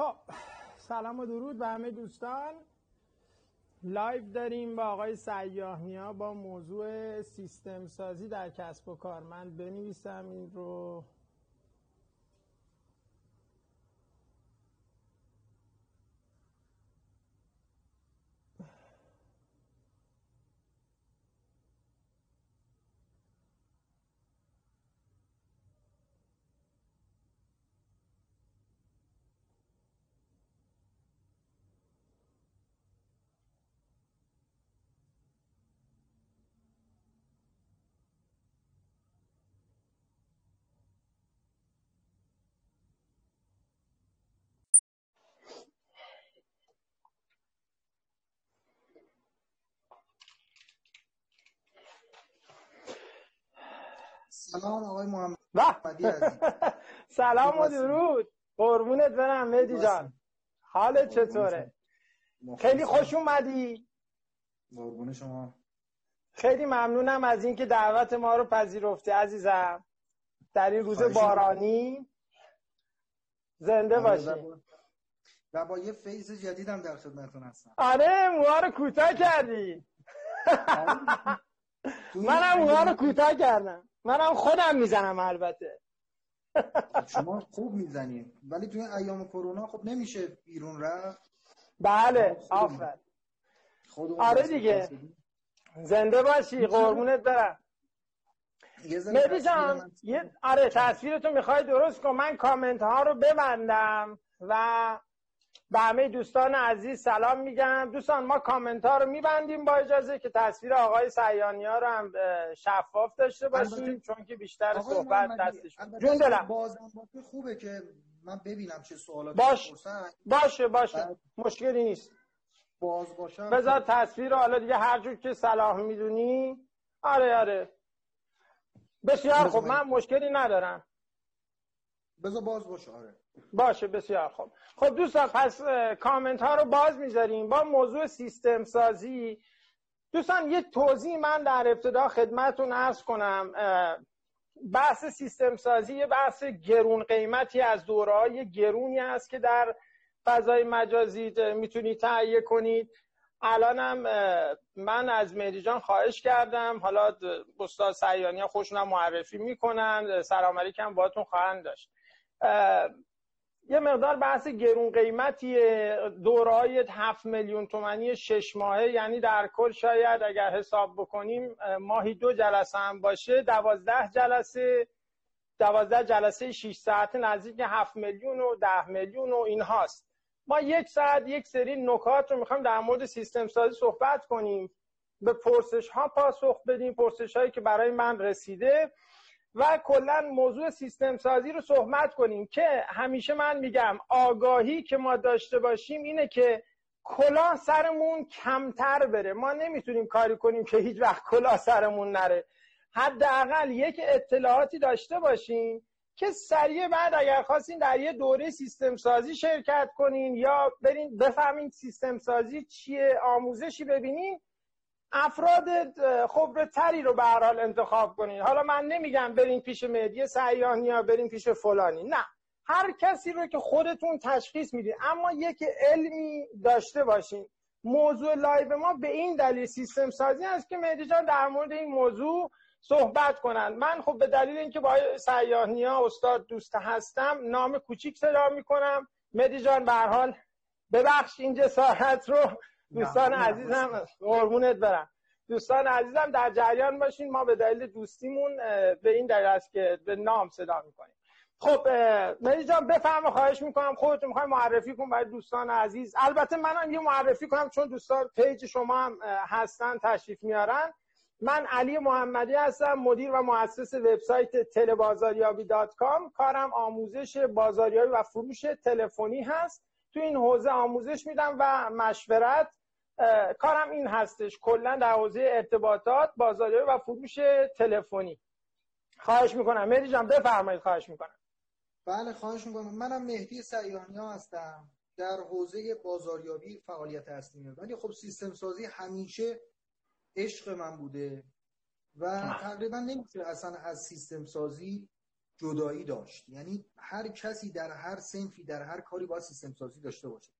خب 0.00 0.16
سلام 0.76 1.20
و 1.20 1.26
درود 1.26 1.58
به 1.58 1.66
همه 1.66 1.90
دوستان. 1.90 2.54
لایو 3.82 4.32
داریم 4.32 4.76
با 4.76 4.82
آقای 4.84 5.16
سیاهنیا 5.16 6.12
با 6.12 6.34
موضوع 6.34 7.22
سیستم 7.22 7.86
سازی 7.86 8.28
در 8.28 8.50
کسب 8.50 8.88
و 8.88 8.94
کار. 8.96 9.22
من 9.22 9.56
بنویسم 9.56 10.28
این 10.30 10.50
رو. 10.50 11.04
سلام 54.50 54.84
آقای 54.84 55.06
محمد 55.06 55.38
سلام 57.20 57.58
و 57.58 57.68
درود. 57.68 58.28
قربونت 58.56 59.12
برم 59.12 59.48
مهدی 59.48 59.78
جان. 59.78 60.12
حالت 60.60 61.08
چطوره؟ 61.08 61.72
خیلی 62.58 62.84
خوش 62.84 63.14
اومدی. 63.14 63.88
قربون 64.76 65.12
شما. 65.12 65.54
خیلی 66.32 66.64
ممنونم 66.64 67.24
از 67.24 67.44
اینکه 67.44 67.66
دعوت 67.66 68.12
ما 68.12 68.36
رو 68.36 68.44
پذیرفتی 68.44 69.10
عزیزم. 69.10 69.84
در 70.54 70.70
این 70.70 70.84
روز 70.84 71.02
بارانی 71.02 72.10
زنده 73.58 73.96
آره، 73.96 74.04
باشی. 74.04 74.60
و 75.52 75.64
با 75.64 75.78
یه 75.78 75.92
فیز 75.92 76.32
جدیدم 76.32 76.82
در 76.82 76.96
خدمتتون 76.96 77.42
هستم. 77.42 77.74
آره 77.78 78.28
موها 78.28 78.60
رو 78.60 78.70
کوتاه 78.70 79.14
کردی. 79.14 79.86
منم 82.14 82.58
موها 82.58 82.82
رو 82.82 82.94
کوتاه 82.94 83.34
کردم. 83.34 83.89
منم 84.04 84.34
خودم 84.34 84.76
می‌زنم 84.76 85.18
البته. 85.18 85.80
شما 87.06 87.40
خوب 87.40 87.74
می‌زنید 87.74 88.32
ولی 88.48 88.66
توی 88.66 88.80
ایام 88.82 89.28
کرونا 89.28 89.66
خب 89.66 89.84
نمیشه 89.84 90.26
بیرون 90.26 90.80
رفت. 90.82 91.30
بله 91.80 92.36
آفر. 92.50 92.98
آره 94.18 94.42
دیگه. 94.42 94.88
زنده 95.82 96.22
باشی 96.22 96.66
قربونت 96.66 97.20
برم. 97.20 97.58
مهدی 98.84 99.40
جان 99.40 99.92
یه 100.02 100.30
آره 100.42 100.68
تصویرتو 100.68 101.30
می‌خوای 101.30 101.64
درست 101.64 102.00
کن. 102.00 102.10
من 102.10 102.36
کامنت 102.36 102.82
ها 102.82 103.02
رو 103.02 103.14
ببندم 103.14 104.18
و 104.40 104.98
به 105.70 105.78
همه 105.78 106.08
دوستان 106.08 106.54
عزیز 106.54 107.02
سلام 107.02 107.40
میگم. 107.40 107.90
دوستان 107.92 108.24
ما 108.26 108.38
کامنت 108.38 108.84
ها 108.84 108.98
رو 108.98 109.10
میبندیم 109.10 109.64
با 109.64 109.74
اجازه 109.74 110.18
که 110.18 110.30
تصویر 110.34 110.74
آقای 110.74 111.10
سیانی 111.10 111.64
ها 111.64 111.78
رو 111.78 111.86
هم 111.86 112.12
شفاف 112.54 113.14
داشته 113.16 113.48
باشیم 113.48 114.00
چون 114.00 114.24
که 114.24 114.36
بیشتر 114.36 114.80
صحبت 114.80 115.30
دستش 115.40 115.76
جون 116.00 116.16
دلم 116.16 116.48
خوبه 117.30 117.56
که 117.56 117.82
من 118.24 118.40
ببینم 118.44 118.82
چه 118.82 118.96
سوالاتی 118.96 119.36
باش. 119.38 119.72
باشه 120.26 120.68
باشه. 120.68 121.16
مشکلی 121.38 121.84
نیست. 121.84 122.10
باز 122.80 123.16
باشم. 123.16 123.50
بذار 123.50 123.80
تصویر 123.80 124.34
حالا 124.34 124.58
دیگه 124.58 124.76
هر 124.76 124.98
جور 124.98 125.14
که 125.14 125.34
صلاح 125.34 125.76
می‌دونی. 125.76 126.68
آره 127.02 127.36
آره. 127.36 127.72
بسیار 129.06 129.48
خب 129.48 129.64
من 129.64 129.82
مشکلی 129.82 130.30
ندارم. 130.30 130.84
بذار 132.24 132.42
باز 132.42 132.68
باشه 132.68 132.90
آره. 132.90 133.14
باشه 133.52 133.86
بسیار 133.86 134.28
خوب. 134.28 134.52
خب 134.76 134.96
دوستان 134.96 135.26
پس 135.26 135.62
کامنت 136.00 136.42
ها 136.42 136.54
رو 136.54 136.64
باز 136.64 136.98
می‌ذاریم. 136.98 137.48
با 137.48 137.62
موضوع 137.62 138.06
سیستم 138.06 138.64
سازی 138.64 139.42
دوستان 140.12 140.50
یه 140.50 140.62
توضیح 140.62 141.18
من 141.18 141.42
در 141.42 141.68
ابتدا 141.68 142.08
خدمتون 142.08 142.72
ارز 142.72 143.02
کنم. 143.02 143.52
بحث 144.72 145.04
سیستم 145.04 145.56
سازی 145.56 145.94
یه 145.94 146.06
بحث 146.06 146.44
گرون 146.44 147.02
قیمتی 147.02 147.60
از 147.60 147.84
دوره 147.84 148.44
گرونی 148.44 148.98
است 148.98 149.30
که 149.30 149.38
در 149.38 149.76
فضای 150.24 150.64
مجازی 150.64 151.34
می‌تونید 151.54 152.00
تهیه 152.00 152.40
کنید. 152.40 152.90
الانم 153.42 154.02
من 154.76 155.08
از 155.08 155.36
مهدی 155.36 155.62
جان 155.62 155.80
خواهش 155.80 156.22
کردم. 156.22 156.78
حالا 156.78 157.16
استاد 157.60 157.92
سیانی 157.92 158.42
خوشونم 158.42 158.88
معرفی 158.88 159.38
می‌کنن. 159.38 160.22
سلام 160.22 160.58
علیکم 160.58 160.94
باهاتون 160.94 161.24
خواهند 161.24 161.64
داشت. 161.64 161.90
یه 163.68 163.80
مقدار 163.80 164.16
بحث 164.16 164.48
گرون 164.48 164.90
قیمتی 164.90 165.54
دورای 166.24 166.84
7 166.88 167.26
میلیون 167.26 167.66
تومنی 167.66 168.16
شش 168.16 168.56
ماهه 168.56 168.88
یعنی 168.88 169.20
در 169.20 169.46
کل 169.46 169.72
شاید 169.72 170.22
اگر 170.22 170.50
حساب 170.50 170.94
بکنیم 170.96 171.56
ماهی 171.80 172.14
دو 172.14 172.32
جلسه 172.32 172.78
هم 172.78 173.00
باشه 173.00 173.42
دوازده 173.42 174.10
جلسه 174.14 174.86
دوازده 175.58 176.04
جلسه 176.04 176.52
6 176.52 176.76
ساعته 176.76 177.18
نزدیک 177.18 177.60
7 177.60 177.96
میلیون 177.96 178.40
و 178.40 178.54
10 178.54 178.88
میلیون 178.88 179.32
و 179.32 179.36
این 179.36 179.60
هاست 179.60 180.06
ما 180.46 180.60
یک 180.60 180.88
ساعت 180.88 181.28
یک 181.28 181.48
سری 181.48 181.76
نکات 181.76 182.30
رو 182.30 182.38
می‌خوایم 182.38 182.62
در 182.62 182.78
مورد 182.78 183.04
سیستم 183.04 183.46
سازی 183.46 183.74
صحبت 183.74 184.26
کنیم. 184.26 184.70
به 185.20 185.32
پرسش 185.32 185.88
ها 185.88 186.08
پاسخ 186.08 186.62
بدیم 186.68 186.94
پرسش 186.94 187.36
هایی 187.36 187.50
که 187.50 187.60
برای 187.60 187.90
من 187.90 188.18
رسیده. 188.18 188.92
و 189.54 189.78
کلا 189.84 190.20
موضوع 190.32 190.70
سیستم 190.70 191.16
سازی 191.16 191.52
رو 191.52 191.60
صحبت 191.60 192.14
کنیم 192.14 192.46
که 192.46 192.84
همیشه 192.88 193.34
من 193.34 193.58
میگم 193.58 193.98
آگاهی 194.08 194.82
که 194.82 194.96
ما 194.96 195.16
داشته 195.16 195.58
باشیم 195.58 196.02
اینه 196.02 196.28
که 196.28 196.62
کلاه 197.04 197.56
سرمون 197.56 198.24
کمتر 198.24 199.06
بره. 199.06 199.32
ما 199.32 199.52
نمی‌تونیم 199.52 200.06
کاری 200.06 200.36
کنیم 200.36 200.64
که 200.64 200.76
هیچ 200.76 201.00
وقت 201.00 201.22
کلاه 201.30 201.56
سرمون 201.56 202.12
نره. 202.12 202.44
حداقل 202.92 203.70
یک 203.70 204.00
اطلاعاتی 204.02 204.78
داشته 204.78 205.20
باشیم 205.20 205.86
که 206.16 206.30
سریع 206.30 206.88
بعد 206.88 207.14
اگر 207.14 207.42
خواستین 207.42 207.78
در 207.78 208.00
یه 208.00 208.12
دوره 208.12 208.50
سیستم 208.50 208.96
سازی 208.96 209.34
شرکت 209.34 209.90
کنین 209.96 210.34
یا 210.34 210.72
برین 210.82 211.16
بفهمین 211.16 211.68
سیستم 211.68 212.18
سازی 212.18 212.64
چیه 212.64 213.18
آموزشی 213.22 213.84
ببینین. 213.84 214.40
افراد 215.12 215.68
خبرتری 216.26 217.02
رو 217.02 217.14
به 217.14 217.22
حال 217.22 217.60
انتخاب 217.60 218.16
کنین. 218.16 218.40
حالا 218.40 218.62
من 218.62 218.84
نمیگم 218.84 219.34
برین 219.34 219.60
پیش 219.60 219.84
مهدی 219.84 220.26
سیاح‌نیا 220.26 220.86
یا 220.86 221.02
برین 221.02 221.28
پیش 221.28 221.48
فلانی. 221.48 222.04
نه. 222.04 222.24
هر 222.66 222.92
کسی 223.00 223.32
رو 223.32 223.46
که 223.46 223.58
خودتون 223.58 224.18
تشخیص 224.18 224.74
میدین. 224.74 224.94
اما 225.00 225.32
یک 225.32 225.64
علمی 225.80 226.46
داشته 226.64 227.04
باشین. 227.04 227.46
موضوع 227.84 228.34
لایو 228.34 228.76
ما 228.76 228.94
به 228.94 229.08
این 229.08 229.36
دلیل 229.36 229.66
سیستم 229.66 230.10
سازی 230.10 230.44
است 230.44 230.68
که 230.68 230.76
مهدی 230.76 231.06
جان 231.06 231.24
در 231.24 231.48
مورد 231.48 231.72
این 231.72 231.88
موضوع 231.90 232.50
صحبت 232.80 233.40
کنن 233.40 233.68
من 233.68 234.02
خب 234.02 234.18
به 234.18 234.26
دلیل 234.26 234.58
اینکه 234.58 234.80
با 234.80 234.96
سیاح‌نیا 235.16 236.06
استاد 236.06 236.46
دوست 236.46 236.74
هستم 236.74 237.38
نام 237.42 237.78
کوچیک 237.78 238.18
صدا 238.18 238.48
می‌کنم. 238.48 239.08
مهدی 239.32 239.60
جان 239.60 239.84
به 239.84 239.92
حال 239.92 240.36
ببخش 240.92 241.40
این 241.40 241.54
جسارت 241.54 242.28
رو 242.28 242.36
دوستان 242.94 243.32
عزیزم 243.32 244.04
قربونت 244.20 244.76
برم. 244.76 245.10
دوستان 245.48 245.86
عزیزم 245.86 246.30
در 246.30 246.50
جریان 246.50 246.98
باشین. 246.98 247.30
ما 247.30 247.44
به 247.44 247.56
دلیل 247.56 247.86
دوستیمون 247.86 248.56
به 249.02 249.10
این 249.10 249.26
دلیل 249.26 249.46
است 249.46 249.72
که 249.72 249.98
به 250.06 250.16
نام 250.16 250.50
صدا 250.50 250.82
می‌کنیم. 250.86 251.14
خب 251.60 251.88
مهدی 252.40 252.64
جان 252.64 252.86
بفرما 252.86 253.30
خواهش 253.30 253.62
می‌کنم. 253.62 253.94
خودتون 253.94 254.28
می‌خوای 254.28 254.46
معرفی 254.46 254.96
کن 254.96 255.10
برای 255.10 255.24
دوستان 255.24 255.70
عزیز. 255.70 256.14
البته 256.18 256.56
منم 256.56 256.90
یه 256.90 257.00
معرفی 257.00 257.48
کنم 257.48 257.68
چون 257.68 257.88
دوستان 257.88 258.30
پیج 258.36 258.66
شما 258.66 258.96
هم 258.96 259.18
هستن 259.22 259.98
تشریف 260.02 260.42
میارن. 260.42 260.92
من 261.42 261.66
علی 261.66 261.98
محمدی 261.98 262.54
هستم 262.54 262.92
مدیر 262.92 263.30
و 263.30 263.42
مؤسس 263.42 263.94
وبسایت 263.94 264.56
تل‌بازاریابی 264.70 265.64
دات 265.64 265.94
کام. 265.94 266.30
کارم 266.30 266.72
آموزش 266.72 267.36
بازاریابی 267.36 268.10
و 268.10 268.22
فروش 268.22 268.60
تلفنی 268.60 269.42
هست. 269.42 269.84
تو 270.14 270.20
این 270.20 270.36
حوزه 270.36 270.70
آموزش 270.70 271.26
میدم 271.26 271.56
و 271.58 271.90
مشورت 271.90 272.68
کارم 273.58 273.90
این 273.90 274.06
هستش. 274.06 274.58
کلا 274.62 274.98
در 275.00 275.12
حوزه 275.12 275.40
ارتباطات 275.52 276.32
بازاریابی 276.36 276.90
و 276.90 276.98
فروش 276.98 277.38
تلفنی. 277.76 278.40
خواهش 279.18 279.54
می‌کنم. 279.54 279.84
مهدی 279.84 280.08
جان 280.08 280.26
بفرمایید. 280.26 280.82
خواهش 280.82 281.08
می‌کنم. 281.08 281.38
بله 282.06 282.32
خواهش 282.32 282.66
می‌کنم. 282.66 282.94
منم 282.94 283.26
مهدی 283.26 283.62
سیانی 283.62 284.16
هستم. 284.16 284.90
در 285.16 285.40
حوزه 285.40 285.94
بازاریابی 285.94 286.80
فعالیت 286.80 287.28
هستیم. 287.28 287.74
ولی 287.78 287.96
خب 287.96 288.12
سیستم 288.12 288.54
سازی 288.54 288.84
همیشه 288.84 289.60
عشق 290.36 290.68
من 290.68 290.96
بوده 290.96 291.44
و 292.16 292.40
تقریبا 292.60 292.98
نمیشه 292.98 293.42
اصلا 293.42 293.76
از 293.76 294.02
سیستم 294.02 294.44
سازی 294.44 295.08
جدایی 295.56 296.04
داشت. 296.04 296.48
یعنی 296.48 296.84
هر 296.98 297.28
کسی 297.28 297.72
در 297.72 297.90
هر 297.90 298.20
سنفی 298.20 298.64
در 298.64 298.82
هر 298.82 299.00
کاری 299.00 299.26
باید 299.26 299.42
سیستم 299.42 299.72
سازی 299.72 300.00
داشته 300.00 300.28
باشه. 300.28 300.50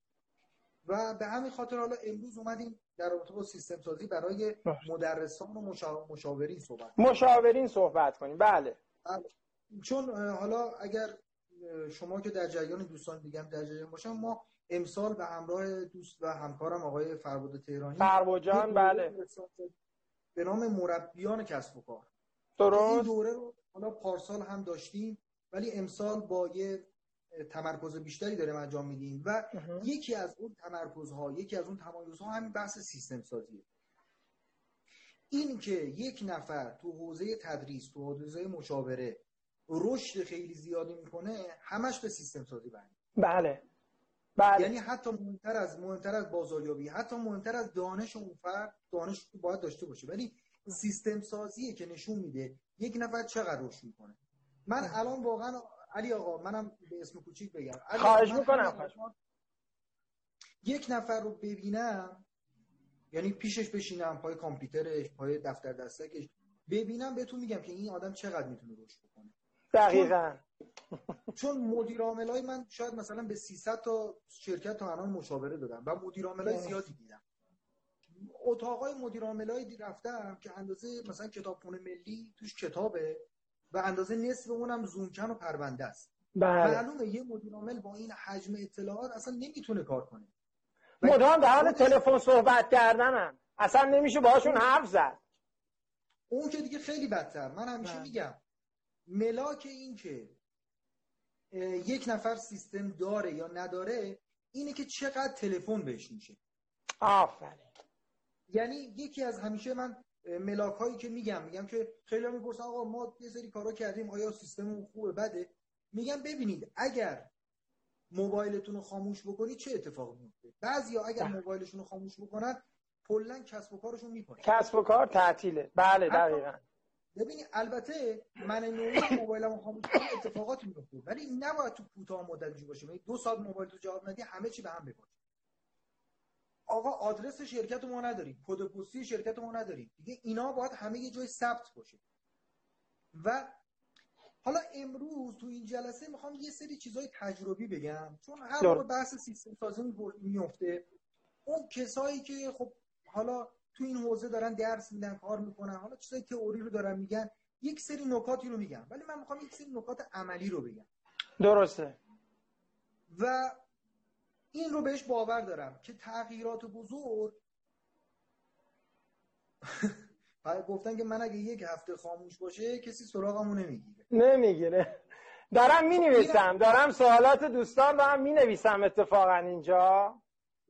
و 0.86 1.14
به 1.14 1.26
همین 1.26 1.50
خاطر 1.50 1.76
حالا 1.76 1.96
امروز 2.04 2.38
اومدیم 2.38 2.80
در 2.96 3.10
رابطه 3.10 3.34
با 3.34 3.42
سیستم 3.42 3.80
سازی 3.80 4.06
برای 4.06 4.54
مدرسان 4.88 5.56
و 5.56 5.74
مشاورین 6.08 6.60
صحبت 6.60 6.98
مشاورین 6.98 7.68
صحبت 7.68 8.18
کنیم. 8.18 8.38
بله. 8.38 8.76
بله. 9.04 9.24
چون 9.82 10.10
حالا 10.10 10.70
اگر 10.70 11.08
شما 11.90 12.20
که 12.20 12.30
در 12.30 12.46
جریان 12.46 12.82
دوستان 12.84 13.20
دیگه 13.20 13.42
هم 13.42 13.48
در 13.48 13.64
جریان 13.64 13.90
باشن 13.90 14.10
ما 14.10 14.46
امسال 14.70 15.14
به 15.14 15.24
همراه 15.24 15.84
دوست 15.84 16.22
و 16.22 16.26
همکارم 16.26 16.82
آقای 16.82 17.14
فربود 17.14 17.60
تهرانی 17.60 17.98
فربوجان 17.98 18.74
بله. 18.74 19.26
به 20.34 20.44
نام 20.44 20.66
مربیان 20.66 21.44
کسب 21.44 21.76
و 21.76 21.80
کار. 21.80 22.06
درست. 22.58 22.82
این 22.82 23.02
دوره 23.02 23.32
رو 23.32 23.54
حالا 23.72 23.90
پارسال 23.90 24.42
هم 24.42 24.62
داشتیم 24.62 25.18
ولی 25.52 25.72
امسال 25.72 26.20
با 26.20 26.48
یه 26.54 26.86
تمرکز 27.50 27.96
بیشتری 27.96 28.36
داریم 28.36 28.56
انجام 28.56 28.86
میدیم 28.86 29.22
و 29.26 29.44
یکی 29.82 30.14
از 30.14 30.34
اون 30.38 30.54
تمرکزها 30.54 31.32
یکی 31.32 31.56
از 31.56 31.66
اون 31.66 31.76
تمایزها 31.76 32.30
همین 32.30 32.52
بحث 32.52 32.78
سیستم 32.78 33.22
سازیه. 33.22 33.64
این 35.28 35.58
که 35.58 35.72
یک 35.72 36.24
نفر 36.26 36.70
تو 36.70 36.92
حوزه 36.92 37.36
تدریس 37.36 37.90
تو 37.90 38.04
حوزه 38.04 38.46
مشاوره 38.46 39.20
رشد 39.68 40.24
خیلی 40.24 40.54
زیادی 40.54 40.94
می‌کنه 40.94 41.46
همش 41.60 42.00
به 42.00 42.08
سیستم 42.08 42.44
سازی 42.44 42.70
برمیاد 42.70 43.00
بله. 43.16 43.62
بله. 44.36 44.62
یعنی 44.62 44.76
حتی 44.76 45.10
مهمتر 45.10 45.56
از 45.56 45.80
مهمتر 45.80 46.14
از 46.14 46.30
بازاریابی 46.30 46.88
حتی 46.88 47.16
مهمتر 47.16 47.56
از 47.56 47.72
دانش 47.72 48.16
اون 48.16 48.34
فرد 48.34 48.74
دانش 48.92 49.30
باید 49.40 49.60
داشته 49.60 49.86
باشه. 49.86 50.06
ولی 50.06 50.32
سیستم 50.68 51.20
سازیه 51.20 51.72
که 51.72 51.86
نشون 51.86 52.18
میده 52.18 52.58
یک 52.78 52.96
نفر 52.98 53.22
چقدر 53.22 53.60
رشد 53.62 53.84
می‌کنه. 53.84 54.16
من 54.66 54.90
الان 54.94 55.22
واقعا 55.22 55.62
علی 55.92 56.12
آقا 56.12 56.42
منم 56.42 56.76
به 56.90 57.00
اسم 57.00 57.20
کوچیک 57.20 57.52
بگم. 57.52 57.78
خواهش 57.98 58.32
می‌کنم 58.32 59.14
یک 60.62 60.86
نفر 60.88 61.20
رو 61.20 61.34
ببینم 61.34 62.24
یعنی 63.12 63.32
پیشش 63.32 63.70
بشینم 63.70 64.18
پای 64.18 64.34
کامپیوترش 64.34 65.10
پای 65.10 65.38
دفتر 65.38 65.72
دستکش 65.72 66.28
ببینم 66.70 67.14
بهتون 67.14 67.40
میگم 67.40 67.62
که 67.62 67.72
این 67.72 67.90
آدم 67.90 68.12
چقدر 68.12 68.48
می‌تونه 68.48 68.74
رشد 68.84 68.98
بکنه. 69.04 69.30
دقیقا. 69.74 70.36
چون 71.34 71.60
مدیر 71.60 72.02
های 72.02 72.42
من 72.42 72.66
شاید 72.68 72.94
مثلا 72.94 73.22
به 73.22 73.34
300 73.34 73.80
تا 73.80 74.20
شرکت 74.28 74.76
تا 74.76 74.92
الان 74.92 75.10
مشاوره 75.10 75.56
دادم 75.56 75.82
و 75.86 75.94
مدیر 75.94 76.26
های 76.26 76.58
زیادی 76.58 76.92
دیدم. 76.92 77.22
اتاقای 78.44 78.94
مدیر 78.94 79.22
عاملای 79.22 79.76
رفتم 79.76 80.38
که 80.40 80.58
اندازه 80.58 81.02
مثلا 81.08 81.28
کتابخونه 81.28 81.78
ملی 81.78 82.34
توش 82.38 82.54
کتابه. 82.54 83.20
و 83.72 83.78
اندازه 83.78 84.16
نصف 84.16 84.50
اونم 84.50 84.86
زومکن 84.86 85.30
و 85.30 85.34
پرونده 85.34 85.84
است. 85.84 86.12
بله. 86.34 86.70
معلومه 86.74 87.06
یه 87.06 87.22
مدیر 87.22 87.54
عامل 87.54 87.80
با 87.80 87.94
این 87.94 88.12
حجم 88.12 88.54
اطلاعات 88.58 89.10
اصلا 89.12 89.34
نمی‌تونه 89.34 89.84
کار 89.84 90.06
کنه. 90.06 90.26
مدام 91.02 91.40
در 91.40 91.54
حال 91.54 91.72
تلفن 91.72 92.18
صحبت 92.18 92.70
کردنم 92.70 93.38
اصلا 93.58 93.82
نمیشه 93.82 94.20
باهاشون 94.20 94.56
حرف 94.56 94.86
زد. 94.86 95.18
اون 96.28 96.50
که 96.50 96.62
دیگه 96.62 96.78
خیلی 96.78 97.08
بدتر. 97.08 97.50
من 97.50 97.68
همیشه 97.68 97.94
بله. 97.94 98.02
میگم 98.02 98.34
ملاک 99.06 99.66
این 99.66 99.96
که 99.96 100.30
یک 101.86 102.04
نفر 102.06 102.36
سیستم 102.36 102.88
داره 102.90 103.34
یا 103.34 103.46
نداره 103.46 104.18
اینه 104.52 104.72
که 104.72 104.84
چقدر 104.84 105.32
تلفن 105.32 105.82
بهش 105.82 106.10
میشه. 106.10 106.36
آفرین. 107.00 107.70
یعنی 108.48 108.76
یکی 108.76 109.22
از 109.22 109.38
همیشه 109.38 109.74
من 109.74 110.04
ملاک 110.24 110.74
هایی 110.74 110.96
که 110.96 111.08
میگم 111.08 111.44
میگم 111.44 111.66
که 111.66 111.94
خیلی 112.04 112.26
هم 112.26 112.34
می‌پرسن 112.34 112.62
آقا 112.62 112.84
ما 112.84 113.16
یه 113.20 113.28
سری 113.30 113.50
کارا 113.50 113.72
کردیم 113.72 114.10
آیا 114.10 114.30
سیستم 114.30 114.84
خوبه؟ 114.84 115.12
بده. 115.12 115.50
میگم 115.92 116.22
ببینید 116.22 116.72
اگر 116.76 117.30
موبایلتون 118.10 118.74
رو 118.74 118.80
خاموش 118.80 119.22
بکنید 119.26 119.56
چه 119.56 119.70
اتفاقی 119.74 120.18
میفته 120.18 120.52
بعضیا 120.60 121.04
اگر 121.04 121.24
بله. 121.24 121.32
موبایلشون 121.32 121.80
رو 121.80 121.86
خاموش 121.86 122.20
بکنن 122.20 122.62
کلا 123.08 123.38
کسب 123.42 123.72
و 123.72 123.78
کارشون 123.78 124.10
میپره 124.10 124.42
کسب 124.42 124.74
و 124.74 124.82
کار 124.82 125.06
تعطیله. 125.06 125.70
بله 125.74 126.08
دقیقاً. 126.08 126.52
ببینید 127.16 127.48
البته 127.52 128.26
من 128.46 128.64
نوعی 128.64 129.00
موبایلمو 129.20 129.56
خاموش 129.56 129.84
کنم 129.84 130.02
اتفاقاتی 130.18 130.66
میفته 130.66 131.02
ولی 131.06 131.26
نباید 131.38 131.72
تو 131.74 131.84
کوتاه 131.94 132.30
مدتی 132.30 132.64
باشه. 132.64 132.86
یعنی 132.86 132.98
دو 132.98 133.16
ساعت 133.16 133.38
موبایل 133.38 133.70
تو 133.70 133.76
جواب 133.78 134.08
ندی 134.10 134.22
همه 134.22 134.50
چی 134.50 134.62
به 134.62 134.70
هم 134.70 134.84
بپاشه 134.84 135.09
آقا 136.70 136.90
آدرس 136.90 137.42
شرکت 137.42 137.84
ما 137.84 138.00
نداریم 138.00 138.42
کد 138.46 138.62
پستی 138.62 139.04
شرکت 139.04 139.38
ما 139.38 139.52
نداریم. 139.52 139.90
دیگه 139.96 140.20
اینا 140.22 140.52
باید 140.52 140.72
همه 140.72 140.98
یه 140.98 141.10
جای 141.10 141.26
ثبت 141.26 141.74
باشه. 141.76 142.00
و 143.24 143.52
حالا 144.42 144.60
امروز 144.74 145.36
تو 145.36 145.46
این 145.46 145.66
جلسه 145.66 146.08
می‌خوام 146.08 146.34
یه 146.34 146.50
سری 146.50 146.76
چیزای 146.76 147.08
تجربی 147.14 147.66
بگم 147.66 148.18
چون 148.20 148.42
هر 148.42 148.66
موقع 148.66 148.82
بحث 148.82 149.14
سیستم 149.14 149.54
سازی 149.54 149.82
میفته 150.20 150.86
اون 151.44 151.68
کسایی 151.68 152.20
که 152.20 152.52
خب 152.58 152.72
حالا 153.06 153.48
تو 153.74 153.84
این 153.84 153.96
حوزه 153.96 154.28
دارن 154.28 154.54
درس 154.54 154.92
میدن 154.92 155.18
کار 155.18 155.38
می‌کنن 155.38 155.76
حالا 155.76 155.96
چیزای 155.96 156.22
تئوری 156.22 156.60
رو 156.60 156.70
دارن 156.70 156.98
میگن 156.98 157.30
یک 157.62 157.80
سری 157.80 158.04
نکاتی 158.04 158.48
رو 158.48 158.56
میگم. 158.56 158.86
ولی 158.90 159.02
من 159.04 159.18
می‌خوام 159.18 159.40
یک 159.40 159.54
سری 159.54 159.70
نکات 159.70 160.08
عملی 160.12 160.50
رو 160.50 160.62
بگم. 160.62 160.86
درسته. 161.40 161.98
و 163.18 163.50
این 164.52 164.70
رو 164.70 164.82
بهش 164.82 165.02
باور 165.02 165.40
دارم 165.40 165.80
که 165.82 165.92
تغییرات 165.92 166.64
بزرگ 166.64 167.34
گفتن 170.68 170.96
که 170.96 171.04
من 171.04 171.22
اگه 171.22 171.36
یک 171.36 171.62
هفته 171.62 171.96
خاموش 171.96 172.38
باشه 172.38 172.78
کسی 172.78 173.04
سراغمو 173.04 173.54
نمی‌گیره. 173.54 174.06
نمی‌گیره. 174.10 175.00
دارم 175.54 175.88
می 175.88 175.98
نویسم 175.98 176.58
دارم 176.58 176.90
سوالات 176.90 177.44
دوستان 177.44 177.96
رو 177.98 178.02
هم 178.02 178.20
می 178.22 178.32
نویسم 178.32 178.82
اتفاقا 178.84 179.36
اینجا. 179.36 180.14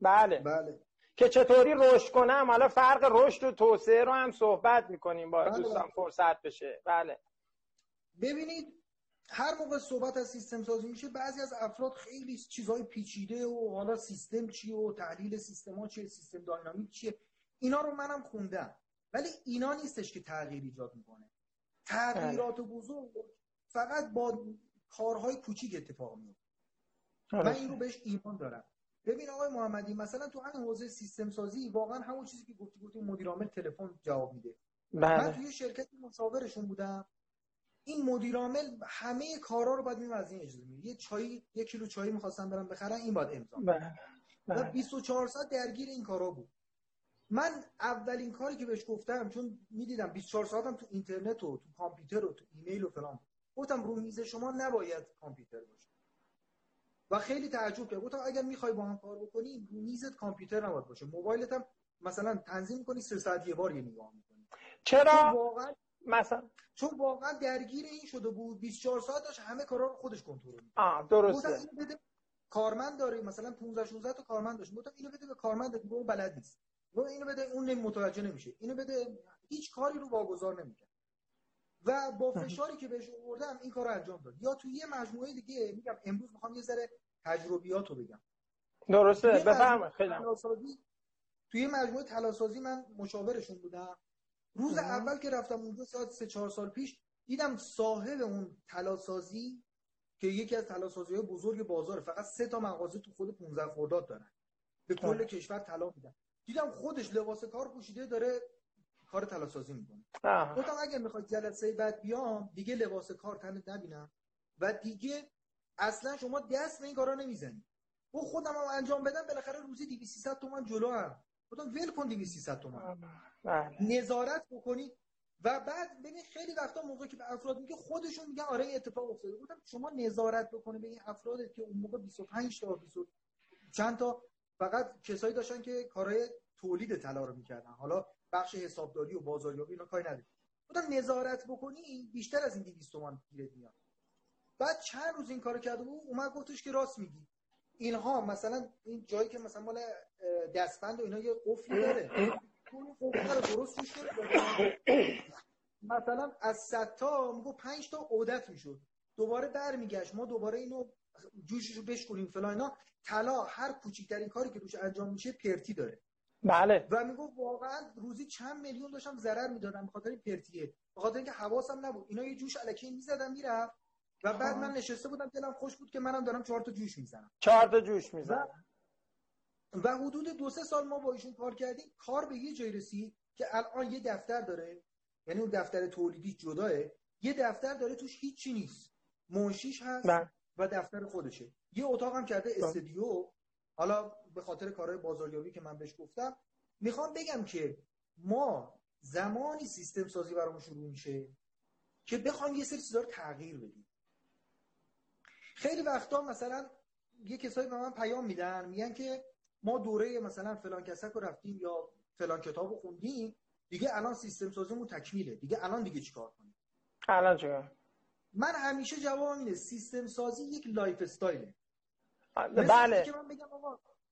بله. 0.01 0.39
بله. 0.39 0.79
که 1.17 1.29
چطوری 1.29 1.73
رشد 1.73 2.11
کنم؟ 2.11 2.51
حالا 2.51 2.67
فرق 2.67 3.03
رشد 3.11 3.43
و 3.43 3.51
توسعه 3.51 4.03
رو 4.03 4.11
هم 4.11 4.31
صحبت 4.31 4.89
می‌کنیم 4.89 5.31
با 5.31 5.43
بله. 5.43 5.57
دوستان 5.57 5.83
بله. 5.83 5.91
فرصت 5.91 6.41
بشه. 6.41 6.81
بله. 6.85 7.19
ببینید 8.21 8.80
هر 9.33 9.55
موقع 9.55 9.77
صحبت 9.77 10.17
از 10.17 10.27
سیستم 10.27 10.63
سازی 10.63 10.87
میشه 10.87 11.09
بعضی 11.09 11.41
از 11.41 11.53
افراد 11.53 11.93
خیلی 11.93 12.37
چیزهای 12.37 12.83
پیچیده 12.83 13.45
و 13.45 13.75
حالا 13.75 13.95
سیستم 13.95 14.47
چیه 14.47 14.75
و 14.75 14.93
تحلیل 14.93 15.37
سیستم 15.37 15.79
ها 15.79 15.87
چیه 15.87 16.07
سیستم 16.07 16.39
داینامیک 16.43 16.89
چیه 16.89 17.17
اینا 17.59 17.81
رو 17.81 17.95
منم 17.95 18.23
خوندم. 18.23 18.75
ولی 19.13 19.29
اینا 19.45 19.73
نیستش 19.73 20.11
که 20.11 20.23
تغییر 20.23 20.63
ایجاد 20.63 20.95
می‌کنه. 20.95 21.29
تغییرات 21.85 22.55
بله. 22.55 22.65
بزرگ 22.65 23.11
فقط 23.67 24.13
با 24.13 24.45
کارهای 24.89 25.35
کوچیک 25.35 25.75
اتفاق 25.75 26.17
میفته 26.17 26.47
من 27.33 27.55
این 27.55 27.69
رو 27.69 27.75
بهش 27.75 28.01
ایمان 28.03 28.37
دارم. 28.37 28.63
ببین 29.05 29.29
آقای 29.29 29.49
محمدی 29.49 29.93
مثلا 29.93 30.27
تو 30.27 30.39
همین 30.39 30.67
حوزه 30.67 30.87
سیستم 30.87 31.29
سازی 31.29 31.69
واقعا 31.69 31.99
همون 31.99 32.25
چیزی 32.25 32.45
که 32.45 32.53
گفتی 32.53 32.79
گفتی 32.79 33.01
مدیر 33.01 33.27
عامل 33.27 33.47
تلفن 33.47 33.99
جواب 34.01 34.33
میده. 34.33 34.55
بله. 34.93 35.27
من 35.27 35.33
توی 35.33 35.51
شرکت 35.51 35.87
مشاورشون 36.01 36.67
بودم. 36.67 37.05
این 37.83 38.05
مدیر 38.05 38.35
عامل 38.35 38.77
همه 38.87 39.39
کارا 39.39 39.75
رو 39.75 39.83
باید 39.83 39.97
میمون 39.97 40.17
از 40.17 40.31
این 40.31 40.41
اجازه 40.41 40.65
میده 40.65 40.87
یه 40.87 40.95
چای 40.95 41.43
یک 41.55 41.67
کیلو 41.67 41.85
چای 41.85 42.11
می‌خواستم 42.11 42.49
برم 42.49 42.67
بخرم 42.67 42.91
این 42.91 43.13
باید 43.13 43.29
امضا 43.31 43.57
بله. 43.57 43.99
و 44.47 44.71
24 44.71 45.27
ساعت 45.27 45.49
درگیر 45.49 45.89
این 45.89 46.03
کارا 46.03 46.31
بود. 46.31 46.49
من 47.29 47.63
اولین 47.79 48.31
کاری 48.31 48.55
که 48.55 48.65
بهش 48.65 48.85
گفتم 48.87 49.29
چون 49.29 49.67
می‌دیدم 49.69 50.07
24 50.07 50.45
ساعتم 50.45 50.75
تو 50.75 50.85
اینترنت 50.89 51.43
و 51.43 51.57
تو 51.57 51.69
کامپیوتر 51.77 52.25
و 52.25 52.33
تو 52.33 52.45
ایمیل 52.51 52.83
و 52.83 52.89
فلان 52.89 53.19
گفتم 53.55 53.83
رو 53.83 53.95
میز 53.95 54.19
شما 54.19 54.51
نباید 54.51 55.03
کامپیوتر 55.21 55.59
باشه. 55.59 55.89
و 57.11 57.19
خیلی 57.19 57.49
تعجب 57.49 57.89
کرد. 57.89 57.99
گفتم 57.99 58.19
اگر 58.25 58.41
می‌خوای 58.41 58.73
با 58.73 58.85
هم 58.85 58.97
کار 58.97 59.19
بکنی 59.19 59.67
رو 59.71 59.81
میزت 59.81 60.15
کامپیوتر 60.15 60.65
نباید 60.65 60.85
باشه. 60.85 61.05
موبایلت 61.05 61.53
هم 61.53 61.65
مثلا 62.01 62.35
تنظیم 62.35 62.83
کنی 62.83 63.01
سه 63.01 63.19
ساعت 63.19 63.47
یه 63.47 63.55
بار 63.55 63.75
یه 63.75 63.81
نگاه 63.81 64.13
می‌کنی. 64.15 64.47
چرا؟ 64.83 65.33
واقعا 65.35 65.73
مثلا. 66.05 66.49
چون 66.75 66.89
واقعا 66.97 67.33
درگیر 67.33 67.85
این 67.85 68.05
شده 68.05 68.29
بود 68.29 68.59
24 68.59 69.01
ساعت 69.01 69.23
داشت 69.23 69.39
همه 69.39 69.65
کارا 69.65 69.87
رو 69.87 69.93
خودش 69.93 70.23
کنترل 70.23 70.51
می‌کرد. 70.51 70.71
آ 70.75 71.01
درسته. 71.01 71.69
بده 71.77 71.99
کارمند 72.49 72.99
داره 72.99 73.21
مثلا 73.21 73.51
15 73.51 73.85
16 73.85 74.13
تا 74.13 74.23
کارمند 74.23 74.57
داشت. 74.57 74.75
گفتم 74.75 74.91
اینو 74.95 75.11
بده 75.11 75.25
به 75.25 75.35
کارمند 75.35 75.81
دیگه 75.81 75.93
اون 75.93 76.07
بلد 76.07 76.35
نیست. 76.35 76.59
و 76.93 77.01
اینو 77.01 77.25
بده 77.25 77.41
اون 77.41 77.73
متوجه 77.73 78.21
نمیشه. 78.21 78.53
اینو 78.59 78.75
بده 78.75 79.23
هیچ 79.49 79.71
کاری 79.71 79.99
رو 79.99 80.09
واگذار 80.09 80.63
نمی‌کنه 80.63 80.89
و 81.85 82.11
با 82.11 82.31
فشاری 82.31 82.77
که 82.77 82.87
بهش 82.87 83.09
آوردم 83.09 83.59
این 83.61 83.71
کار 83.71 83.85
رو 83.85 83.91
انجام 83.91 84.21
داد. 84.21 84.41
یا 84.41 84.55
توی 84.55 84.71
یه 84.71 84.85
مجموعه 84.85 85.33
دیگه 85.33 85.73
میگم 85.75 85.97
امروز 86.05 86.31
می‌خوام 86.33 86.55
یه 86.55 86.61
ذره 86.61 86.89
تجربیات 87.25 87.89
رو 87.89 87.95
بگم. 87.95 88.21
درسته 88.89 89.27
بفهم 89.27 89.89
خیلی 89.89 90.13
توی 91.51 91.67
مجموعه 91.67 92.03
تلاسازی 92.03 92.59
من 92.59 92.85
مشاورشون 92.97 93.57
بودم. 93.57 93.97
روز 94.55 94.77
اول 94.77 95.17
که 95.17 95.29
رفتم 95.29 95.61
اونجا 95.61 95.85
ساعت 95.85 96.11
سه 96.11 96.27
چهار 96.27 96.49
سال 96.49 96.69
پیش 96.69 96.99
دیدم 97.25 97.57
صاحب 97.57 98.21
اون 98.21 98.57
تلاسازی 98.67 99.63
که 100.19 100.27
یکی 100.27 100.55
از 100.55 100.65
تلاسازی 100.65 101.15
های 101.15 101.23
بزرگ 101.23 101.67
بازار 101.67 101.99
فقط 101.99 102.25
سه 102.25 102.47
تا 102.47 102.59
مغازه 102.59 102.99
تو 102.99 103.11
خود 103.11 103.37
15 103.37 103.73
خرداد 103.73 104.07
دارن. 104.09 104.31
به 104.87 104.95
کل 104.95 105.23
کشور 105.23 105.59
طلا 105.59 105.91
میدن. 105.95 106.15
دیدم 106.45 106.71
خودش 106.71 107.13
لباس 107.13 107.45
کار 107.45 107.67
پوشیده 107.73 108.05
داره 108.05 108.41
کار 109.07 109.25
تلاسازی 109.25 109.73
می‌کنه. 109.73 110.05
گفتم 110.57 110.75
اگه 110.79 110.97
می‌خواد 110.97 111.25
جلسه 111.25 111.73
بعد 111.73 112.01
بیام 112.01 112.49
دیگه 112.53 112.75
لباس 112.75 113.11
کار 113.11 113.35
تنت 113.35 113.69
نبینم. 113.69 114.11
و 114.57 114.73
دیگه 114.73 115.31
اصلا 115.77 116.17
شما 116.17 116.39
دست 116.39 116.79
به 116.79 116.85
این 116.85 116.95
کارا 116.95 117.15
نمی‌زنی. 117.15 117.65
و 118.13 118.17
خودم 118.17 118.51
هم 118.51 118.67
انجام 118.71 119.03
بدم 119.03 119.27
بالاخره 119.27 119.59
روزی 119.59 119.85
200 119.85 120.39
تومن 120.39 120.65
جلو 120.65 120.91
هم. 120.91 121.23
خودم 121.51 121.73
ول 121.73 121.91
کن 121.91 122.07
200 122.07 122.59
تومن. 122.59 123.01
بله. 123.43 123.83
نظارت 123.83 124.45
بکنی. 124.51 124.91
و 125.43 125.59
بعد 125.59 126.01
ببین 126.01 126.23
خیلی 126.23 126.53
وقتا 126.53 126.81
موقعی 126.81 127.09
که 127.09 127.17
به 127.17 127.33
افراد 127.33 127.59
میگه 127.59 127.75
خودشون 127.75 128.27
میگن 128.27 128.43
آره 128.43 128.65
این 128.65 128.75
اتفاق 128.75 129.11
افتاده. 129.11 129.37
گفتم 129.37 129.61
شما 129.65 129.89
نظارت 129.89 130.51
بکنی 130.51 130.79
به 130.79 130.87
این 130.87 130.99
افراد 131.05 131.51
که 131.51 131.61
اون 131.61 131.77
موقع 131.77 131.97
25 131.97 132.59
تا 132.59 132.75
20 132.75 132.97
چند 133.71 133.97
تا 133.97 134.23
فقط 134.57 135.01
کسایی 135.01 135.33
داشتن 135.33 135.61
که 135.61 135.83
کارهای 135.83 136.29
تولید 136.57 136.95
طلا 136.95 137.25
رو 137.25 137.35
می‌کردن. 137.35 137.71
حالا 137.71 138.05
بخش 138.31 138.55
حسابداری 138.55 139.15
و 139.15 139.19
بازاریابی 139.19 139.73
اینا 139.73 139.85
کاری 139.85 140.03
نداره 140.03 140.25
گفتم 140.69 140.93
نظارت 140.93 141.47
بکنی 141.47 142.09
بیشتر 142.13 142.39
از 142.43 142.55
این 142.55 142.63
200 142.63 142.91
تومن 142.91 143.17
گیرت 143.29 143.53
میاد. 143.53 143.73
بعد 144.57 144.79
چند 144.81 145.15
روز 145.15 145.29
این 145.29 145.41
کارو 145.41 145.59
کرده 145.59 145.83
بود 145.83 146.01
اومد 146.05 146.33
گفتش 146.33 146.63
که 146.63 146.71
راست 146.71 146.99
میگی. 146.99 147.27
اینها 147.77 148.21
مثلا 148.21 148.69
این 148.83 149.05
جایی 149.05 149.29
که 149.29 149.39
مثلا 149.39 149.61
مال 149.61 149.79
دستبند 150.55 150.99
و 150.99 151.03
اینا 151.03 151.19
یه 151.19 151.33
قفلی 151.45 151.81
داره. 151.81 152.11
اون 152.71 152.97
قفل 153.01 153.35
رو 153.35 153.55
درست 153.55 153.79
روش 153.79 153.93
مثلا 155.81 156.31
از 156.41 156.57
100 156.57 156.95
تا 156.95 157.31
میگه 157.31 157.53
5 157.53 157.89
تا 157.89 157.97
عودت 157.97 158.49
می‌شد. 158.49 158.79
دوباره 159.17 159.47
برمیگشت. 159.47 160.15
ما 160.15 160.25
دوباره 160.25 160.59
اینو 160.59 160.89
جوشش 161.45 161.75
رو 161.75 161.83
بشکنیم 161.83 162.27
فلان 162.27 162.51
اینا. 162.51 162.77
طلا 163.03 163.43
هر 163.43 163.71
کوچیکترین 163.71 164.29
کاری 164.29 164.49
که 164.49 164.59
روش 164.59 164.75
انجام 164.75 165.09
میشه 165.09 165.31
پرتی 165.31 165.73
داره. 165.73 166.01
بله. 166.43 166.87
و 166.91 167.05
میگو 167.05 167.33
واقعا 167.37 167.79
روزی 167.95 168.25
چند 168.25 168.61
میلیون 168.61 168.91
داشتم 168.91 169.17
ضرر 169.17 169.47
می‌دادم 169.47 169.85
به 169.85 169.91
خاطر 169.91 170.15
پرتیه. 170.15 170.73
به 170.95 171.01
خاطر 171.01 171.15
اینکه 171.15 171.31
حواسم 171.31 171.85
نبود. 171.85 172.05
اینا 172.09 172.23
یه 172.23 172.35
جوش 172.35 172.57
الکی 172.57 172.91
می‌زدم 172.91 173.31
می‌رفت. 173.31 173.73
و 174.23 174.33
بعد 174.33 174.57
من 174.57 174.71
نشسته 174.71 175.09
بودم 175.09 175.27
دلم 175.27 175.53
خوش 175.53 175.77
بود 175.77 175.89
که 175.89 175.99
منم 175.99 176.23
دارم 176.23 176.43
چهار 176.43 176.61
تا 176.61 176.71
جوش 176.71 176.97
می‌زنم. 176.97 177.31
چهار 177.39 177.67
تا 177.67 177.81
جوش 177.81 178.13
می‌زنم. 178.13 178.65
و 179.73 179.97
حدود 179.97 180.37
دو 180.37 180.49
سه 180.49 180.63
سال 180.63 180.87
ما 180.87 180.99
با 180.99 181.13
ایشون 181.13 181.33
کار 181.33 181.55
کردیم 181.55 181.93
کار 181.97 182.25
به 182.25 182.35
یه 182.35 182.53
جای 182.53 182.71
رسید 182.71 183.15
که 183.35 183.55
الان 183.55 183.91
یه 183.91 183.99
دفتر 183.99 184.41
داره 184.41 184.83
یعنی 185.27 185.41
اون 185.41 185.49
دفتر 185.49 185.87
تولیدی 185.87 186.33
جداه 186.33 186.71
یه 187.21 187.33
دفتر 187.33 187.73
داره 187.73 187.95
توش 187.95 188.17
هیچی 188.19 188.53
نیست 188.53 188.93
منشیش 189.29 189.81
هست 189.81 190.07
بله. 190.07 190.31
و 190.57 190.67
دفتر 190.67 191.05
خودشه 191.05 191.53
یه 191.71 191.85
اتاق 191.85 192.15
هم 192.15 192.25
کرده 192.25 192.53
بله. 192.53 192.65
استودیو 192.65 193.31
حالا 193.75 194.11
به 194.33 194.41
خاطر 194.41 194.69
کارهای 194.69 194.97
بازاریابی 194.97 195.51
که 195.51 195.61
من 195.61 195.77
بهش 195.77 195.95
گفتم 195.97 196.37
می‌خوام 196.79 197.13
بگم 197.13 197.43
که 197.43 197.77
ما 198.17 198.81
زمانی 199.01 199.65
سیستم 199.65 200.07
سازی 200.07 200.35
برامون 200.35 200.59
شروع 200.59 200.89
میشه 200.89 201.27
که 202.05 202.17
بخوام 202.17 202.55
یه 202.55 202.63
سری 202.63 202.81
چیزا 202.81 203.01
رو 203.01 203.05
تغییر 203.05 203.57
بدیم 203.57 203.87
خیلی 205.55 205.81
وقتا 205.81 206.21
مثلا 206.21 206.69
یه 207.19 207.37
کسایی 207.37 207.69
به 207.69 207.77
من 207.77 207.91
پیام 207.91 208.25
میدن 208.25 208.69
میگن 208.69 208.93
که 208.93 209.25
ما 209.63 209.77
دوره 209.77 210.19
مثلا 210.19 210.55
فلان 210.55 210.83
کسک 210.83 211.11
رو 211.11 211.21
رفتیم 211.21 211.59
یا 211.61 211.89
فلان 212.17 212.41
کتاب 212.41 212.69
رو 212.69 212.75
خوندیم 212.75 213.35
دیگه 213.69 213.95
الان 213.95 214.13
سیستم 214.13 214.49
سازیمون 214.49 214.87
تکمیله. 214.87 215.35
دیگه 215.35 215.63
الان 215.63 215.83
دیگه 215.83 216.01
چیکار 216.01 216.31
کنیم؟ 216.31 216.55
الان 217.07 217.37
چیکار؟ 217.37 217.71
من 218.33 218.51
همیشه 218.55 218.95
جواب 218.95 219.37
اینه 219.37 219.53
سیستم 219.53 220.07
سازی 220.07 220.43
یک 220.43 220.67
lifestyle 220.67 221.01
ه. 221.01 221.53
بله. 222.35 223.03
که 223.03 223.11
من 223.11 223.27
بگم 223.27 223.47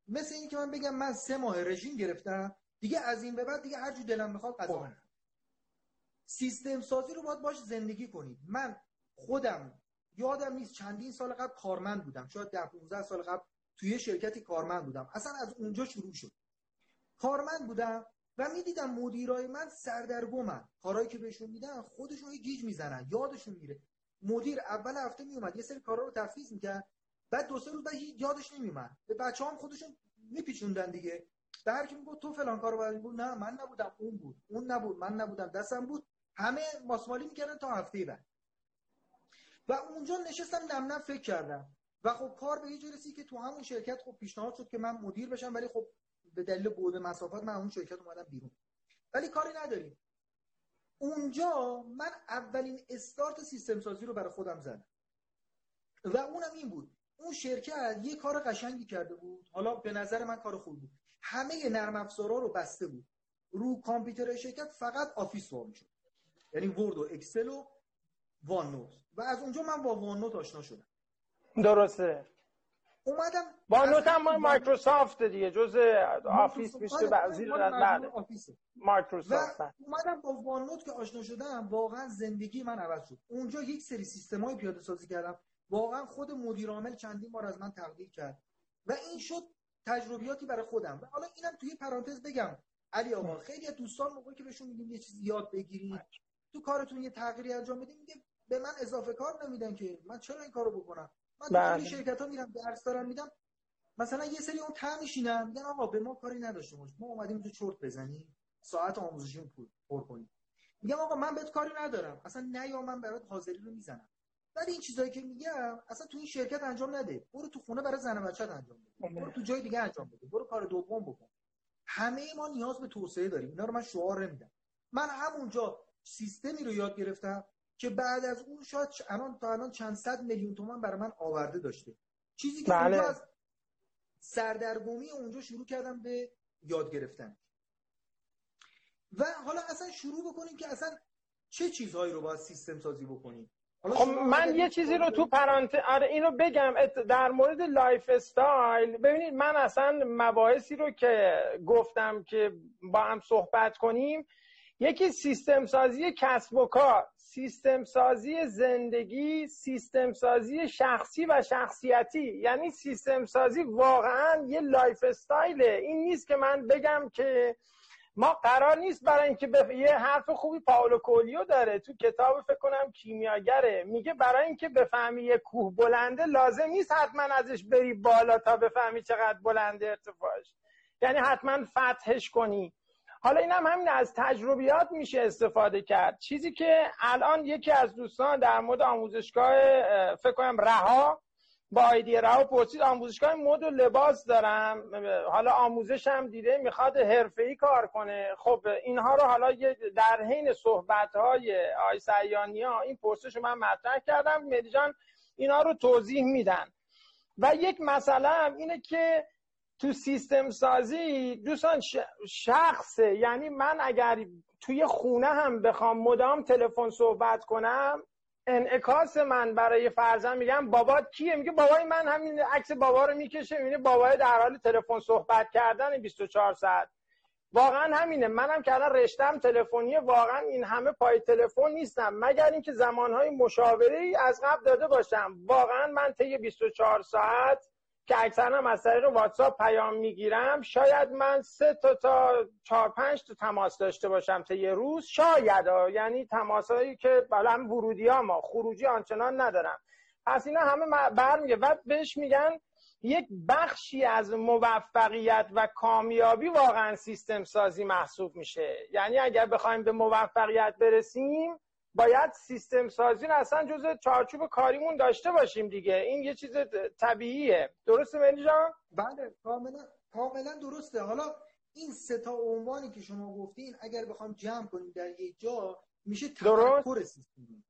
مثل 0.07 0.35
اینکه 0.35 0.57
من 0.57 0.71
بگم 0.71 0.95
من 0.95 1.13
سه 1.13 1.37
ماه 1.37 1.63
رژیم 1.63 1.97
گرفتم 1.97 2.55
دیگه 2.79 2.99
از 2.99 3.23
این 3.23 3.35
به 3.35 3.43
بعد 3.43 3.61
دیگه 3.61 3.77
هر 3.77 3.91
جو 3.91 4.03
دلم 4.03 4.31
می‌خواد 4.31 4.55
غذا 4.57 4.79
خب. 4.79 4.87
سیستم 6.25 6.81
سازی 6.81 7.13
رو 7.13 7.21
باید 7.21 7.41
باش 7.41 7.59
زندگی 7.59 8.07
کنید 8.07 8.39
من 8.47 8.81
خودم 9.15 9.81
یادم 10.13 10.53
نیست 10.53 10.73
چندین 10.73 11.11
سال 11.11 11.33
قبل 11.33 11.53
کارمند 11.53 12.05
بودم. 12.05 12.27
شاید 12.27 12.49
ده 12.49 12.65
15 12.65 13.03
سال 13.03 13.21
قبل 13.21 13.43
توی 13.79 13.99
شرکتی 13.99 14.41
کارمند 14.41 14.85
بودم. 14.85 15.09
اصلا 15.13 15.33
از 15.33 15.53
اونجا 15.53 15.85
شروع 15.85 16.13
شد. 16.13 16.31
کارمند 17.17 17.67
بودم 17.67 18.05
و 18.37 18.49
می‌دیدم 18.49 18.89
مدیرای 18.89 19.47
من 19.47 19.69
سردرگمن. 19.69 20.67
کارهایی 20.81 21.07
که 21.07 21.17
بهشون 21.17 21.49
میدن 21.49 21.81
خودشون 21.81 22.35
گیج 22.35 22.63
می‌زنن 22.63 23.07
یادشون 23.11 23.53
میره. 23.53 23.81
مدیر 24.21 24.59
اول 24.59 24.97
هفته 24.97 25.23
میومد 25.23 25.55
یه 25.55 25.61
سری 25.61 25.79
کارا 25.79 26.05
رو 26.05 26.11
تفویض 26.11 26.51
می‌کرد 26.51 26.87
بعد 27.31 27.47
دو 27.47 27.59
سه 27.59 27.71
روز 27.71 27.83
بعد 27.83 27.93
یادش 27.95 28.53
نمیومد 28.53 28.97
به 29.07 29.13
بچه 29.13 29.45
هم 29.45 29.57
خودشون 29.57 29.97
میپیچوندن 30.31 30.91
دیگه. 30.91 31.27
به 31.65 31.71
هر 31.71 31.93
می‌گفت 31.93 32.21
تو 32.21 32.33
فلان 32.33 32.59
کارو 32.59 32.77
باید 32.77 33.01
بود 33.01 33.21
نه 33.21 33.35
من 33.35 33.53
نبودم 33.53 33.95
اون 33.97 34.17
بود. 34.17 34.41
اون 34.47 34.71
نبود 34.71 34.97
من 34.97 35.13
نبودم. 35.13 35.47
دستم 35.47 35.85
بود. 35.85 36.07
همه 36.37 36.61
ماسمالی 36.85 37.25
می‌کردن 37.25 37.57
تا 37.57 37.69
هفته 37.69 38.05
بعد. 38.05 38.25
و 39.67 39.73
اونجا 39.73 40.17
نشستم 40.17 40.59
نم 40.71 40.99
فکر 40.99 41.21
کردم. 41.21 41.75
و 42.03 42.13
خب 42.13 42.35
کار 42.35 42.59
به 42.59 42.71
یه 42.71 42.93
رسید 42.93 43.15
که 43.15 43.23
تو 43.23 43.37
همون 43.37 43.63
شرکت 43.63 44.01
خب 44.01 44.17
پیشنهاد 44.19 44.55
شد 44.55 44.69
که 44.69 44.77
من 44.77 44.91
مدیر 44.91 45.29
بشم 45.29 45.53
ولی 45.53 45.67
خب 45.67 45.87
به 46.33 46.43
دلیل 46.43 46.69
بعد 46.69 46.97
مسافت 46.97 47.43
من 47.43 47.55
اون 47.55 47.69
شرکت 47.69 47.99
اومدم 48.01 48.23
بیرون. 48.23 48.51
ولی 49.13 49.29
کاری 49.29 49.49
نداریم. 49.55 49.97
اونجا 50.97 51.83
من 51.83 52.11
اولین 52.29 52.79
استارت 52.89 53.43
سیستم 53.43 53.79
سازی 53.79 54.05
رو 54.05 54.13
برای 54.13 54.29
خودم 54.29 54.59
زدم. 54.59 54.85
و 56.05 56.17
اونم 56.17 56.53
این 56.53 56.69
بود. 56.69 56.97
اون 57.17 57.33
شرکت 57.33 57.99
یه 58.03 58.15
کار 58.15 58.39
قشنگی 58.39 58.85
کرده 58.85 59.15
بود. 59.15 59.49
حالا 59.51 59.75
به 59.75 59.91
نظر 59.91 60.23
من 60.23 60.35
کار 60.35 60.57
خوب 60.57 60.79
بود. 60.79 60.91
همه 61.21 61.69
نرم 61.69 61.95
افزارا 61.95 62.39
رو 62.39 62.49
بسته 62.49 62.87
بود. 62.87 63.07
رو 63.51 63.81
کامپیوتر 63.81 64.35
شرکت 64.35 64.71
فقط 64.71 65.13
آفیس 65.15 65.53
وام 65.53 65.71
شد. 65.71 65.85
یعنی 66.53 66.67
ورد 66.67 66.97
و 66.97 67.07
اکسل 67.11 67.47
و 67.47 67.65
وان 68.43 68.71
نوت. 68.71 68.93
و 69.13 69.21
از 69.21 69.39
اونجا 69.39 69.61
من 69.61 69.83
با 69.83 69.95
OneNote 69.95 70.35
آشنا 70.35 70.61
شدم. 70.61 70.88
درسته. 71.61 72.25
اومدم 73.03 73.43
با 73.69 73.85
نوت 73.85 74.07
هم 74.07 74.37
مایکروسافت 74.37 75.23
دیگه 75.23 75.51
جز 75.51 75.75
Office 76.25 76.75
میشه 76.75 77.07
بعضی 77.07 77.45
بله. 77.45 78.11
مایکروسافت 78.75 79.61
و 79.61 79.71
اومدم 79.77 80.21
با 80.21 80.33
OneNote 80.33 80.83
که 80.83 80.91
آشنا 80.91 81.23
شدم 81.23 81.67
واقعا 81.67 82.07
زندگی 82.07 82.63
من 82.63 82.79
عوض 82.79 83.09
شد. 83.09 83.17
اونجا 83.27 83.61
یک 83.61 83.81
سری 83.81 84.03
سیستمای 84.03 84.55
پیاده 84.55 84.81
سازی 84.81 85.07
کردم. 85.07 85.39
واقعا 85.69 86.05
خود 86.05 86.31
مدیر 86.31 86.69
عامل 86.69 86.95
چندین 86.95 87.31
بار 87.31 87.45
از 87.45 87.61
من 87.61 87.71
تقدیر 87.71 88.09
کرد. 88.09 88.41
و 88.85 88.93
این 89.09 89.19
شد 89.19 89.43
تجربیاتی 89.85 90.45
برای 90.45 90.65
خودم. 90.65 90.99
و 91.01 91.05
حالا 91.05 91.27
اینم 91.35 91.51
توی 91.59 91.75
پرانتز 91.75 92.21
بگم. 92.21 92.57
علی 92.93 93.13
آقا 93.13 93.39
خیلی 93.39 93.67
از 93.67 93.75
دوستان 93.75 94.13
موقعی 94.13 94.35
که 94.35 94.43
بهشون 94.43 94.67
میگیم 94.67 94.91
یه 94.91 94.97
چیزی 94.97 95.23
یاد 95.23 95.51
بگیرید 95.51 96.01
تو 96.53 96.61
کارتون 96.61 97.03
یه 97.03 97.09
تغییری 97.09 97.53
انجام 97.53 97.79
بدید 97.79 97.99
میگه 97.99 98.15
به 98.47 98.59
من 98.59 98.71
اضافه 98.81 99.13
کار 99.13 99.45
نمیدن 99.45 99.75
که. 99.75 99.99
من 100.05 100.19
چرا 100.19 100.41
این 100.41 100.51
کارو 100.51 100.79
بکنم؟ 100.79 101.09
من 101.41 101.47
تو 101.47 101.53
بله. 101.53 101.85
شرکت 101.85 102.21
ها 102.21 102.27
میرم 102.27 102.51
درس 102.51 102.83
دارم 102.83 103.07
میدم 103.07 103.31
مثلا 103.97 104.25
یه 104.25 104.39
سری 104.39 104.59
اون 104.59 104.73
ته 104.75 104.99
میشینن 105.01 105.47
میگن 105.47 105.61
آقا 105.61 105.87
به 105.87 105.99
ما 105.99 106.15
کاری 106.15 106.39
نداشته 106.39 106.75
باش 106.77 106.89
ما 106.99 107.07
اومدیم 107.07 107.41
تو 107.41 107.49
چرت 107.49 107.79
بزنیم 107.79 108.37
ساعت 108.61 108.97
آموزشی 108.97 109.51
پر 109.89 110.03
کنیم. 110.03 110.29
میگم 110.81 110.99
آقا 110.99 111.15
من 111.15 111.35
بهت 111.35 111.51
کاری 111.51 111.71
ندارم 111.77 112.21
اصلا 112.25 112.41
نه 112.51 112.69
یا 112.69 112.81
من 112.81 113.01
برات 113.01 113.25
حاضری 113.29 113.57
رو 113.57 113.71
می‌زنم. 113.71 114.09
ولی 114.55 114.71
این 114.71 114.81
چیزایی 114.81 115.11
که 115.11 115.21
میگم 115.21 115.79
اصلا 115.87 116.07
تو 116.07 116.17
این 116.17 116.27
شرکت 116.27 116.63
انجام 116.63 116.95
نده 116.95 117.27
برو 117.33 117.47
تو 117.49 117.59
خونه 117.59 117.81
برای 117.81 117.99
زن 118.01 118.17
و 118.17 118.27
بچت 118.27 118.49
انجام 118.49 118.77
بده 118.83 119.09
برو 119.15 119.31
تو 119.31 119.41
جای 119.41 119.61
دیگه 119.61 119.79
انجام 119.79 120.09
بده 120.09 120.27
برو 120.27 120.45
کار 120.45 120.65
دوم 120.65 121.03
بکن. 121.05 121.29
همه 121.85 122.33
ما 122.35 122.47
نیاز 122.47 122.79
به 122.79 122.87
توسعه 122.87 123.29
داریم 123.29 123.49
اینا 123.49 123.65
رو 123.65 123.73
من 123.73 123.81
شعار 123.81 124.27
نمیدم. 124.27 124.51
من 124.91 125.09
همونجا 125.09 125.79
سیستمی 126.03 126.63
رو 126.63 126.73
یاد 126.73 126.95
گرفتم 126.95 127.43
که 127.79 127.89
بعد 127.89 128.25
از 128.25 128.43
اون 128.43 128.63
شاید 128.63 128.89
الان 129.07 129.37
تا 129.39 129.51
الان 129.51 129.71
چند 129.71 129.95
صد 129.95 130.23
میلیون 130.23 130.55
تومان 130.55 130.81
برای 130.81 130.99
من 130.99 131.11
آورده 131.17 131.59
داشته. 131.59 131.95
چیزی 132.35 132.63
که 132.63 132.71
بله. 132.71 133.09
از 133.09 133.23
سردرگمی 134.19 135.09
اونجا 135.09 135.41
شروع 135.41 135.65
کردم 135.65 136.01
به 136.01 136.31
یاد 136.61 136.91
گرفتن. 136.91 137.37
و 139.17 139.25
حالا 139.45 139.61
اصلا 139.61 139.91
شروع 139.91 140.33
بکنیم 140.33 140.57
که 140.57 140.67
اصلا 140.67 140.97
چه 141.49 141.69
چیزهایی 141.69 142.13
رو 142.13 142.21
باید 142.21 142.39
سیستم 142.39 142.79
سازی 142.79 143.05
بکنیم؟ 143.05 143.51
خب 143.83 144.07
من 144.07 144.55
یه 144.55 144.69
چیزی 144.69 144.97
رو 144.97 145.09
تو 145.09 145.25
پرانتز 145.25 145.75
آره 145.75 146.07
اینو 146.07 146.31
بگم. 146.31 146.73
در 147.09 147.31
مورد 147.31 147.61
lifestyle 147.61 148.97
ببینید 148.97 149.33
من 149.33 149.55
اصلا 149.55 150.03
مباحثی 150.05 150.75
رو 150.75 150.91
که 150.91 151.43
گفتم 151.65 152.23
که 152.23 152.51
با 152.81 152.99
هم 153.01 153.19
صحبت 153.19 153.77
کنیم 153.77 154.27
یکی 154.79 155.11
سیستم 155.11 155.65
سازی 155.65 156.11
کسب 156.11 156.53
و 156.53 156.65
کار 156.65 157.07
سیستم 157.15 157.83
سازی 157.83 158.47
زندگی 158.47 159.47
سیستم 159.47 160.13
سازی 160.13 160.67
شخصی 160.67 161.25
و 161.25 161.41
شخصیتی. 161.41 162.37
یعنی 162.37 162.69
سیستم 162.69 163.25
سازی 163.25 163.63
واقعا 163.63 164.45
یه 164.45 164.61
lifestyle 164.61 165.03
ه. 165.03 165.79
این 165.83 166.03
نیست 166.03 166.27
که 166.27 166.35
من 166.35 166.67
بگم 166.67 167.09
که 167.13 167.55
ما 168.15 168.33
قرار 168.33 168.77
نیست 168.77 169.03
برای 169.03 169.27
اینکه 169.27 169.47
به 169.47 169.75
یه 169.77 169.97
حرف 169.97 170.29
خوبی 170.29 170.59
پائولو 170.59 170.97
کوئلیو 170.97 171.43
داره. 171.43 171.79
تو 171.79 171.93
کتاب 171.93 172.41
فکر 172.41 172.55
کنم 172.55 172.91
کیمیاگره. 172.91 173.83
میگه 173.83 174.13
برای 174.13 174.45
اینکه 174.45 174.69
بفهمی 174.69 175.23
یه 175.23 175.37
کوه 175.37 175.75
بلنده 175.75 176.25
لازم 176.25 176.69
نیست 176.69 176.91
حتما 176.91 177.21
ازش 177.23 177.63
بری 177.63 177.93
بالا 177.93 178.37
تا 178.37 178.57
بفهمی 178.57 179.01
چقدر 179.01 179.39
بلنده 179.43 179.89
ارتفاعش. 179.89 180.53
یعنی 181.01 181.19
حتما 181.19 181.65
فتحش 181.65 182.29
کنی. 182.29 182.73
حالا 183.21 183.39
این 183.39 183.51
هم 183.51 183.67
همین 183.67 183.89
از 183.89 184.13
تجربیات 184.13 184.91
میشه 184.91 185.21
استفاده 185.21 185.81
کرد. 185.81 186.19
چیزی 186.19 186.51
که 186.51 186.91
الان 187.01 187.45
یکی 187.45 187.71
از 187.71 187.95
دوستان 187.95 188.39
در 188.39 188.59
مورد 188.59 188.81
آموزشگاه 188.81 189.55
فکر 190.15 190.31
کنم 190.31 190.61
رها 190.61 191.21
با 191.71 191.81
آیدی 191.81 192.15
رها 192.15 192.43
پرسید 192.43 192.81
آموزشگاه 192.81 193.35
مد 193.35 193.63
و 193.63 193.69
لباس 193.69 194.25
دارم 194.25 194.83
حالا 195.31 195.51
آموزش 195.51 196.07
هم 196.07 196.27
دیده 196.27 196.57
می‌خواد 196.57 196.97
ای 197.37 197.55
کار 197.55 197.87
کنه. 197.87 198.35
خب 198.37 198.67
اینها 198.83 199.15
رو 199.15 199.23
حالا 199.23 199.51
در 199.95 200.23
حین 200.23 200.53
صحبت 200.53 201.15
های 201.15 201.73
آی 201.89 201.99
سیانی 201.99 202.61
ها 202.61 202.81
این 202.81 202.97
پرسش 202.97 203.35
رو 203.35 203.41
من 203.41 203.53
مطرح 203.53 203.99
کردم. 204.07 204.43
مدی 204.43 204.69
جان 204.69 204.93
اینا 205.35 205.61
رو 205.61 205.73
توضیح 205.73 206.23
میدن. 206.23 206.65
و 207.37 207.55
یک 207.55 207.77
مسئله 207.79 208.27
هم 208.27 208.55
اینه 208.57 208.79
که 208.79 209.25
تو 209.79 209.93
سیستم 209.93 210.49
سازی 210.49 211.35
دوستان 211.35 211.79
شخصه. 212.27 213.15
یعنی 213.15 213.49
من 213.49 213.77
اگر 213.81 214.25
توی 214.61 214.85
خونه 214.85 215.27
هم 215.27 215.61
بخوام 215.61 215.97
مدام 215.97 216.43
تلفن 216.43 216.89
صحبت 216.89 217.45
کنم 217.45 218.03
انعکاس 218.47 219.17
من 219.17 219.55
برای 219.55 219.89
فرزن 219.89 220.37
میگم 220.37 220.69
بابات 220.69 221.11
کیه؟ 221.11 221.35
میگه 221.35 221.51
بابای 221.51 221.83
من 221.83 222.07
همین 222.07 222.41
عکس 222.41 222.71
بابا 222.71 223.05
رو 223.05 223.15
می‌کشه. 223.15 223.57
می‌بینه 223.57 223.77
بابای 223.77 224.17
در 224.17 224.41
حال 224.41 224.57
تلفن 224.57 224.99
صحبت 224.99 225.51
کردن 225.51 225.97
24 225.97 226.53
ساعت. 226.53 226.89
واقعا 227.53 227.95
همینه. 227.95 228.27
منم 228.27 228.61
که 228.61 228.73
الان 228.73 228.91
رشتم 228.91 229.39
تلفنی 229.39 229.97
واقعا 229.97 230.37
این 230.37 230.63
همه 230.63 230.91
پای 230.91 231.19
تلفن 231.19 231.71
نیستم. 231.71 232.13
مگر 232.13 232.51
اینکه 232.51 232.73
زمانهای 232.73 233.29
مشاوره 233.29 233.97
ای 233.97 234.15
از 234.15 234.41
قبل 234.43 234.63
داده 234.63 234.87
باشم. 234.87 235.35
واقعا 235.45 235.87
من 235.87 236.13
طی 236.13 236.37
24 236.37 237.01
ساعت 237.01 237.69
که 238.09 238.23
اکثرا 238.23 238.69
از 238.69 238.83
طریق 238.83 239.09
واتساپ 239.09 239.57
پیام 239.57 239.95
می‌گیرم. 239.95 240.61
شاید 240.61 241.11
من 241.11 241.41
سه 241.41 241.73
تا 241.81 241.95
تا 241.95 242.45
چهار 242.63 242.89
پنج 242.89 243.23
تا 243.23 243.33
تماس 243.33 243.77
داشته 243.77 244.09
باشم 244.09 244.43
تا 244.43 244.53
یه 244.53 244.73
روز. 244.73 245.05
شاید 245.05 245.67
ها. 245.67 245.89
یعنی 245.89 246.25
تماسایی 246.25 246.95
که 246.95 247.27
بالا 247.29 247.51
هم 247.51 247.71
ورودی 247.71 248.07
ها 248.07 248.21
ما 248.21 248.41
خروجی 248.41 248.85
آنچنان 248.85 249.41
ندارم. 249.41 249.79
پس 250.25 250.47
اینا 250.47 250.59
همه 250.59 251.09
برمیگه. 251.09 251.55
و 251.55 251.75
بهش 251.85 252.17
میگن 252.17 252.59
یک 253.01 253.27
بخشی 253.49 254.05
از 254.05 254.33
موفقیت 254.33 255.49
و 255.53 255.67
کامیابی 255.75 256.49
واقعا 256.49 256.95
سیستم 256.95 257.43
سازی 257.43 257.83
محسوب 257.83 258.35
میشه. 258.35 258.77
یعنی 258.91 259.19
اگر 259.19 259.45
بخوایم 259.45 259.83
به 259.83 259.91
موفقیت 259.91 260.75
برسیم 260.79 261.59
باید 261.99 262.33
سیستم 262.33 262.89
سازی 262.89 263.27
رو 263.27 263.33
اصلا 263.33 263.63
جز 263.63 263.85
چارچوب 264.03 264.47
کاریمون 264.47 264.97
داشته 264.97 265.31
باشیم 265.31 265.69
دیگه. 265.69 265.95
این 265.95 266.23
یه 266.23 266.35
چیز 266.35 266.51
طبیعیه. 266.99 267.75
درسته 267.85 268.19
مهدی 268.19 268.43
جان؟ 268.43 268.71
بله 268.91 269.35
کاملا 269.43 269.87
کاملا 270.11 270.53
درسته. 270.53 271.01
حالا 271.01 271.35
این 271.73 271.91
سه 271.91 272.17
تا 272.17 272.31
عنوانی 272.31 272.91
که 272.91 273.01
شما 273.01 273.33
گفتین 273.33 273.75
اگر 273.79 274.05
بخوام 274.05 274.33
جمع 274.33 274.67
کنیم 274.67 274.91
در 274.91 275.19
یک 275.19 275.39
جا 275.39 275.79
میشه 276.05 276.29
تفکر 276.29 277.03
سیستمی 277.03 277.63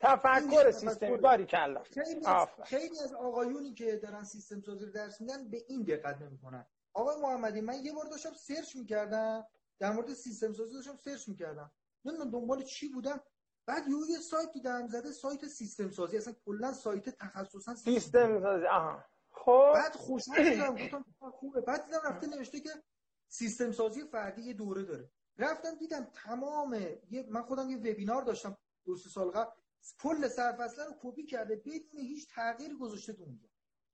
تفکر 0.00 0.70
سیستمی 0.70 1.16
باری 1.16 1.46
کلا. 1.46 1.82
خیلی, 1.82 2.26
از 2.26 2.48
خیلی 2.64 2.98
از 3.00 3.14
آقایونی 3.14 3.74
که 3.74 3.96
دارن 3.96 4.24
سیستم 4.24 4.60
سازی 4.60 4.84
رو 4.84 4.92
درس 4.92 5.20
میدن 5.20 5.50
به 5.50 5.64
این 5.68 5.82
دقت 5.82 6.22
نمی‌کنن. 6.22 6.66
آقای 6.92 7.16
محمدی 7.20 7.60
من 7.60 7.84
یه 7.84 7.92
بار 7.92 8.04
داشتم 8.04 8.32
search 8.32 8.76
می‌کردم 8.76 9.46
در 9.78 9.92
مورد 9.92 10.12
سیستم 10.12 10.52
سازی 10.52 10.74
داشتم 10.74 10.96
search 10.96 11.28
می‌کردم. 11.28 11.72
نمی‌دونم 12.04 12.30
دنبال 12.30 12.62
چی 12.62 12.88
بودم. 12.88 13.20
بعد 13.66 13.88
یه 14.08 14.18
سایت 14.18 14.52
دیدم 14.52 14.86
زده 14.88 15.12
سایت 15.12 15.46
سیستم 15.46 15.90
سازی. 15.90 16.16
اصلا 16.16 16.34
کلا 16.44 16.72
سایت 16.72 17.08
تخصصا 17.08 17.74
سیستم. 17.74 18.40
سازی. 18.42 18.66
آها. 18.66 19.04
خب. 19.30 19.70
بعد 19.74 19.92
خوشحال 19.96 20.54
شدم. 20.54 20.74
گفتم 20.74 21.04
خوبه. 21.30 21.60
بعد 21.60 21.84
دیدم 21.84 22.00
رفته 22.04 22.26
نوشته 22.26 22.60
که 22.60 22.70
سیستم 23.28 23.72
سازی 23.72 24.04
فردی 24.04 24.42
یه 24.42 24.52
دوره 24.54 24.82
داره. 24.82 25.10
رفتم 25.38 25.74
دیدم 25.74 26.04
تمام 26.14 26.74
یه 27.10 27.26
من 27.30 27.42
خودم 27.42 27.70
یه 27.70 27.76
وبینار 27.76 28.22
داشتم 28.22 28.56
دو 28.84 28.96
سه 28.96 29.08
سال 29.08 29.30
قبل. 29.30 29.50
کل 30.02 30.28
سرفصل 30.28 30.82
رو 30.84 30.92
کپی 31.02 31.26
کرده. 31.26 31.56
بدون 31.56 32.00
هیچ 32.00 32.28
تغییری 32.34 32.74
گذاشته 32.76 33.12
تو 33.12 33.22
اونجا. 33.22 33.48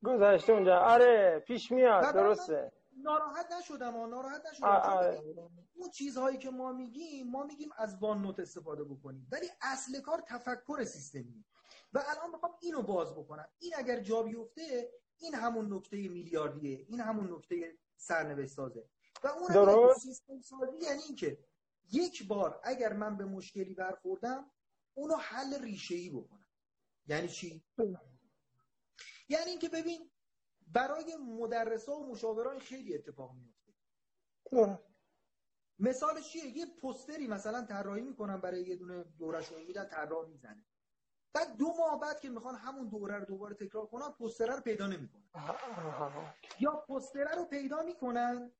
گذاشته 0.05 0.53
اونجا. 0.53 0.79
آره 0.79 1.45
پیش 1.47 1.73
میاد. 1.73 2.15
درسته. 2.15 2.73
ناراحت 2.97 3.53
نشدم 3.53 3.97
و 3.97 4.07
ناراحت 4.07 4.47
نشدم. 4.47 5.51
اون 5.75 5.91
چیزهایی 5.91 6.39
که 6.39 6.51
ما 6.51 6.73
میگیم 6.73 7.31
ما 7.31 7.45
میگیم 7.45 7.71
از 7.77 7.97
وان 7.97 8.23
نوت 8.23 8.41
استفاده 8.41 8.85
بکنیم. 8.85 9.29
ولی 9.33 9.47
اصل 9.61 10.01
کار 10.01 10.23
تفکر 10.27 10.85
سیستمی. 10.85 11.45
و 11.93 12.05
الان 12.09 12.31
می‌خوام 12.31 12.53
اینو 12.61 12.83
باز 12.83 13.13
بکنم. 13.15 13.49
این 13.59 13.73
اگر 13.77 14.01
جا 14.01 14.23
بیفته 14.23 14.93
این 15.19 15.35
همون 15.35 15.75
نکته 15.75 15.97
میلیاردیه. 16.09 16.87
این 16.89 17.01
همون 17.01 17.33
نکته 17.33 17.79
سرنوشت 17.97 18.53
سازه. 18.53 18.89
و 19.25 19.29
اون 19.29 19.95
سیستم 19.95 20.41
سازی 20.41 20.77
یعنی 20.83 21.03
اینکه 21.03 21.39
یک 21.93 22.27
بار 22.27 22.61
اگر 22.65 22.93
من 22.93 23.17
به 23.17 23.25
مشکلی 23.25 23.75
برخوردم 23.75 24.51
اونو 24.95 25.17
حل 25.17 25.63
ریشه 25.63 25.95
ای 25.95 26.11
بکنم. 26.11 26.47
یعنی 27.07 27.29
چی؟ 27.29 27.65
یعنی 29.29 29.51
اینکه 29.51 29.69
ببین 29.69 30.10
برای 30.73 31.17
مدرسا 31.17 31.97
و 31.97 32.11
مشاوران 32.11 32.59
خیلی 32.59 32.95
اتفاق 32.95 33.35
میفته 33.35 33.73
مثالش 35.79 36.33
چیه؟ 36.33 36.47
یه 36.47 36.67
پستری 36.67 37.27
مثلا 37.27 37.65
طراحی 37.65 38.03
می‌کنن 38.03 38.41
برای 38.41 38.63
یه 38.63 38.77
دونه 38.77 39.05
دورشون 39.05 39.63
میدن 39.63 39.85
طراح 39.85 40.29
می‌زنه. 40.29 40.67
بعد 41.35 41.57
دو 41.57 41.73
ماه 41.79 42.01
بعد 42.01 42.21
که 42.21 42.29
می‌خوان 42.31 42.55
همون 42.55 42.89
دوره 42.89 43.19
رو 43.19 43.25
دوباره 43.25 43.55
تکرار 43.55 43.87
کنن 43.87 44.09
پستره 44.09 44.55
رو 44.55 44.61
پیدا 44.61 44.87
نمی‌کنن. 44.87 45.31
یا 46.61 46.71
پستره 46.71 47.35
رو 47.35 47.45
پیدا 47.45 47.83
می‌کنن 47.83 48.53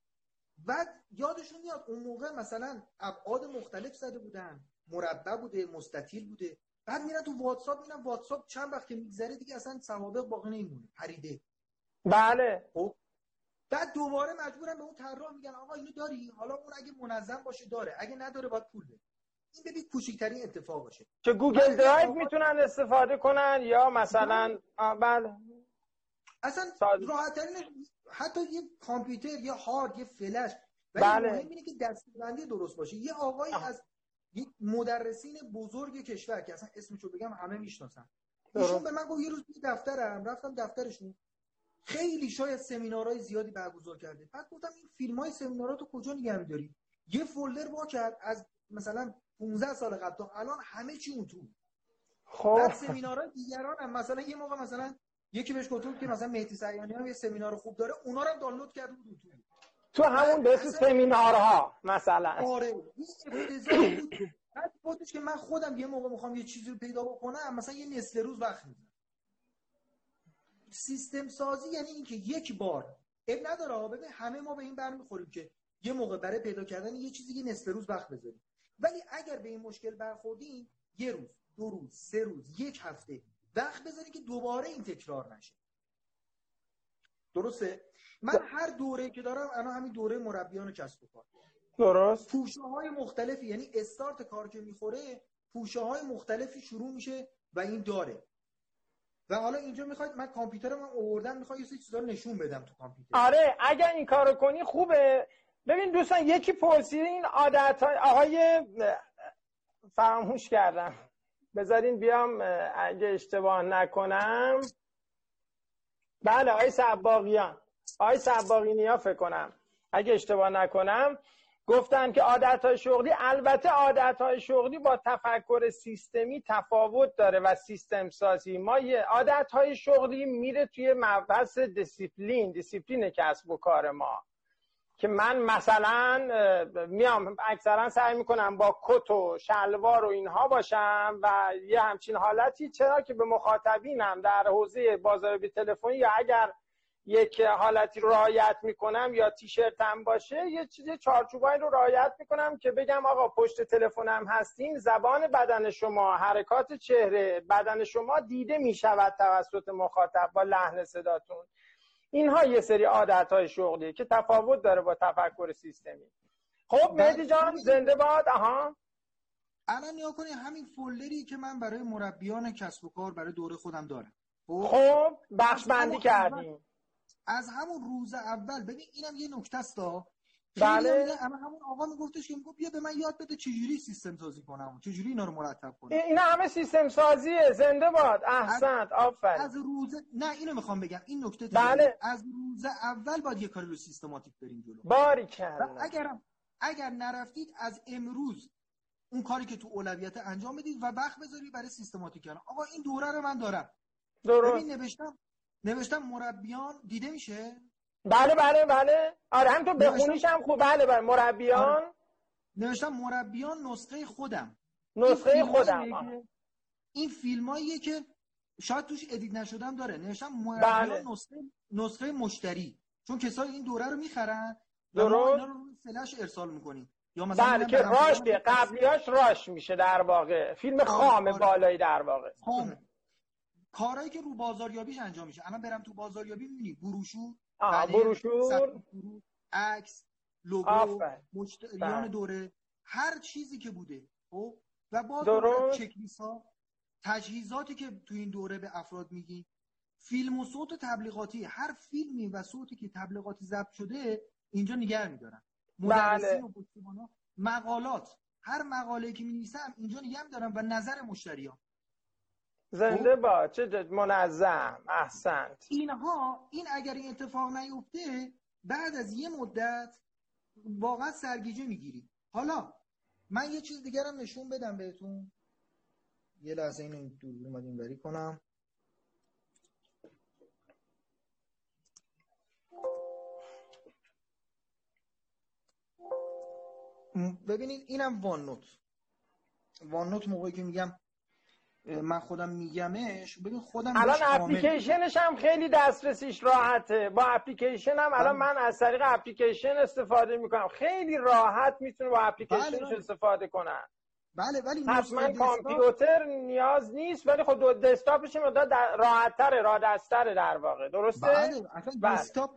بعد 0.57 1.03
یادشون 1.11 1.61
میاد 1.61 1.85
اون 1.87 1.99
موقع 1.99 2.31
مثلا 2.31 2.83
ابعاد 2.99 3.45
مختلف 3.45 3.95
زده 3.95 4.19
بودن 4.19 4.65
مربع 4.87 5.35
بوده 5.35 5.65
مستطیل 5.65 6.29
بوده. 6.29 6.57
بعد 6.85 7.03
میرن 7.03 7.21
تو 7.21 7.37
واتساپ 7.43 7.81
میرن 7.81 8.03
واتساپ 8.03 8.47
چند 8.47 8.73
وقت 8.73 8.87
که 8.87 8.95
میگذره 8.95 9.35
دیگه 9.35 9.55
اصلا 9.55 9.79
سوابق 9.79 10.21
باقی 10.21 10.49
نمیمونه 10.49 10.89
پریده. 10.95 11.41
بله. 12.05 12.69
خب 12.73 12.95
بعد 13.69 13.93
دوباره 13.93 14.33
مجبورن 14.33 14.77
به 14.77 14.83
اون 14.83 14.95
طراح 14.95 15.33
میگن 15.33 15.55
آقا 15.55 15.73
اینو 15.73 15.91
داری؟ 15.91 16.29
حالا 16.29 16.55
اون 16.55 16.73
اگه 16.77 16.91
منظم 16.99 17.43
باشه 17.43 17.65
داره 17.65 17.95
اگه 17.99 18.15
نداره 18.15 18.49
باید 18.49 18.67
پول 18.71 18.85
بده. 18.85 18.99
این 19.53 19.63
ببین 19.65 19.89
کوچکترین 19.91 20.43
اتفاق 20.43 20.83
باشه. 20.83 21.05
که 21.23 21.33
Google 21.33 21.75
Drive 21.75 22.13
می‌تونن 22.13 22.59
استفاده 22.63 23.17
کنن 23.17 23.59
یا 23.61 23.89
مثلا 23.89 24.59
بله. 25.01 25.37
اصلا 26.43 26.71
راحت 27.07 27.39
حتی 28.11 28.39
یه 28.51 28.61
کامپیوتر 28.79 29.27
یه 29.27 29.51
هارد 29.51 29.99
یه 29.99 30.05
فلش. 30.05 30.51
ولی 30.95 31.05
بله. 31.05 31.31
مهم 31.31 31.47
اینه 31.47 31.63
که 31.63 31.73
دسته‌بندی 31.81 32.45
درست 32.45 32.77
باشه. 32.77 32.95
یه 32.95 33.13
آقای 33.13 33.51
از 33.53 33.81
مدرسین 34.59 35.51
بزرگ 35.53 36.05
کشور 36.05 36.41
که 36.41 36.53
اصلا 36.53 36.69
اسمشو 36.75 37.09
بگم 37.09 37.33
همه 37.33 37.57
می‌شناسن. 37.57 38.09
ایشون 38.55 38.83
به 38.83 38.91
من 38.91 39.03
گفت 39.03 39.21
یه 39.21 39.29
روز 39.29 39.43
دفترم 39.63 40.25
رفتم 40.25 40.55
دفترشون. 40.55 41.15
خیلی 41.83 42.29
شاید 42.29 42.59
سمینارهای 42.59 43.19
زیادی 43.19 43.51
برگزار 43.51 43.97
کرده. 43.97 44.29
بعد 44.33 44.49
گفتم 44.49 44.69
این 44.75 44.89
فیلم 44.97 45.19
های 45.19 45.31
سمینارات 45.31 45.79
رو 45.79 45.87
کجا 45.91 46.13
نگه 46.13 46.37
میداری؟ 46.37 46.75
یه 47.07 47.25
فولدر 47.25 47.67
وا 47.67 47.85
کرد 47.85 48.17
از 48.21 48.45
مثلا 48.69 49.13
15 49.39 49.73
سال 49.73 49.95
قبل 49.95 50.15
تا 50.15 50.31
الان 50.35 50.57
همه 50.63 50.97
چی 50.97 51.11
اون 51.11 51.27
تو. 51.27 51.47
خب. 52.25 52.55
بعد 52.57 52.73
سمینارهای 52.73 53.29
دیگران 53.29 53.75
هم 53.79 53.91
مثلا 53.91 54.21
یه 54.21 54.35
موقع 54.35 54.55
مثلا 54.61 54.95
یکی 55.33 55.53
بهش 55.53 55.67
گفت 55.71 55.99
که 55.99 56.07
مثلا 56.07 56.27
مهدی 56.27 56.55
سریانی 56.55 56.93
هم 56.93 57.07
یه 57.07 57.13
سمینار 57.13 57.55
خوب 57.55 57.77
داره 57.77 57.93
اونا 58.05 58.23
رو 58.23 58.39
دانلود 58.41 58.73
کرد 58.73 58.89
بود 58.89 59.21
تو 59.93 60.03
تو 60.03 60.09
همون 60.09 60.43
به 60.43 60.57
سمینارها 60.57 61.75
مثلا. 61.83 62.29
آره 62.29 62.83
بعد 64.85 65.03
که 65.11 65.19
من 65.19 65.35
خودم 65.35 65.79
یه 65.79 65.85
موقع 65.85 66.09
می‌خوام 66.09 66.35
یه 66.35 66.43
چیزی 66.43 66.69
رو 66.71 66.77
پیدا 66.77 67.03
بکنم 67.03 67.55
مثلا 67.55 67.75
یه 67.75 67.97
نصف 67.97 68.19
روز 68.19 68.41
وقت 68.41 68.65
می‌ذارم 68.65 68.90
سیستم 70.71 71.27
سازی 71.27 71.69
یعنی 71.69 71.89
اینکه 71.89 72.15
یک 72.15 72.57
بار 72.57 72.95
اب 73.27 73.47
نداره 73.47 73.87
ببین 73.87 74.09
همه 74.09 74.41
ما 74.41 74.55
به 74.55 74.63
این 74.63 74.75
برمیخوریم 74.75 75.29
که 75.29 75.51
یه 75.83 75.93
موقع 75.93 76.17
برای 76.17 76.39
پیدا 76.39 76.63
کردن 76.63 76.95
یه 76.95 77.11
چیزی 77.11 77.33
یه 77.33 77.43
نصف 77.43 77.67
روز 77.67 77.89
وقت 77.89 78.09
بذاریم. 78.09 78.41
ولی 78.79 79.03
اگر 79.07 79.37
به 79.37 79.49
این 79.49 79.61
مشکل 79.61 79.95
برخوردیم 79.95 80.69
یه 80.97 81.11
روز 81.11 81.29
دو 81.55 81.69
روز 81.69 81.93
سه 81.93 82.23
روز 82.23 82.59
یک 82.59 82.79
هفته 82.83 83.21
وقت 83.55 83.83
بذاری 83.83 84.11
که 84.11 84.19
دوباره 84.19 84.67
این 84.67 84.83
تکرار 84.83 85.35
نشه. 85.35 85.53
درسته؟ 87.33 87.81
من 88.21 88.39
هر 88.41 88.69
دوره 88.69 89.09
که 89.09 89.21
دارم 89.21 89.49
الان 89.53 89.73
همین 89.73 89.91
دوره 89.91 90.17
مربیان 90.17 90.71
کسب 90.71 91.03
و 91.03 91.07
کار 91.07 91.25
درست. 91.77 92.27
پوشه 92.27 92.61
های 92.61 92.89
مختلفی 92.89 93.45
یعنی 93.45 93.69
استارت 93.73 94.21
کار 94.21 94.47
که 94.47 94.61
می‌خوره 94.61 95.21
پوشه 95.53 95.79
های 95.79 96.01
مختلفی 96.01 96.61
شروع 96.61 96.91
میشه 96.91 97.27
و 97.53 97.59
این 97.59 97.81
داره. 97.81 98.23
و 99.31 99.35
حالا 99.35 99.57
اینجا 99.57 99.85
می‌خواید 99.85 100.15
من 100.15 100.27
کامپیوترم 100.27 100.83
آوردم 100.83 101.37
می‌خوام 101.37 101.59
یه 101.59 101.65
چیزا 101.65 101.99
رو 101.99 102.05
نشون 102.05 102.37
بدم 102.37 102.65
تو 102.65 102.73
کامپیوتر. 102.79 103.17
آره 103.17 103.55
اگر 103.59 103.91
این 103.95 104.05
کارو 104.05 104.33
کنی 104.33 104.63
خوبه. 104.63 105.27
ببین 105.67 105.91
دوستان 105.91 106.27
یکی 106.27 106.53
پرسید 106.53 107.05
این 107.05 107.25
عادت 107.25 107.83
های 107.83 107.95
آقای 107.95 108.61
فراموش 109.95 110.49
کردم. 110.49 110.93
بذارین 111.55 111.99
بیام 111.99 112.41
اگه 112.75 113.07
اشتباه 113.07 113.61
نکنم. 113.61 114.61
بله 116.21 116.51
آقای 116.51 116.71
سباقیان. 116.71 117.61
آقای 117.99 118.17
سباقینی 118.17 118.85
ها 118.85 118.97
فکر 118.97 119.13
کنم. 119.13 119.53
اگه 119.93 120.13
اشتباه 120.13 120.49
نکنم 120.49 121.17
گفتن 121.67 122.11
که 122.11 122.21
عادت 122.21 122.75
شغلی 122.75 123.11
البته 123.17 123.69
عادت 123.69 124.37
شغلی 124.37 124.79
با 124.79 124.97
تفکر 124.97 125.69
سیستمی 125.69 126.43
تفاوت 126.47 127.15
داره 127.15 127.39
و 127.39 127.55
سیستم 127.55 128.09
سازی. 128.09 128.57
ما 128.57 128.79
عادت 129.09 129.51
های 129.51 129.75
شغلی 129.75 130.25
میره 130.25 130.65
توی 130.65 130.93
مبحث 130.97 131.59
discipline 131.59 132.51
discipline 132.51 133.09
کسب 133.09 133.49
و 133.49 133.57
کار 133.57 133.91
ما. 133.91 134.23
که 134.97 135.07
من 135.07 135.37
مثلا 135.37 136.27
میام 136.87 137.35
اکثرا 137.47 137.89
سعی 137.89 138.17
می‌کنم 138.17 138.57
با 138.57 138.79
کت 138.83 139.11
و 139.11 139.37
شلوار 139.37 140.05
و 140.05 140.07
اینها 140.07 140.47
باشم 140.47 141.19
و 141.21 141.53
یه 141.67 141.81
همچین 141.81 142.15
حالتی. 142.15 142.69
چرا 142.69 143.01
که 143.01 143.13
به 143.13 143.25
مخاطبینم 143.25 144.21
در 144.21 144.43
حوزه 144.47 144.97
بازاریابی 144.97 145.49
تلفنی 145.49 145.97
یا 145.97 146.09
اگر 146.17 146.51
یک 147.05 147.41
حالتی 147.41 147.99
رو 147.99 148.09
رعایت 148.09 148.57
می‌کنم 148.63 149.13
یا 149.13 149.29
تیشرتم 149.29 150.03
باشه 150.03 150.49
یه 150.49 150.65
چیز 150.65 150.89
چارچوبایی 150.89 151.59
رو 151.59 151.69
رعایت 151.69 152.13
می‌کنم 152.19 152.57
که 152.57 152.71
بگم 152.71 153.05
آقا 153.05 153.27
پشت 153.27 153.61
تلفنم 153.61 154.27
هستیم 154.27 154.77
زبان 154.77 155.27
بدن 155.27 155.69
شما 155.69 156.17
حرکات 156.17 156.73
چهره 156.73 157.39
بدن 157.39 157.83
شما 157.83 158.19
دیده 158.19 158.57
می‌شود 158.57 159.13
توسط 159.17 159.69
مخاطب 159.69 160.31
با 160.33 160.43
لحن 160.43 160.83
صداتون. 160.85 161.45
اینها 162.11 162.45
یه 162.45 162.61
سری 162.61 162.83
عادت 162.83 163.33
های 163.33 163.49
شغلیه 163.49 163.93
که 163.93 164.05
تفاوت 164.05 164.61
داره 164.61 164.81
با 164.81 164.95
تفکر 164.95 165.51
سیستمی. 165.51 166.11
خب 166.67 166.93
مهدی 166.93 167.25
جان 167.25 167.55
زنده 167.55 167.95
باد؟ 167.95 168.29
آها. 168.29 168.75
الان 169.67 169.93
نیا 169.95 170.11
کنید 170.11 170.33
همین 170.45 170.65
فولدری 170.65 171.25
که 171.25 171.37
من 171.37 171.59
برای 171.59 171.79
مربیان 171.79 172.53
کسب 172.53 172.85
و 172.85 172.89
کار 172.89 173.13
برای 173.13 173.33
دوره 173.33 173.55
خودم 173.55 173.87
دارم. 173.87 174.13
خب, 174.47 174.61
خب، 174.61 175.17
بخش 175.39 175.65
بندی 175.67 175.97
کردیم. 175.97 176.65
از 177.31 177.49
همون 177.49 177.83
روز 177.83 178.13
اول 178.13 178.63
ببین 178.63 178.87
اینم 178.93 179.15
یه 179.15 179.27
نکته 179.37 179.57
است 179.57 179.79
بله. 180.61 181.17
اما 181.21 181.35
همون 181.35 181.59
آقا 181.65 181.85
میگفتش 181.85 182.27
که 182.27 182.35
می‌گفت 182.35 182.57
بیا 182.57 182.69
به 182.69 182.79
من 182.79 182.91
یاد 182.97 183.17
بده 183.17 183.35
چجوری 183.35 183.77
سیستم 183.77 184.17
سازی 184.17 184.41
کنم 184.41 184.79
چجوری 184.83 185.09
اینا 185.09 185.25
رو 185.25 185.31
مرتب 185.31 185.75
کنم. 185.81 185.91
اینا 185.91 186.21
همه 186.21 186.47
سیستم 186.47 186.89
سازیه. 186.89 187.51
زنده 187.53 187.89
باد. 187.89 188.21
احسنت. 188.27 188.91
آفرین. 188.91 189.41
از 189.41 189.55
روز 189.55 189.95
نه 190.13 190.31
اینو 190.31 190.53
می‌خوام 190.53 190.79
بگم. 190.79 191.01
این 191.05 191.25
نکته 191.25 191.47
بله. 191.47 191.97
از 192.01 192.23
روز 192.33 192.65
اول 192.65 193.21
باید 193.21 193.41
یه 193.41 193.47
کاری 193.47 193.67
رو 193.67 193.75
سیستماتیک 193.75 194.33
بریم 194.41 194.61
جلو. 194.61 194.81
باری 194.83 195.27
اگر 195.79 196.17
اگر 196.61 196.89
نرفتید 196.89 197.53
از 197.57 197.81
امروز 197.87 198.49
اون 199.11 199.23
کاری 199.23 199.45
که 199.45 199.57
تو 199.57 199.67
اولویت 199.67 200.17
انجام 200.27 200.55
بدید 200.55 200.83
و 200.83 200.85
وقت 200.85 201.19
بذاری 201.19 201.51
برای 201.51 201.69
سیستماتیک 201.69 202.23
کردن 202.23 202.39
آقا 202.45 202.63
این 202.63 202.81
دوره 202.81 203.11
رو 203.11 203.21
من 203.21 203.37
دارم. 203.37 203.69
درست. 204.23 204.53
ببین 204.53 204.71
نوشتم 204.71 205.17
نوشتم 205.63 205.97
مربیان 205.97 206.73
دیده 206.87 207.09
میشه؟ 207.09 207.61
بله 208.05 208.35
بله 208.35 208.65
بله. 208.65 209.17
آره 209.31 209.49
هم 209.49 209.63
تو 209.65 209.73
بخونیش 209.73 210.25
هم 210.25 210.43
خوب 210.43 210.59
بله 210.59 210.85
بله. 210.85 210.99
مربیان. 211.01 211.63
آره. 211.63 211.93
نوشتم 212.57 212.89
مربیان 212.89 213.57
نسخه 213.67 214.05
خودم. 214.05 214.57
نسخه 214.95 215.43
خودم. 215.45 216.23
این 216.95 217.09
فیلماییه 217.09 217.79
که 217.79 218.05
شاید 218.61 218.85
توش 218.85 219.05
ادیت 219.09 219.33
نشدم 219.33 219.75
داره. 219.75 219.97
نوشتم 219.97 220.27
مربیان 220.27 220.89
بله. 220.89 221.03
نسخه 221.11 221.35
نسخه 221.71 222.11
مشتری. 222.11 222.79
چون 223.07 223.17
کسایی 223.19 223.51
این 223.51 223.63
دوره 223.63 223.85
رو 223.85 223.97
می‌خرن 223.97 224.57
و 224.93 225.09
ما 225.09 225.27
اینا 225.33 225.45
رو 225.45 225.53
فلش 225.83 226.15
ارسال 226.19 226.51
می‌کنیم. 226.51 226.93
یا 227.15 227.25
مثلا 227.25 227.45
بله 227.45 227.65
که 227.65 227.77
راش 227.77 228.21
قبلیاش 228.45 229.09
راش 229.09 229.49
میشه 229.49 229.75
در 229.75 230.01
واقع. 230.01 230.53
فیلم 230.53 230.79
آره، 230.79 230.85
خام 230.89 231.27
آره. 231.27 231.39
بالایی 231.39 231.77
در 231.77 232.01
واقع. 232.01 232.31
خام. 232.45 232.77
کارهایی 233.71 234.09
که 234.09 234.21
رو 234.21 234.35
بازاریابیش 234.35 234.99
انجام 234.99 235.27
میشه. 235.27 235.41
الان 235.45 235.61
برم 235.61 235.83
تو 235.83 235.93
بازاریابی 235.93 236.47
می‌بینی. 236.47 236.73
بروشور 236.73 237.35
بروشور. 237.93 239.21
عکس 239.53 240.05
لوگو 240.45 240.99
مشتریان 241.33 242.01
بله. 242.01 242.07
دوره 242.07 242.53
هر 242.85 243.19
چیزی 243.19 243.57
که 243.57 243.71
بوده 243.71 244.07
خب؟ 244.29 244.57
و 244.91 245.03
باز 245.03 245.25
چکلیس 245.77 246.17
ها 246.17 246.45
تجهیزاتی 247.03 247.75
که 247.75 248.01
تو 248.05 248.15
این 248.15 248.29
دوره 248.29 248.57
به 248.57 248.77
افراد 248.77 249.11
میگی 249.11 249.45
فیلم 249.97 250.39
و 250.39 250.45
صوت 250.45 250.73
تبلیغاتی 250.81 251.43
هر 251.43 251.73
فیلمی 251.73 252.27
و 252.27 252.43
صوتی 252.43 252.75
که 252.75 252.89
تبلیغاتی 252.89 253.45
ضبط 253.45 253.71
شده 253.71 254.21
اینجا 254.51 254.75
نگه 254.75 255.07
میدارن. 255.07 255.41
بله. 255.79 256.41
و 256.41 257.07
مقالات. 257.37 258.17
هر 258.43 258.63
مقاله 258.63 259.13
که 259.13 259.23
می 259.23 259.49
اینجا 259.77 259.99
نگه 259.99 260.23
میدارن 260.23 260.51
و 260.55 260.61
نظر 260.61 261.01
مشتریان 261.01 261.57
زنده؟ 262.71 263.15
با 263.15 263.47
چه 263.47 263.83
منظم 263.83 264.83
احسنت. 264.89 265.65
اینها 265.69 266.47
این 266.51 266.67
اگر 266.71 266.93
این 266.93 267.09
اتفاق 267.09 267.51
نیفته 267.57 268.33
بعد 268.63 268.95
از 268.95 269.13
یه 269.13 269.29
مدت 269.29 269.97
واقعا 270.65 271.11
سرگیجه 271.11 271.65
می‌گیری 271.65 272.09
حالا 272.33 272.73
من 273.29 273.51
یه 273.51 273.61
چیز 273.61 273.83
دیگرم 273.83 274.19
نشون 274.19 274.49
بدم 274.49 274.77
بهتون. 274.77 275.31
یه 276.41 276.55
لحظه 276.55 276.83
اینو 276.83 277.09
دور 277.09 277.47
اومدیم 277.47 277.77
بری 277.77 277.97
کنم. 277.97 278.41
ببینید 287.47 287.85
اینم 287.87 288.21
وان 288.21 288.45
نوت. 288.45 288.65
وان 289.81 290.09
نوت 290.09 290.27
موقعی 290.27 290.51
که 290.51 290.63
میگم 290.63 291.00
من 291.85 292.19
خودم 292.19 292.49
میگمش. 292.49 293.39
ببین 293.39 293.59
خودم 293.59 293.93
الان 293.95 294.15
اپلیکیشنش 294.21 295.17
هم 295.17 295.35
خیلی 295.35 295.69
دسترسیش 295.69 296.43
راحته. 296.43 297.09
با 297.09 297.23
اپلیکیشن 297.23 297.99
هم 297.99 298.13
الان 298.13 298.39
بله. 298.39 298.53
من 298.53 298.57
از 298.57 298.79
طریق 298.79 299.01
اپلیکیشن 299.05 299.77
استفاده 299.77 300.37
می‌کنم. 300.37 300.67
خیلی 300.67 301.17
راحت 301.17 301.77
می‌تونه 301.79 302.09
با 302.09 302.19
اپلیکیشنش 302.19 302.81
بله،. 302.81 302.97
استفاده 302.97 303.47
کنن 303.47 303.81
بله 304.35 304.61
ولی 304.61 304.83
حتما 304.87 305.33
کامپیوتر 305.33 306.23
نیاز 306.25 306.93
نیست 306.93 307.27
ولی 307.27 307.43
خب 307.43 307.59
دو 307.59 307.73
دسکتاپش 307.73 308.35
راحت 308.97 309.37
تره 309.37 309.61
را 309.61 309.79
دستره 309.83 310.33
در 310.33 310.57
واقع. 310.57 310.89
درسته؟ 310.89 311.27
بله 311.27 311.67
اصلا 311.73 311.93
بله. 312.01 312.15
دسکتاپ 312.15 312.51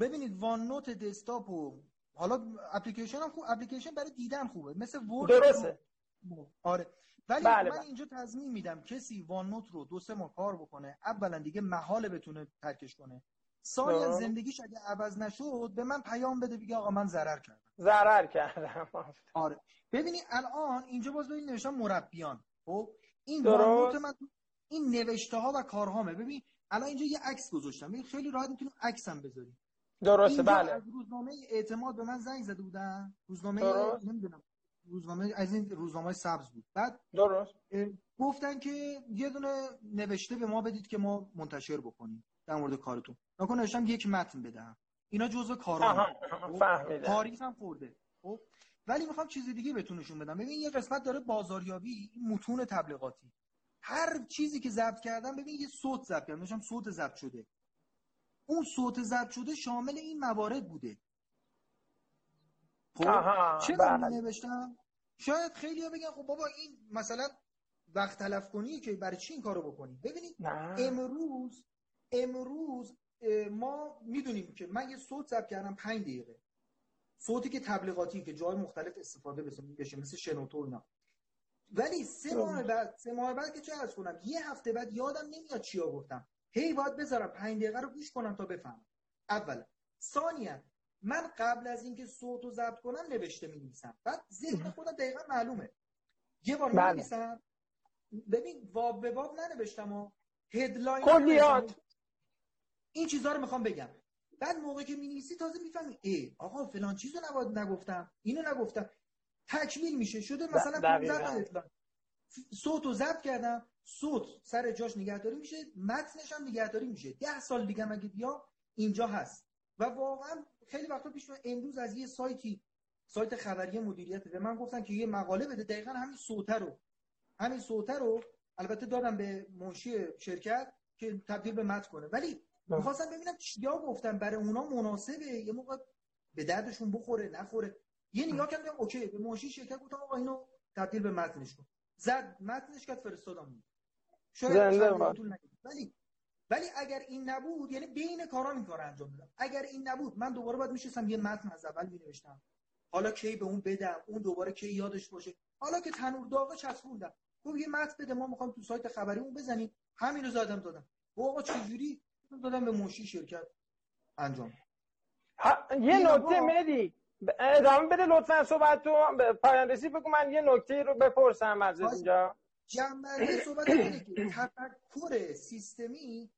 ببینید 0.00 0.40
وان 0.40 0.60
نوت 0.60 0.90
دسکتاپ 0.90 1.50
و 1.50 1.82
حالا 2.14 2.40
اپلیکیشن 2.72 3.18
هم 3.18 3.28
خوب 3.28 3.44
اپلیکیشن 3.48 3.90
برای 3.90 4.10
دیدن 4.10 4.46
خوبه. 4.46 4.74
مثل 4.78 4.98
ورد 4.98 5.30
درسته. 5.30 5.78
آره. 6.62 6.86
ولی 7.28 7.44
بله 7.44 7.70
من 7.70 7.76
بله. 7.76 7.86
اینجا 7.86 8.06
تضمین 8.10 8.52
میدم 8.52 8.80
کسی 8.80 9.22
وان 9.22 9.50
نوت 9.50 9.70
رو 9.70 9.84
دو 9.84 10.00
سه 10.00 10.14
ماه 10.14 10.34
کار 10.34 10.56
بکنه 10.56 10.98
اولا 11.06 11.38
دیگه 11.38 11.60
محال 11.60 12.08
بتونه 12.08 12.46
ترکش 12.62 12.94
کنه. 12.94 13.22
ثانیا 13.64 14.12
زندگیش 14.12 14.60
اگه 14.60 14.78
عوض 14.78 15.18
نشد 15.18 15.72
به 15.74 15.84
من 15.84 16.02
پیام 16.02 16.40
بده 16.40 16.56
بگه 16.56 16.76
آقا 16.76 16.90
من 16.90 17.06
ضرر 17.06 17.38
کردم. 17.38 17.60
ضرر 17.78 18.26
کردم 18.26 18.88
آره. 19.34 19.60
ببینی 19.92 20.18
الان 20.30 20.82
اینجا 20.84 21.10
باز 21.10 21.28
ببین 21.28 21.50
نوشتم 21.50 21.74
مربیان. 21.74 22.44
خب 22.64 22.90
این 23.24 23.46
وان 23.46 23.98
من 23.98 24.14
این 24.68 24.90
نوشته 24.90 25.36
ها 25.36 25.52
و 25.54 25.62
کارهامه 25.62 26.14
ببین 26.14 26.42
الان 26.70 26.88
اینجا 26.88 27.04
یه 27.04 27.18
عکس 27.22 27.50
گذاشتم. 27.50 27.88
ببین 27.88 28.02
خیلی 28.02 28.30
راحت 28.30 28.50
می‌تونم 28.50 28.70
عکسم 28.82 29.22
بذاری 29.22 29.56
درسته 30.02 30.42
بله. 30.42 30.72
از 30.72 30.88
روزنامه 30.88 31.32
اعتماد 31.50 31.96
به 31.96 32.04
من 32.04 32.18
زنگ 32.18 32.42
زده 32.44 32.62
بودن. 32.62 33.14
روزنامه 33.26 33.62
نمی‌دونم 34.04 34.42
روزنامه 34.86 35.32
از 35.36 35.54
این 35.54 35.70
روزنامه 35.70 36.12
سبز 36.12 36.50
بود. 36.50 36.64
بعد 36.74 37.00
درست. 37.12 37.54
گفتن 38.18 38.58
که 38.58 39.02
یه 39.08 39.30
دونه 39.30 39.68
نوشته 39.82 40.36
به 40.36 40.46
ما 40.46 40.62
بدید 40.62 40.86
که 40.86 40.98
ما 40.98 41.30
منتشر 41.34 41.76
بکنیم 41.76 42.24
در 42.46 42.56
مورد 42.56 42.74
کارتون. 42.74 43.16
نکن 43.38 43.60
نوشتم 43.60 43.86
یک 43.86 44.06
متن 44.06 44.42
بدهم 44.42 44.76
اینا 45.08 45.28
جزء 45.28 45.54
کارا 45.54 46.06
خب؟ 46.30 46.58
فهمیدم. 46.58 47.06
تاریخ 47.06 47.42
هم 47.42 47.52
خورده. 47.52 47.96
خب 48.22 48.40
ولی 48.86 49.06
می‌خوام 49.06 49.28
چیز 49.28 49.48
دیگه 49.48 49.72
بهتون 49.72 49.98
نشون 49.98 50.18
بدم. 50.18 50.34
ببین 50.34 50.60
یه 50.60 50.70
قسمت 50.70 51.02
داره 51.02 51.20
بازاریابی 51.20 52.10
متون 52.28 52.64
تبلیغاتی. 52.64 53.32
هر 53.82 54.24
چیزی 54.24 54.60
که 54.60 54.70
ضبط 54.70 55.00
کردم 55.00 55.36
ببین 55.36 55.60
یه 55.60 55.68
صوت 55.68 56.02
ضبط 56.02 56.26
کردم. 56.26 56.40
داشتم 56.40 56.60
صوت 56.60 56.90
ضبط 56.90 57.16
شده. 57.16 57.46
اون 58.48 58.64
صوت 58.64 59.02
ضبط 59.02 59.30
شده 59.30 59.54
شامل 59.54 59.98
این 59.98 60.18
موارد 60.18 60.68
بوده. 60.68 60.98
خب 62.96 63.58
چرا 63.66 63.76
بله. 63.76 64.08
نوشتم؟ 64.08 64.76
شاید 65.18 65.52
خیلی 65.52 65.82
ها 65.82 65.90
بگن 65.90 66.10
خب 66.10 66.22
بابا 66.22 66.46
این 66.46 66.88
مثلا 66.90 67.28
وقت 67.94 68.18
تلف 68.18 68.50
کنی 68.50 68.80
که 68.80 68.92
برای 68.92 69.16
چی 69.16 69.32
این 69.32 69.42
کارو 69.42 69.72
بکنی؟ 69.72 70.00
ببینید 70.04 70.36
امروز 70.78 71.64
امروز 72.12 72.96
ما 73.50 74.00
می‌دونیم 74.02 74.54
که 74.54 74.66
من 74.66 74.90
یه 74.90 74.96
صوت 74.96 75.28
ضبط 75.28 75.46
کردم 75.46 75.74
5 75.74 76.00
دقیقه. 76.00 76.40
صوتی 77.18 77.48
که 77.48 77.60
تبلیغاتی 77.60 78.22
که 78.22 78.34
جای 78.34 78.56
مختلف 78.56 78.98
استفاده 78.98 79.42
بشه 79.78 79.96
مثل 79.96 80.16
شنوتو 80.16 80.58
اینا. 80.58 80.86
ولی 81.70 82.04
سه 82.04 82.34
ماه 82.34 82.62
بعد 82.62 82.96
سه 82.96 83.12
ماه 83.12 83.34
بعد 83.34 83.54
که 83.54 83.60
چه 83.60 83.72
از 83.82 83.94
کنم؟ 83.94 84.20
یه 84.24 84.50
هفته 84.50 84.72
بعد 84.72 84.92
یادم 84.92 85.26
نمیاد 85.30 85.60
چیا 85.60 85.92
گفتم 85.92 86.28
هی 86.50 86.72
باید 86.72 86.96
بذارم 86.96 87.28
5 87.28 87.62
دقیقه 87.62 87.80
رو 87.80 87.88
گوش 87.88 88.12
کنم 88.12 88.36
تا 88.36 88.46
بفهمم. 88.46 88.86
اولا. 89.28 89.64
ثانیا 90.02 90.62
من 91.02 91.32
قبل 91.38 91.66
از 91.66 91.84
اینکه 91.84 92.06
صوت 92.06 92.44
رو 92.44 92.50
ضبط 92.50 92.80
کنم 92.80 93.04
نوشته 93.10 93.46
می 93.46 93.60
نویسم 93.60 93.98
بعد 94.04 94.24
ذهن 94.32 94.70
خودم 94.70 94.92
دقیقا 94.92 95.20
معلومه. 95.28 95.70
یه 96.42 96.56
بار 96.56 96.72
بله. 96.72 96.92
نویسم 96.92 97.42
ببین 98.32 98.70
واب 98.72 99.00
به 99.00 99.10
واب 99.10 99.40
ننوشتم 99.40 99.92
و 99.92 100.10
هدلاین 100.54 101.04
کلیات 101.04 101.76
این 102.92 103.08
چیزها 103.08 103.32
رو 103.32 103.40
می‌خوام 103.40 103.62
بگم. 103.62 103.88
بعد 104.40 104.56
موقعی 104.56 104.84
که 104.84 104.96
می‌نویسی 104.96 105.36
تازه 105.36 105.58
می‌فهمی 105.58 105.98
ای 106.02 106.36
آقا 106.38 106.66
فلان 106.66 106.96
چیزو 106.96 107.20
نباید 107.30 107.58
نگفتم 107.58 108.12
اینو 108.22 108.42
نگفتم. 108.50 108.90
تکمیل 109.48 109.98
میشه. 109.98 110.20
شده 110.20 110.46
مثلا 110.56 110.80
15 110.80 111.70
صوت 112.54 112.84
رو 112.84 112.92
ضبط 112.92 113.20
کردم. 113.20 113.68
صوت 113.84 114.26
سر 114.42 114.72
جاش 114.72 114.96
نگهداری 114.96 115.36
میشه. 115.36 115.56
متنش 115.76 116.32
هم 116.32 116.48
نگهداری 116.48 116.88
میشه. 116.88 117.12
ده 117.12 117.40
سال 117.40 117.66
دیگه 117.66 117.84
مگه 117.84 118.08
بیا؟ 118.08 118.48
اینجا 118.74 119.06
هست. 119.06 119.46
و 119.78 119.84
واقعا 119.84 120.46
خیلی 120.66 120.86
وقتا 120.86 121.10
پیش 121.10 121.30
امروز 121.44 121.78
از 121.78 121.96
یه 121.96 122.06
سایتی 122.06 122.62
سایت 123.06 123.36
خبری 123.36 123.78
مدیریت 123.78 124.28
به 124.28 124.38
من 124.38 124.56
گفتن 124.56 124.82
که 124.82 124.92
یه 124.92 125.06
مقاله 125.06 125.46
بده. 125.46 125.64
دقیقا 125.64 125.90
همین 125.92 126.16
صوته 126.16 126.54
رو. 126.54 126.78
همین 127.38 127.60
صوته 127.60 127.98
رو 127.98 128.20
البته 128.58 128.86
دادم 128.86 129.16
به 129.16 129.46
منشی 129.50 130.18
شرکت 130.18 130.72
که 130.98 131.18
تبدیل 131.18 131.54
به 131.54 131.62
متن 131.62 131.90
کنه. 131.90 132.06
ولی 132.06 132.42
می‌خواستم 132.68 133.10
ببینم 133.10 133.36
چیا 133.36 133.78
گفتم 133.78 134.18
برای 134.18 134.36
اونا 134.36 134.66
مناسبه؟ 134.66 135.26
یه 135.26 135.52
موقع 135.52 135.76
به 136.34 136.44
دردشون 136.44 136.90
بخوره 136.90 137.28
نخوره. 137.28 137.76
یه 138.12 138.26
نگاه 138.26 138.48
کردم 138.48 138.74
اوکی. 138.78 139.06
به 139.06 139.18
منشی 139.18 139.50
شرکت 139.50 139.78
گفتم 139.78 139.96
آقا 139.96 140.16
اینو 140.16 140.46
تبدیل 140.76 141.02
به 141.02 141.10
متنش 141.10 141.56
کن 141.56 141.66
زد. 141.96 142.36
متنش 142.40 142.86
کرد 142.86 143.00
فرستادم. 143.00 143.62
شاید 144.32 144.82
ولی 145.64 145.94
ولی 146.50 146.66
اگر 146.76 146.98
این 147.08 147.30
نبود 147.30 147.72
یعنی 147.72 147.86
بین 147.86 148.26
کارا 148.26 148.50
این 148.50 148.64
کار 148.64 148.80
انجام 148.80 149.10
میدم 149.10 149.28
اگر 149.36 149.62
این 149.62 149.88
نبود 149.88 150.18
من 150.18 150.32
دوباره 150.32 150.58
باید 150.58 150.70
میشستم 150.70 151.10
یه 151.10 151.16
متن 151.16 151.50
از 151.52 151.64
اول 151.64 151.86
مینوشتم. 151.86 152.40
حالا 152.92 153.10
کی 153.10 153.36
به 153.36 153.44
اون 153.44 153.60
بدم؟ 153.60 153.96
اون 154.06 154.22
دوباره 154.22 154.52
کی 154.52 154.68
یادش 154.72 155.08
باشه؟ 155.08 155.34
حالا 155.58 155.80
که 155.80 155.90
تنور 155.90 156.26
داغه 156.28 156.56
چسبوندم. 156.56 157.12
گفت 157.44 157.58
یه 157.58 157.68
متن 157.68 157.94
بده 157.98 158.14
ما 158.14 158.26
می‌خوام 158.26 158.52
تو 158.52 158.62
سایت 158.62 158.88
خبری 158.88 159.20
اون 159.20 159.34
بزنیم 159.34 159.76
همینو 159.96 160.30
زدم 160.30 160.60
دادم. 160.60 160.86
آقا 161.16 161.42
چجوری 161.42 162.02
دادم 162.42 162.64
به 162.64 162.70
موشی 162.70 163.06
شرکت 163.06 163.46
انجام. 164.18 164.52
یه 165.80 165.98
نکته 165.98 166.40
مدی 166.40 166.94
ادامه 167.38 167.88
بده 167.88 168.06
لطفا 168.06 168.44
صحبت 168.44 168.82
تو. 168.82 168.94
پایان 169.42 169.70
رسید 169.70 169.92
بگو 169.92 170.10
من 170.10 170.30
یه 170.30 170.40
نکته 170.40 170.82
رو 170.82 170.94
بپرسم 170.94 171.62
از 171.62 171.80
اینجا. 171.80 172.36
جنبه 172.66 173.40
صحبت 173.44 173.68
اینه 173.68 174.04
که 174.04 174.30
تفکر 174.30 175.32
سیستمی 175.34 176.30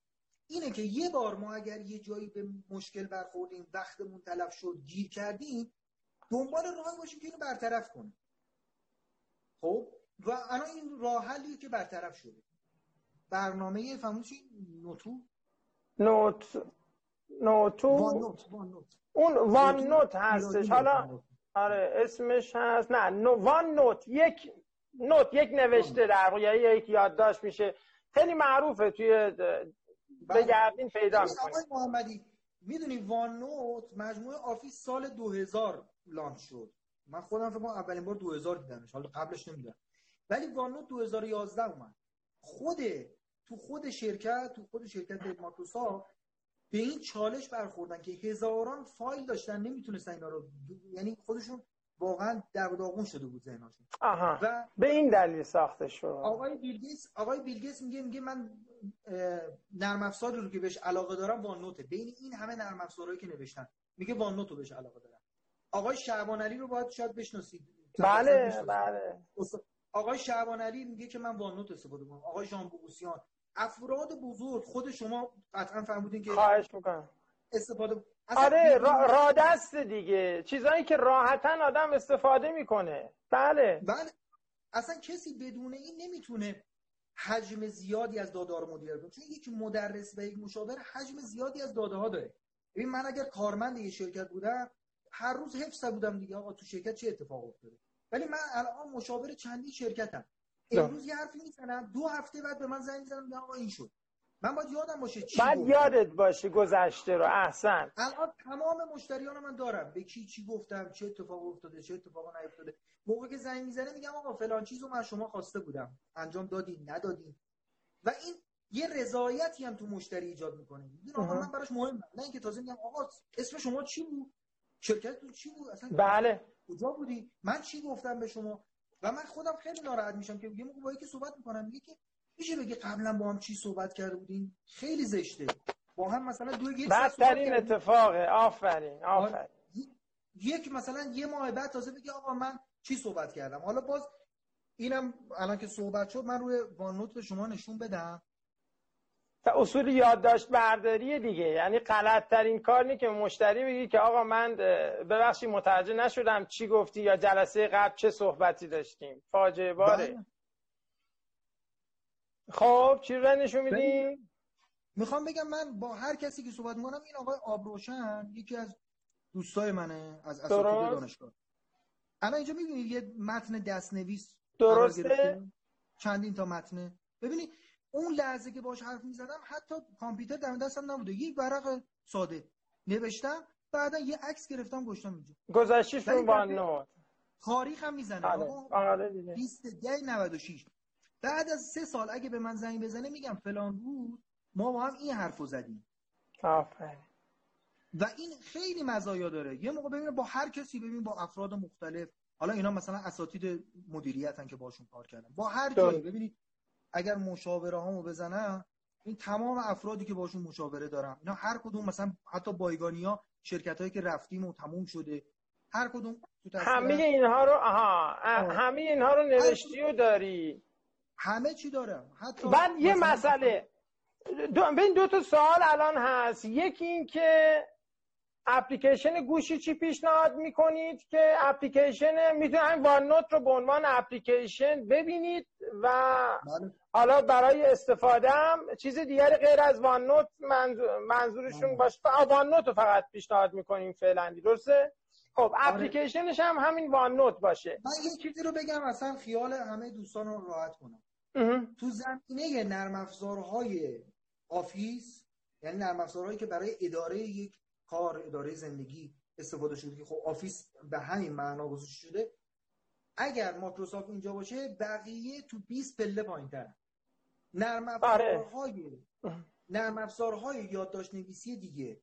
اینه 0.49 0.71
که 0.71 0.83
یه 0.83 1.11
بار 1.11 1.35
ما 1.35 1.55
اگر 1.55 1.81
یه 1.81 1.99
جایی 1.99 2.29
به 2.29 2.49
مشکل 2.71 3.07
برخوردیم 3.07 3.67
وقتمون 3.75 4.21
تلف 4.21 4.55
شد 4.55 4.75
گیر 4.87 5.09
کردیم 5.09 5.73
دنبال 6.31 6.65
راه 6.65 6.97
باشیم 6.99 7.21
که 7.21 7.27
اینو 7.27 7.39
برطرف 7.39 7.93
کنیم. 7.93 8.17
خب؟ 9.61 9.89
و 10.27 10.31
الان 10.51 10.67
این 10.75 10.99
راه 11.01 11.25
حلیه 11.25 11.57
که 11.57 11.69
برطرف 11.69 12.17
شده. 12.17 12.43
برنامه 13.31 13.97
فهموشی 13.97 14.51
نوتو؟ 14.83 15.21
نوت 15.99 16.63
نوتو؟ 17.41 17.89
وان 17.89 18.19
نوت 18.19 18.47
وان 18.51 18.69
نوت. 18.69 18.97
اون 19.13 19.35
وان 19.35 19.81
نوت 19.81 20.17
هستش. 20.17 20.71
حالا 20.71 21.21
آره 21.55 21.93
اسمش 21.95 22.57
هست. 22.57 22.91
نه 22.91 23.11
نو 23.11 23.35
وان 23.35 23.75
نوت. 23.75 24.09
یک 24.09 24.53
نوت 24.95 25.35
یک 25.35 25.51
نوشته 25.53 26.07
در 26.07 26.29
واقع 26.31 26.77
یک 26.77 26.89
یادداشت 26.89 27.45
میشه. 27.45 27.75
خیلی 28.11 28.35
معروفه 28.35 28.91
توی 28.91 29.33
بگردین 30.29 30.89
پیدا 30.89 31.23
می‌کنید 31.23 31.67
محمدی 31.71 32.25
می‌دونی 32.61 32.99
OneNote 32.99 33.85
مجموعه 33.97 34.37
Office 34.37 34.85
سال 34.85 35.09
2000 35.09 35.89
launch 36.07 36.41
شد. 36.41 36.73
من 37.07 37.21
خودم 37.21 37.51
فکر 37.51 37.59
کنم 37.59 37.67
اولین 37.67 38.05
بار 38.05 38.15
2000 38.15 38.57
دیدمش. 38.57 38.93
حالا 38.93 39.09
قبلش 39.09 39.49
نمی‌دونم. 39.49 39.75
ولی 40.31 40.47
OneNote 40.47 40.89
2011 40.89 41.65
اومد. 41.65 41.95
خود 42.41 42.79
تو 43.47 43.57
خود 43.57 43.91
شرکت 43.91 44.53
تو 44.53 44.67
خود 44.67 44.87
شرکت 44.87 45.41
مایکروسافت 45.41 46.15
به 46.71 46.79
این 46.79 47.01
چالش 47.01 47.49
برخوردن 47.49 48.03
که 48.03 48.13
هزاران 48.13 48.85
فایل 48.85 49.27
داشتن 49.27 49.63
نمی‌تونستن 49.63 50.13
اینا 50.13 50.29
رو 50.29 50.51
یعنی 50.91 51.17
خودشون 51.27 51.63
واقعا 51.99 52.43
در 52.53 52.69
داغون 52.69 53.05
شده 53.05 53.27
بود 53.27 53.43
ذهنشون 53.43 53.87
آها. 54.01 54.39
و 54.43 54.69
به 54.79 54.91
این 54.91 55.11
دلیل 55.11 55.43
ساخته 55.43 55.89
شد 55.89 56.07
آقای 56.07 56.57
بیل 56.57 56.79
گیتس 56.79 57.09
آقای 57.15 57.41
بیل 57.41 57.59
گیتس 57.59 57.83
میگه 57.83 58.03
میگه 58.03 58.21
من 58.21 58.51
نرم 59.73 60.03
افزاری 60.03 60.37
رو 60.37 60.51
که 60.51 60.59
بهش 60.59 60.77
علاقه 60.77 61.17
دارم 61.17 61.43
وان 61.43 61.61
نوته. 61.61 61.83
بین 61.83 62.15
این 62.21 62.35
همه 62.35 62.55
نرم 62.57 62.81
افزارهایی 62.81 63.19
که 63.19 63.27
نوشتن 63.27 63.69
میگه 63.97 64.15
وان 64.15 64.37
نوت 64.37 64.51
رو 64.51 64.57
بهش 64.57 64.73
علاقه 64.73 65.01
دارم. 65.01 65.21
آقای 65.73 65.97
شعبان 65.97 66.43
علی 66.43 66.57
رو 66.59 66.69
باید 66.69 66.91
شاید 66.91 67.15
بشناسید. 67.15 67.63
بله 67.99 68.63
بله. 68.69 69.23
آقای 69.93 70.19
شعبان 70.19 70.61
علی 70.61 70.85
میگه 70.85 71.07
که 71.07 71.19
من 71.19 71.37
وان 71.37 71.55
نوت 71.55 71.71
استفاده 71.71 72.05
کنم 72.05 72.25
آقای 72.25 72.47
ژان 72.47 72.69
بوگوسیان 72.69 73.21
افراد 73.57 74.21
بزرگ 74.23 74.65
خود 74.65 74.91
شما 74.91 75.33
قطعا 75.55 75.83
فهمیدین 75.83 76.23
که 76.23 76.33
خواهش 76.33 76.75
می‌کنم. 76.75 77.11
استفاده 77.53 78.05
آره 78.37 78.79
را, 78.79 79.33
دست 79.37 79.77
دیگه. 79.77 80.43
چیزایی 80.43 80.85
که 80.85 80.97
راحتا 80.97 81.65
آدم 81.65 81.93
استفاده 81.93 82.53
می‌کنه. 82.53 83.11
بله. 83.31 83.81
بله. 83.87 84.11
اصلا 84.73 84.95
کسی 84.95 85.35
بدون 85.35 85.75
این 85.75 85.95
نمی‌تونه 86.03 86.65
حجم 87.15 87.67
زیادی 87.67 88.19
از 88.19 88.33
داده 88.33 88.53
ها 88.53 88.59
رو 88.59 88.75
مدیریت 88.75 89.01
کنه. 89.01 89.11
چون 89.11 89.25
یک 89.31 89.49
مدرس 89.49 90.15
و 90.17 90.21
یک 90.25 90.39
مشاور 90.39 90.79
حجم 90.79 91.17
زیادی 91.19 91.63
از 91.63 91.75
داده 91.75 91.97
ها 91.97 92.09
داره. 92.09 92.35
ببین 92.75 92.89
من 92.89 93.07
اگر 93.07 93.25
کارمند 93.25 93.79
یه 93.79 93.91
شرکت 93.91 94.29
بودم 94.29 94.71
هر 95.11 95.33
روز 95.33 95.57
حفظ 95.57 95.85
بودم 95.85 96.21
دیگه. 96.21 96.37
آقا 96.37 96.53
تو 96.53 96.67
شرکت 96.67 96.95
چه 96.95 97.09
اتفاق 97.09 97.45
افتاده؟ 97.45 97.79
ولی 98.13 98.25
من 98.25 98.39
الان 98.53 98.91
مشاور 98.91 99.33
چندی 99.33 99.73
شرکتم. 99.73 100.25
امروز 100.71 101.07
یه 101.07 101.17
حرفی 101.17 101.39
می‌زنم. 101.43 101.91
دو 101.95 102.07
هفته 102.09 102.43
بعد 102.43 102.59
به 102.59 102.67
من 102.67 102.81
زنگ 102.81 103.01
می‌زنم 103.01 103.33
آقا 103.33 103.55
این 103.55 103.69
شد. 103.69 103.91
من 104.43 104.55
باید 104.55 104.71
یادم 104.71 105.01
باشه 105.01 105.23
چی 105.23 105.39
بعد 105.39 105.59
یادت 105.59 106.07
باشه 106.07 106.49
گذشته 106.49 107.17
رو 107.17 107.25
احسن. 107.25 107.93
الان 107.97 108.33
تمام 108.45 108.77
مشتریان 108.95 109.39
من 109.39 109.57
دارم. 109.57 109.93
به 109.93 110.03
کی 110.03 110.27
چی 110.27 110.45
گفتم 110.47 110.91
چه 110.93 111.07
اتفاق 111.07 111.47
افتاده 111.47 111.83
چه 111.83 111.95
اتفاق 111.95 112.37
نیفتاده. 112.37 112.77
موقع 113.07 113.29
که 113.29 113.37
زنگ 113.37 113.65
می‌زنه 113.65 113.93
میگم 113.93 114.15
آقا 114.15 114.33
فلان 114.33 114.65
چیزو 114.65 114.89
من 114.89 115.03
شما 115.03 115.29
خواسته 115.29 115.61
بودم. 115.61 115.99
انجام 116.17 116.47
دادی 116.47 116.79
ندادی 116.87 117.37
و 118.05 118.11
این 118.25 118.35
یه 118.71 118.89
رضایتی 118.89 119.65
هم 119.65 119.77
تو 119.77 119.87
مشتری 119.87 120.27
ایجاد 120.27 120.55
می‌کنه. 120.59 120.91
این 121.05 121.17
آقا 121.17 121.35
من 121.35 121.51
براش 121.51 121.73
مهم 121.73 122.01
نه 122.15 122.23
اینکه 122.23 122.41
تازه 122.41 122.61
میگم 122.61 122.77
آقا 122.85 123.09
اسم 123.39 123.59
شما 123.59 123.83
چی 123.83 124.03
بود؟ 124.03 124.33
شرکتتون 124.81 125.33
چی 125.33 125.51
بود؟ 125.51 125.71
اصلا 125.71 125.91
بله. 125.93 126.45
کجا 126.69 126.93
بودی؟ 126.93 127.31
من 127.43 127.61
چی 127.61 127.83
گفتم 127.83 128.21
به 128.21 128.27
شما؟ 128.27 128.65
و 129.03 129.13
من 129.13 129.23
خودم 129.23 129.57
خیلی 129.57 129.81
ناراحت 129.81 130.15
میشم 130.15 130.39
که 130.39 130.53
یه 130.57 130.65
موقع 130.65 130.81
با 130.81 130.93
یکی 130.93 131.07
صحبت 131.07 131.37
می‌کنم 131.37 131.65
میگه 131.65 131.81
که 131.81 131.97
میشه 132.39 132.57
بگی 132.57 132.75
قبلا 132.75 133.13
با 133.13 133.29
هم 133.29 133.39
چی 133.39 133.55
صحبت 133.55 133.95
کرده 133.95 134.17
بودیم؟ 134.17 134.57
خیلی 134.67 135.05
زشته. 135.05 135.47
با 135.97 136.11
هم 136.11 136.29
مثلا 136.29 136.53
دو 136.53 136.73
یک 136.73 136.89
بدترین 136.89 137.55
اتفاقه 137.55 138.27
آفرین 138.27 139.05
آفرین. 139.05 139.49
یک 140.35 140.73
مثلا 140.73 141.13
یه 141.15 141.27
ماه 141.27 141.51
بعد 141.53 141.71
تازه 141.71 141.93
بگی 141.93 142.11
آقا 142.11 142.35
من 142.35 142.59
چی 142.83 142.97
صحبت 142.97 143.33
کردم؟ 143.33 143.59
حالا 143.59 143.81
باز 143.81 144.09
اینم 144.77 145.15
الان 145.39 145.59
که 145.59 145.67
صحبت 145.67 146.09
شد 146.09 146.25
من 146.25 146.41
روی 146.41 146.61
وانوت 146.79 147.13
به 147.15 147.23
شما 147.23 147.47
نشون 147.47 147.79
بدم. 147.79 148.23
و 149.47 149.51
اصول 149.51 149.89
یادداشت 149.89 150.49
برداری 150.49 151.19
دیگه. 151.19 151.45
یعنی 151.45 151.79
غلط 151.79 152.29
ترین 152.29 152.59
کار 152.59 152.85
نی 152.85 152.97
که 152.97 153.09
مشتری 153.09 153.65
بگی 153.65 153.89
که 153.89 153.99
آقا 153.99 154.25
من 154.25 154.55
ببخشی 155.11 155.47
متوجه 155.47 155.95
نشدم 155.95 156.47
چی 156.47 156.67
گفتی 156.67 157.03
یا 157.03 157.17
جلسه 157.17 157.69
قبل 157.69 157.97
چه 157.97 158.11
صحبتی 158.11 158.67
داشتیم. 158.67 159.23
فاجعه 159.31 159.75
باره. 159.75 160.07
بله. 160.07 160.25
خب 162.51 163.01
چی 163.03 163.15
رو 163.15 163.35
نشون 163.37 163.61
میدیم 163.61 164.31
می‌خوام 164.97 165.25
بگم 165.25 165.49
من 165.49 165.79
با 165.79 165.95
هر 165.95 166.17
کسی 166.17 166.43
که 166.43 166.51
صحبت 166.51 166.77
می‌کنم 166.77 167.01
این 167.05 167.17
آقای 167.17 167.39
آبروشن 167.45 168.31
یکی 168.33 168.57
از 168.57 168.77
دوستای 169.33 169.73
منه 169.73 170.21
از 170.25 170.41
اساتید 170.41 170.91
دانشگاه. 170.91 171.33
الان 172.23 172.35
اینجا 172.35 172.55
می‌بینید 172.55 172.87
یه 172.87 173.13
متن 173.19 173.59
دستنویس 173.59 174.35
درسته. 174.59 175.43
چندین 175.99 176.35
تا 176.35 176.45
متنه. 176.45 176.99
ببینید 177.23 177.51
اون 177.91 178.15
لحظه 178.15 178.51
که 178.51 178.61
باش 178.61 178.83
حرف 178.83 179.05
می‌زدم 179.05 179.41
حتی 179.45 179.75
کامپیوتر 179.99 180.37
در 180.37 180.57
دستم 180.57 180.91
نبوده. 180.93 181.13
یک 181.13 181.39
ورق 181.39 181.83
ساده 182.05 182.49
نوشتم 182.87 183.47
بعدا 183.73 183.99
یه 183.99 184.19
عکس 184.23 184.49
گرفتم 184.49 184.85
گشتم 184.85 185.15
اینجا. 185.15 185.35
گذشتیش 185.53 186.09
رو 186.09 186.23
با 186.23 186.45
نوت 186.45 186.89
تاریخ 187.43 187.85
هم 187.85 187.95
می‌زنه. 187.95 188.27
آره 188.71 189.35
20 189.35 189.67
96 190.07 190.67
بعد 191.23 191.51
از 191.51 191.61
سه 191.61 191.85
سال 191.85 192.11
اگه 192.11 192.31
به 192.31 192.39
من 192.39 192.55
زنگ 192.55 192.85
بزنه 192.85 193.09
میگم 193.09 193.35
فلان 193.35 193.77
بود 193.77 194.23
ما 194.55 194.73
با 194.73 194.83
هم 194.87 194.95
این 194.95 195.13
حرفو 195.13 195.47
زدیم. 195.47 195.87
آفرین. 196.43 196.99
و 197.95 198.07
این 198.19 198.33
خیلی 198.41 198.83
مزایا 198.83 199.29
داره. 199.29 199.65
یه 199.65 199.71
موقع 199.71 199.89
ببینه 199.89 200.11
با 200.11 200.23
هر 200.23 200.49
کسی 200.49 200.81
ببین 200.81 201.03
با 201.03 201.15
افراد 201.23 201.55
مختلف. 201.55 202.09
حالا 202.39 202.53
اینا 202.53 202.71
مثلا 202.71 202.97
اساتید 202.97 203.65
مدیریتن 203.89 204.47
که 204.47 204.57
باشون 204.57 204.87
کار 204.87 205.07
کردن. 205.07 205.29
با 205.37 205.49
هر 205.49 205.75
جایی. 205.75 206.01
ببینید 206.01 206.37
اگر 206.93 207.15
مشاوره 207.15 207.79
هامو 207.79 208.03
بزنم 208.03 208.65
این 209.05 209.17
تمام 209.17 209.59
افرادی 209.59 210.05
که 210.05 210.15
باشون 210.15 210.43
مشاوره 210.43 210.89
دارم. 210.89 211.17
اینا 211.21 211.35
هر 211.35 211.59
کدوم 211.59 211.85
مثلا 211.87 212.13
حتی 212.33 212.53
بایگانی 212.53 213.05
ها 213.05 213.25
شرکت 213.43 213.79
هایی 213.79 213.91
که 213.91 214.01
رفتیم 214.01 214.45
و 214.45 214.53
تموم 214.53 214.85
شده. 214.85 215.25
هر 215.73 215.89
کدوم 215.89 216.21
همه 216.55 216.95
اینها 216.95 217.45
رو 217.45 217.53
آها 217.53 218.15
همه 218.53 218.81
اینها 218.81 219.15
رو 219.15 219.23
نوشتی 219.23 219.83
و 219.83 219.93
داری. 219.93 220.63
همه 221.19 221.55
چی 221.55 221.71
دارم 221.71 222.13
حتی 222.21 222.49
بعد 222.49 222.71
یه 222.79 222.95
مسئله. 222.95 223.69
دو... 224.55 224.73
بین 224.77 224.95
دو 224.95 225.07
تا 225.07 225.21
سوال 225.21 225.61
الان 225.63 225.97
هست. 225.97 226.45
یکی 226.45 226.85
این 226.85 227.07
که 227.07 227.65
اپلیکیشن 228.47 229.27
گوشی 229.27 229.59
چی 229.59 229.75
پیشنهاد 229.75 230.37
می‌کنید 230.37 231.09
که 231.09 231.35
اپلیکیشن 231.39 232.33
می‌تونید 232.33 232.55
همین 232.55 232.85
وان 232.85 233.03
نوت 233.03 233.33
رو 233.33 233.41
به 233.41 233.51
عنوان 233.51 233.83
اپلیکیشن 233.85 234.89
ببینید 234.89 235.49
و 235.83 235.89
بله. 236.47 236.75
حالا 236.93 237.23
برای 237.23 237.63
استفاده 237.63 238.31
هم 238.31 238.75
چیز 238.75 238.99
دیگری 238.99 239.37
غیر 239.37 239.61
از 239.61 239.81
وان 239.81 240.07
نوت 240.07 240.29
منظورشون 241.09 241.61
بله. 241.61 241.77
باشه. 241.77 241.99
OneNote 242.29 242.67
رو 242.67 242.75
فقط 242.75 243.05
پیشنهاد 243.13 243.53
می‌کنیم 243.53 243.93
فعلا. 243.93 244.37
درسته؟ 244.45 244.93
خب 245.35 245.43
آره. 245.43 245.69
اپلیکیشنش 245.69 246.41
هم 246.41 246.59
همین 246.59 246.91
OneNote 246.91 247.41
باشه. 247.41 247.79
من 247.85 247.93
یه 248.05 248.17
چیزی 248.23 248.43
رو 248.43 248.53
بگم 248.53 248.85
اصلا 248.85 249.15
خیال 249.15 249.53
همه 249.53 249.91
دوستان 249.91 250.27
رو 250.27 250.47
راحت 250.47 250.77
کنم. 250.77 251.03
تو 251.79 251.91
زمینه 251.91 252.65
نرم 252.65 252.95
افزارهای 252.95 254.05
آفیس 254.49 255.25
یعنی 255.63 255.79
نرم 255.79 256.01
افزارهایی 256.01 256.39
که 256.39 256.47
برای 256.47 256.77
اداره 256.81 257.19
یک 257.19 257.61
کار 257.87 258.23
اداره 258.27 258.55
زندگی 258.55 259.15
استفاده 259.39 259.77
شده 259.77 259.97
که 259.97 260.05
خب 260.05 260.19
آفیس 260.25 260.67
به 260.91 260.99
همین 260.99 261.33
معنا 261.33 261.69
گذاشته 261.69 262.09
شده 262.09 262.33
اگر 263.17 263.59
مایکروسافت 263.59 264.11
اینجا 264.11 264.33
باشه 264.33 264.77
بقیه 264.81 265.43
تو 265.43 265.59
20 265.59 265.97
پله 265.97 266.23
پایینتر 266.23 266.75
نرم 267.55 267.89
آره. 267.89 268.25
افزارهای 268.25 268.99
نرم 269.69 269.99
افزارهای 269.99 270.65
یادداشت 270.65 271.15
نویسی 271.15 271.57
دیگه. 271.57 272.01